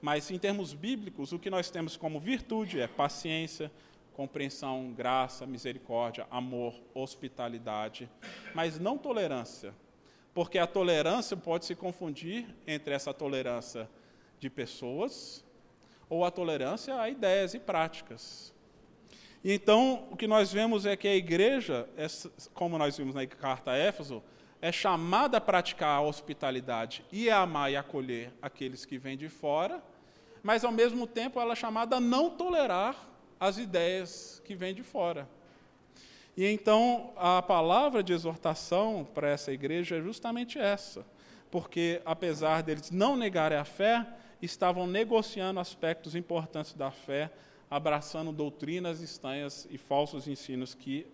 Mas, 0.00 0.30
em 0.30 0.38
termos 0.38 0.72
bíblicos, 0.72 1.32
o 1.32 1.38
que 1.38 1.50
nós 1.50 1.70
temos 1.70 1.96
como 1.96 2.20
virtude 2.20 2.80
é 2.80 2.86
paciência, 2.86 3.70
compreensão, 4.12 4.92
graça, 4.92 5.46
misericórdia, 5.46 6.26
amor, 6.30 6.74
hospitalidade, 6.94 8.08
mas 8.54 8.78
não 8.78 8.96
tolerância 8.96 9.74
porque 10.38 10.56
a 10.56 10.68
tolerância 10.68 11.36
pode 11.36 11.64
se 11.64 11.74
confundir 11.74 12.46
entre 12.64 12.94
essa 12.94 13.12
tolerância 13.12 13.90
de 14.38 14.48
pessoas 14.48 15.44
ou 16.08 16.24
a 16.24 16.30
tolerância 16.30 16.94
a 17.00 17.10
ideias 17.10 17.54
e 17.54 17.58
práticas. 17.58 18.54
Então, 19.44 20.06
o 20.12 20.16
que 20.16 20.28
nós 20.28 20.52
vemos 20.52 20.86
é 20.86 20.96
que 20.96 21.08
a 21.08 21.16
igreja, 21.16 21.88
como 22.54 22.78
nós 22.78 22.96
vimos 22.96 23.16
na 23.16 23.26
carta 23.26 23.72
a 23.72 23.76
Éfeso, 23.76 24.22
é 24.60 24.72
chamada 24.72 25.38
a 25.38 25.40
praticar 25.40 25.98
a 25.98 26.00
hospitalidade 26.00 27.04
e 27.12 27.30
a 27.30 27.40
amar 27.40 27.70
e 27.70 27.76
acolher 27.76 28.32
aqueles 28.42 28.84
que 28.84 28.98
vêm 28.98 29.16
de 29.16 29.28
fora, 29.28 29.82
mas 30.42 30.64
ao 30.64 30.72
mesmo 30.72 31.06
tempo 31.06 31.40
ela 31.40 31.52
é 31.52 31.56
chamada 31.56 31.96
a 31.96 32.00
não 32.00 32.30
tolerar 32.30 32.96
as 33.38 33.58
ideias 33.58 34.42
que 34.44 34.54
vêm 34.54 34.74
de 34.74 34.82
fora. 34.82 35.28
E 36.36 36.44
então 36.46 37.12
a 37.16 37.42
palavra 37.42 38.02
de 38.02 38.12
exortação 38.12 39.06
para 39.14 39.28
essa 39.28 39.52
igreja 39.52 39.96
é 39.96 40.00
justamente 40.00 40.58
essa, 40.58 41.04
porque 41.50 42.00
apesar 42.04 42.62
deles 42.62 42.90
não 42.90 43.16
negarem 43.16 43.58
a 43.58 43.64
fé, 43.64 44.06
estavam 44.40 44.86
negociando 44.86 45.58
aspectos 45.58 46.14
importantes 46.14 46.74
da 46.74 46.90
fé, 46.90 47.30
abraçando 47.70 48.32
doutrinas 48.32 49.00
estranhas 49.00 49.66
e 49.70 49.76
falsos 49.76 50.28
ensinos 50.28 50.74
que 50.74 51.06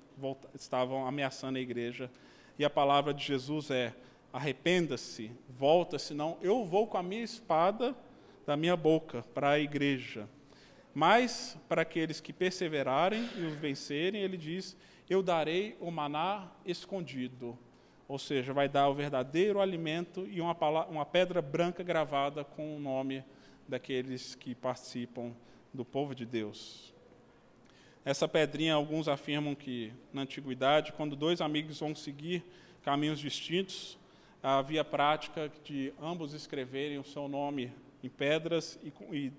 estavam 0.55 1.07
ameaçando 1.07 1.59
a 1.59 1.61
igreja. 1.61 2.11
E 2.59 2.65
a 2.65 2.71
palavra 2.71 3.13
de 3.13 3.25
Jesus 3.25 3.71
é: 3.71 3.95
arrependa-se, 4.33 5.31
volta, 5.49 5.99
senão 5.99 6.39
eu 6.41 6.65
vou 6.65 6.87
com 6.87 6.97
a 6.97 7.03
minha 7.03 7.23
espada 7.23 7.95
da 8.47 8.57
minha 8.57 8.77
boca 8.77 9.25
para 9.35 9.51
a 9.51 9.59
igreja. 9.59 10.29
Mas 10.95 11.59
para 11.69 11.83
aqueles 11.83 12.21
que 12.21 12.33
perseverarem 12.33 13.29
e 13.37 13.43
os 13.43 13.55
vencerem, 13.55 14.23
ele 14.23 14.37
diz: 14.37 14.77
Eu 15.11 15.23
darei 15.23 15.77
o 15.81 15.91
maná 15.91 16.53
escondido. 16.65 17.59
Ou 18.07 18.19
seja, 18.19 18.53
vai 18.53 18.69
dar 18.69 18.89
o 18.89 18.95
verdadeiro 18.95 19.61
alimento 19.61 20.27
e 20.31 20.41
uma, 20.41 20.55
uma 20.87 21.07
pedra 21.07 21.41
branca 21.41 21.83
gravada 21.83 22.45
com 22.45 22.77
o 22.77 22.79
nome 22.79 23.25
daqueles 23.67 24.35
que 24.35 24.55
participam 24.55 25.33
do 25.73 25.85
povo 25.85 26.15
de 26.15 26.27
Deus. 26.27 26.94
Essa 28.05 28.29
pedrinha, 28.29 28.75
alguns 28.75 29.09
afirmam 29.09 29.55
que 29.55 29.91
na 30.13 30.23
antiguidade, 30.23 30.93
quando 30.93 31.17
dois 31.17 31.41
amigos 31.41 31.81
vão 31.81 31.95
seguir 31.95 32.45
caminhos 32.83 33.19
distintos, 33.19 33.99
havia 34.43 34.85
prática 34.85 35.51
de 35.65 35.91
ambos 36.03 36.35
escreverem 36.35 36.99
o 36.99 37.05
seu 37.05 37.29
nome 37.29 37.73
em 38.03 38.11
pedras 38.11 38.79
e, 38.85 38.93
e 39.11 39.33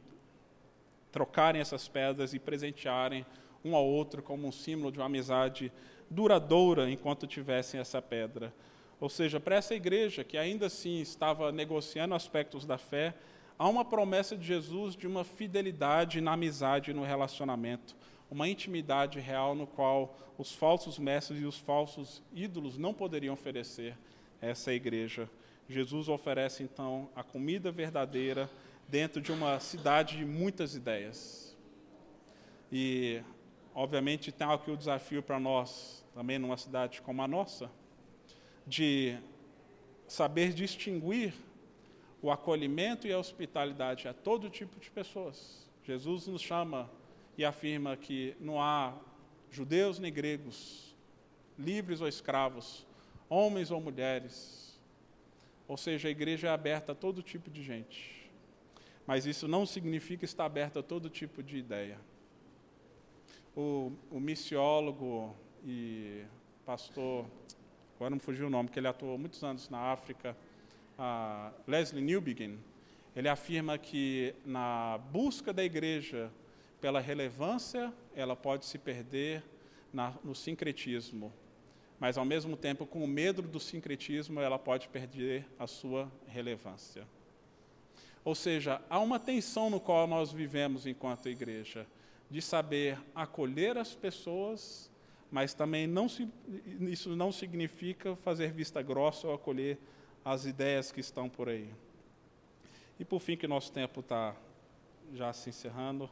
trocarem 1.12 1.62
essas 1.62 1.88
pedras 1.88 2.34
e 2.34 2.40
presentearem 2.40 3.24
um 3.64 3.76
ao 3.76 3.86
outro 3.86 4.24
como 4.24 4.48
um 4.48 4.52
símbolo 4.52 4.92
de 4.92 4.98
uma 4.98 5.06
amizade 5.06 5.72
duradoura 6.10 6.90
enquanto 6.90 7.28
tivessem 7.28 7.80
essa 7.80 8.02
pedra. 8.02 8.52
Ou 9.00 9.10
seja, 9.10 9.40
para 9.40 9.58
essa 9.58 9.76
igreja 9.76 10.24
que 10.24 10.38
ainda 10.38 10.66
assim 10.66 11.02
estava 11.02 11.52
negociando 11.52 12.16
aspectos 12.16 12.66
da 12.66 12.80
fé, 12.80 13.14
há 13.60 13.70
uma 13.70 13.86
promessa 13.86 14.36
de 14.36 14.46
Jesus 14.46 14.96
de 14.96 15.06
uma 15.06 15.24
fidelidade 15.24 16.20
na 16.20 16.34
amizade 16.34 16.90
e 16.90 16.94
no 16.94 17.04
relacionamento, 17.04 17.96
uma 18.30 18.48
intimidade 18.48 19.20
real 19.20 19.56
no 19.56 19.68
qual 19.68 20.18
os 20.38 20.52
falsos 20.52 21.00
mestres 21.00 21.42
e 21.42 21.46
os 21.46 21.58
falsos 21.58 22.22
ídolos 22.34 22.78
não 22.78 22.94
poderiam 22.94 23.34
oferecer 23.34 23.98
essa 24.42 24.74
igreja. 24.74 25.30
Jesus 25.68 26.10
oferece 26.10 26.64
então 26.64 27.10
a 27.16 27.24
comida 27.24 27.72
verdadeira 27.72 28.50
dentro 28.88 29.22
de 29.22 29.32
uma 29.32 29.60
cidade 29.60 30.18
de 30.18 30.26
muitas 30.26 30.76
ideias. 30.76 31.56
E, 32.72 33.22
obviamente, 33.74 34.32
tem 34.32 34.48
aqui 34.48 34.70
o 34.70 34.78
desafio 34.78 35.24
para 35.24 35.40
nós, 35.40 36.04
também 36.14 36.38
numa 36.38 36.58
cidade 36.58 37.02
como 37.02 37.22
a 37.22 37.28
nossa, 37.28 37.70
de 38.68 39.18
saber 40.08 40.54
distinguir 40.54 41.34
o 42.22 42.32
acolhimento 42.32 43.08
e 43.08 43.14
a 43.14 43.18
hospitalidade 43.18 44.08
a 44.08 44.14
todo 44.14 44.50
tipo 44.50 44.80
de 44.80 44.90
pessoas. 44.90 45.68
Jesus 45.84 46.28
nos 46.28 46.42
chama 46.42 46.90
e 47.38 47.44
afirma 47.44 47.96
que 47.98 48.36
não 48.40 48.62
há 48.62 48.94
judeus 49.52 50.00
nem 50.00 50.12
gregos, 50.12 50.96
livres 51.58 52.02
ou 52.02 52.08
escravos, 52.08 52.86
homens 53.30 53.72
ou 53.72 53.80
mulheres, 53.82 54.80
ou 55.68 55.78
seja, 55.78 56.08
a 56.08 56.12
igreja 56.12 56.48
é 56.48 56.52
aberta 56.52 56.92
a 56.92 56.96
todo 56.96 57.24
tipo 57.24 57.50
de 57.50 57.64
gente. 57.64 58.30
Mas 59.08 59.26
isso 59.26 59.48
não 59.48 59.66
significa 59.66 60.26
estar 60.26 60.46
aberta 60.46 60.80
a 60.80 60.84
todo 60.84 61.10
tipo 61.10 61.42
de 61.42 61.58
ideia. 61.58 62.00
O, 63.56 63.92
o 64.12 64.20
missiólogo 64.20 65.36
e 65.64 66.24
pastor, 66.66 67.26
agora 67.96 68.10
não 68.10 68.20
fugiu 68.20 68.48
o 68.48 68.50
nome, 68.50 68.70
que 68.70 68.80
ele 68.80 68.88
atuou 68.88 69.18
muitos 69.18 69.44
anos 69.44 69.70
na 69.70 69.80
África, 69.80 70.36
Leslie 71.68 72.04
Newbegin, 72.04 72.60
ele 73.16 73.30
afirma 73.30 73.78
que 73.78 74.36
na 74.46 75.00
busca 75.12 75.54
da 75.54 75.64
igreja 75.64 76.32
pela 76.86 77.00
relevância, 77.00 77.92
ela 78.16 78.36
pode 78.36 78.64
se 78.64 78.78
perder 78.78 79.44
na, 79.92 80.14
no 80.24 80.36
sincretismo, 80.36 81.34
mas 82.00 82.16
ao 82.16 82.24
mesmo 82.24 82.56
tempo, 82.56 82.86
com 82.86 83.04
o 83.04 83.08
medo 83.08 83.42
do 83.42 83.60
sincretismo, 83.60 84.40
ela 84.40 84.60
pode 84.60 84.88
perder 84.90 85.48
a 85.58 85.66
sua 85.66 86.12
relevância. 86.28 87.08
Ou 88.24 88.36
seja, 88.36 88.80
há 88.88 89.00
uma 89.00 89.18
tensão 89.18 89.68
no 89.68 89.80
qual 89.80 90.06
nós 90.06 90.32
vivemos 90.32 90.86
enquanto 90.86 91.28
igreja, 91.28 91.88
de 92.30 92.40
saber 92.40 93.00
acolher 93.16 93.80
as 93.80 93.96
pessoas, 93.96 94.92
mas 95.32 95.56
também 95.56 95.88
não 95.88 96.08
se, 96.08 96.30
isso 96.82 97.16
não 97.16 97.32
significa 97.32 98.16
fazer 98.18 98.52
vista 98.52 98.80
grossa 98.84 99.28
ou 99.28 99.34
acolher 99.34 99.80
as 100.24 100.46
ideias 100.46 100.92
que 100.92 101.00
estão 101.00 101.28
por 101.28 101.50
aí. 101.50 101.74
E 103.00 103.04
por 103.04 103.20
fim, 103.20 103.36
que 103.36 103.48
nosso 103.48 103.72
tempo 103.72 104.02
está 104.02 104.36
já 105.16 105.34
se 105.34 105.50
encerrando, 105.50 106.08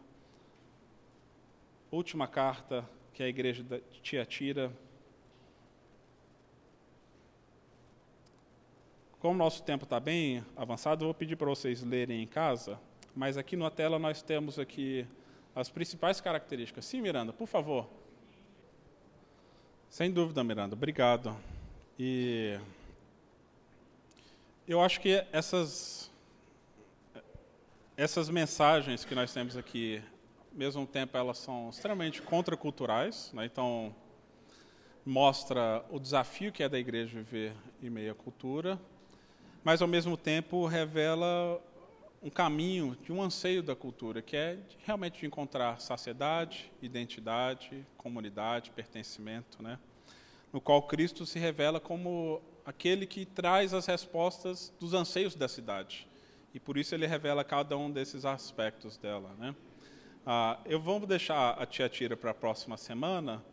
última 1.95 2.27
carta 2.27 2.87
que 3.13 3.21
a 3.21 3.27
igreja 3.27 3.63
de 3.63 3.81
Tiatira 4.01 4.71
Como 9.23 9.37
nosso 9.37 9.63
tempo 9.63 9.85
está 9.85 10.01
bem 10.01 10.43
avançado, 10.53 11.05
eu 11.05 11.07
vou 11.07 11.13
pedir 11.13 11.37
para 11.37 11.47
vocês 11.47 11.81
lerem 11.81 12.21
em 12.21 12.27
casa, 12.27 12.77
mas 13.15 13.37
aqui 13.37 13.55
na 13.55 13.71
tela 13.71 13.97
nós 13.97 14.21
temos 14.21 14.59
aqui 14.59 15.07
as 15.55 15.69
principais 15.69 16.19
características. 16.19 16.83
Sim, 16.83 16.99
Miranda, 16.99 17.31
por 17.31 17.47
favor. 17.47 17.87
Sem 19.89 20.11
dúvida, 20.11 20.43
Miranda, 20.43 20.75
obrigado. 20.75 21.33
E 21.97 22.59
eu 24.67 24.81
acho 24.81 24.99
que 24.99 25.25
essas 25.31 26.11
essas 27.95 28.29
mensagens 28.29 29.05
que 29.05 29.15
nós 29.15 29.31
temos 29.31 29.55
aqui, 29.55 30.03
mesmo 30.53 30.85
tempo 30.85 31.17
elas 31.17 31.37
são 31.39 31.69
extremamente 31.69 32.21
contraculturais, 32.21 33.31
né? 33.33 33.45
então 33.45 33.93
mostra 35.05 35.83
o 35.89 35.99
desafio 35.99 36.51
que 36.51 36.63
é 36.63 36.69
da 36.69 36.79
igreja 36.79 37.17
viver 37.17 37.53
em 37.81 37.89
meio 37.89 38.11
à 38.11 38.15
cultura, 38.15 38.79
mas 39.63 39.81
ao 39.81 39.87
mesmo 39.87 40.15
tempo 40.15 40.65
revela 40.65 41.61
um 42.21 42.29
caminho 42.29 42.97
de 43.03 43.11
um 43.11 43.21
anseio 43.21 43.61
da 43.61 43.75
cultura, 43.75 44.21
que 44.21 44.37
é 44.37 44.57
realmente 44.85 45.19
de 45.19 45.25
encontrar 45.25 45.81
saciedade, 45.81 46.71
identidade, 46.81 47.85
comunidade, 47.97 48.71
pertencimento, 48.71 49.61
né? 49.61 49.77
no 50.53 50.61
qual 50.61 50.83
Cristo 50.83 51.25
se 51.25 51.39
revela 51.39 51.79
como 51.79 52.41
aquele 52.65 53.05
que 53.05 53.25
traz 53.25 53.73
as 53.73 53.87
respostas 53.87 54.71
dos 54.79 54.93
anseios 54.93 55.35
da 55.35 55.47
cidade. 55.47 56.07
E 56.53 56.59
por 56.59 56.77
isso 56.77 56.93
ele 56.93 57.07
revela 57.07 57.43
cada 57.43 57.75
um 57.75 57.91
desses 57.91 58.23
aspectos 58.23 58.95
dela. 58.95 59.35
Né? 59.37 59.55
Ah, 60.25 60.57
eu 60.65 60.79
vou 60.79 61.05
deixar 61.05 61.51
a 61.61 61.65
tia 61.65 61.89
Tira 61.89 62.15
para 62.15 62.31
a 62.31 62.33
próxima 62.33 62.77
semana, 62.77 63.43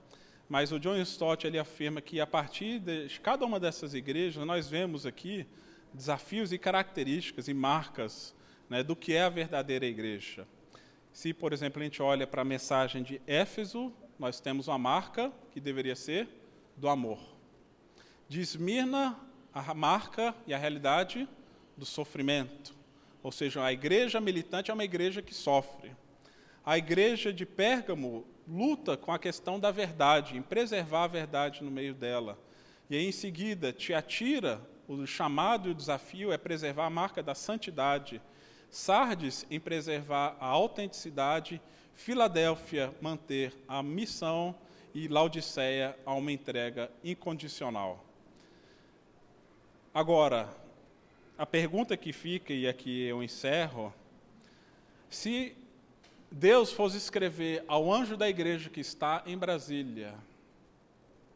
mas 0.48 0.70
o 0.70 0.78
John 0.78 0.96
Stott 0.98 1.44
ele 1.44 1.58
afirma 1.58 2.00
que 2.00 2.20
a 2.20 2.26
partir 2.26 2.78
de 2.78 3.08
cada 3.18 3.44
uma 3.44 3.58
dessas 3.58 3.92
igrejas, 3.92 4.46
nós 4.46 4.68
vemos 4.68 5.04
aqui 5.04 5.48
desafios 5.92 6.52
e 6.52 6.58
características 6.58 7.48
e 7.48 7.54
marcas 7.54 8.36
né, 8.68 8.84
do 8.84 8.94
que 8.94 9.14
é 9.14 9.22
a 9.22 9.28
verdadeira 9.28 9.84
igreja. 9.84 10.46
Se, 11.12 11.34
por 11.34 11.52
exemplo, 11.52 11.80
a 11.80 11.84
gente 11.84 12.00
olha 12.00 12.24
para 12.24 12.42
a 12.42 12.44
mensagem 12.44 13.02
de 13.02 13.20
Éfeso, 13.26 13.92
nós 14.16 14.38
temos 14.38 14.68
uma 14.68 14.78
marca 14.78 15.32
que 15.50 15.60
deveria 15.60 15.96
ser 15.96 16.28
do 16.76 16.88
amor. 16.88 17.18
De 18.28 18.40
Esmirna, 18.40 19.18
a 19.52 19.74
marca 19.74 20.32
e 20.46 20.54
a 20.54 20.58
realidade 20.58 21.28
do 21.76 21.84
sofrimento. 21.84 22.72
Ou 23.24 23.32
seja, 23.32 23.64
a 23.64 23.72
igreja 23.72 24.20
militante 24.20 24.70
é 24.70 24.74
uma 24.74 24.84
igreja 24.84 25.20
que 25.20 25.34
sofre. 25.34 25.98
A 26.70 26.78
igreja 26.78 27.32
de 27.32 27.44
Pérgamo 27.44 28.24
luta 28.46 28.96
com 28.96 29.10
a 29.10 29.18
questão 29.18 29.58
da 29.58 29.72
verdade, 29.72 30.36
em 30.36 30.40
preservar 30.40 31.02
a 31.02 31.08
verdade 31.08 31.64
no 31.64 31.70
meio 31.70 31.92
dela. 31.92 32.38
E 32.88 32.94
aí, 32.94 33.08
em 33.08 33.10
seguida, 33.10 33.72
Tiatira 33.72 34.60
o 34.86 35.04
chamado 35.04 35.68
e 35.68 35.72
o 35.72 35.74
desafio 35.74 36.30
é 36.30 36.38
preservar 36.38 36.86
a 36.86 36.88
marca 36.90 37.24
da 37.24 37.34
santidade. 37.34 38.22
Sardes, 38.70 39.44
em 39.50 39.58
preservar 39.58 40.36
a 40.38 40.46
autenticidade. 40.46 41.60
Filadélfia, 41.92 42.94
manter 43.00 43.52
a 43.66 43.82
missão. 43.82 44.54
E 44.94 45.08
Laodiceia, 45.08 45.98
a 46.06 46.14
uma 46.14 46.30
entrega 46.30 46.88
incondicional. 47.02 48.04
Agora, 49.92 50.48
a 51.36 51.44
pergunta 51.44 51.96
que 51.96 52.12
fica, 52.12 52.52
e 52.52 52.68
aqui 52.68 53.06
eu 53.06 53.24
encerro: 53.24 53.92
se 55.08 55.56
Deus 56.30 56.70
fosse 56.70 56.96
escrever 56.96 57.64
ao 57.66 57.92
anjo 57.92 58.16
da 58.16 58.28
igreja 58.28 58.70
que 58.70 58.80
está 58.80 59.22
em 59.26 59.36
Brasília, 59.36 60.14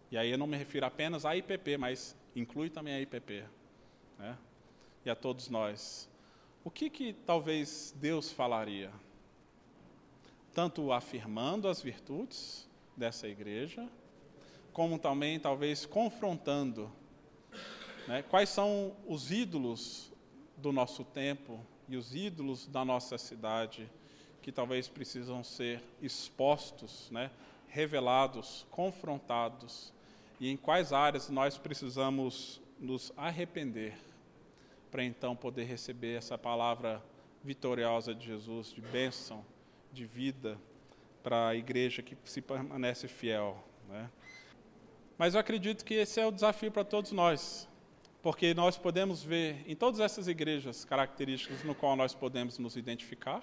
e 0.08 0.16
aí 0.16 0.30
eu 0.30 0.38
não 0.38 0.46
me 0.46 0.56
refiro 0.56 0.86
apenas 0.86 1.26
à 1.26 1.36
IPP, 1.36 1.76
mas 1.76 2.16
inclui 2.36 2.70
também 2.70 2.94
a 2.94 3.00
IPP, 3.00 3.44
né? 4.16 4.38
e 5.04 5.10
a 5.10 5.16
todos 5.16 5.48
nós. 5.48 6.08
O 6.62 6.70
que, 6.70 6.88
que 6.88 7.12
talvez 7.12 7.92
Deus 7.96 8.30
falaria? 8.30 8.92
Tanto 10.54 10.92
afirmando 10.92 11.66
as 11.66 11.82
virtudes 11.82 12.68
dessa 12.96 13.26
igreja, 13.26 13.88
como 14.72 14.96
também 14.96 15.40
talvez 15.40 15.84
confrontando 15.84 16.90
né, 18.06 18.22
quais 18.22 18.48
são 18.48 18.96
os 19.06 19.32
ídolos 19.32 20.12
do 20.56 20.70
nosso 20.70 21.02
tempo 21.04 21.58
e 21.88 21.96
os 21.96 22.14
ídolos 22.14 22.68
da 22.68 22.84
nossa 22.84 23.18
cidade 23.18 23.90
que 24.44 24.52
talvez 24.52 24.88
precisam 24.88 25.42
ser 25.42 25.82
expostos, 26.02 27.10
né, 27.10 27.30
revelados, 27.66 28.66
confrontados, 28.70 29.90
e 30.38 30.50
em 30.50 30.56
quais 30.56 30.92
áreas 30.92 31.30
nós 31.30 31.56
precisamos 31.56 32.60
nos 32.78 33.10
arrepender 33.16 33.96
para 34.90 35.02
então 35.02 35.34
poder 35.34 35.64
receber 35.64 36.18
essa 36.18 36.36
palavra 36.36 37.02
vitoriosa 37.42 38.14
de 38.14 38.26
Jesus, 38.26 38.70
de 38.70 38.82
bênção, 38.82 39.42
de 39.90 40.04
vida 40.04 40.58
para 41.22 41.48
a 41.48 41.56
igreja 41.56 42.02
que 42.02 42.14
se 42.22 42.42
permanece 42.42 43.08
fiel. 43.08 43.64
Né? 43.88 44.10
Mas 45.16 45.32
eu 45.32 45.40
acredito 45.40 45.86
que 45.86 45.94
esse 45.94 46.20
é 46.20 46.26
o 46.26 46.30
desafio 46.30 46.70
para 46.70 46.84
todos 46.84 47.12
nós, 47.12 47.66
porque 48.22 48.52
nós 48.52 48.76
podemos 48.76 49.22
ver 49.22 49.64
em 49.66 49.74
todas 49.74 50.00
essas 50.00 50.28
igrejas 50.28 50.84
características 50.84 51.64
no 51.64 51.74
qual 51.74 51.96
nós 51.96 52.14
podemos 52.14 52.58
nos 52.58 52.76
identificar, 52.76 53.42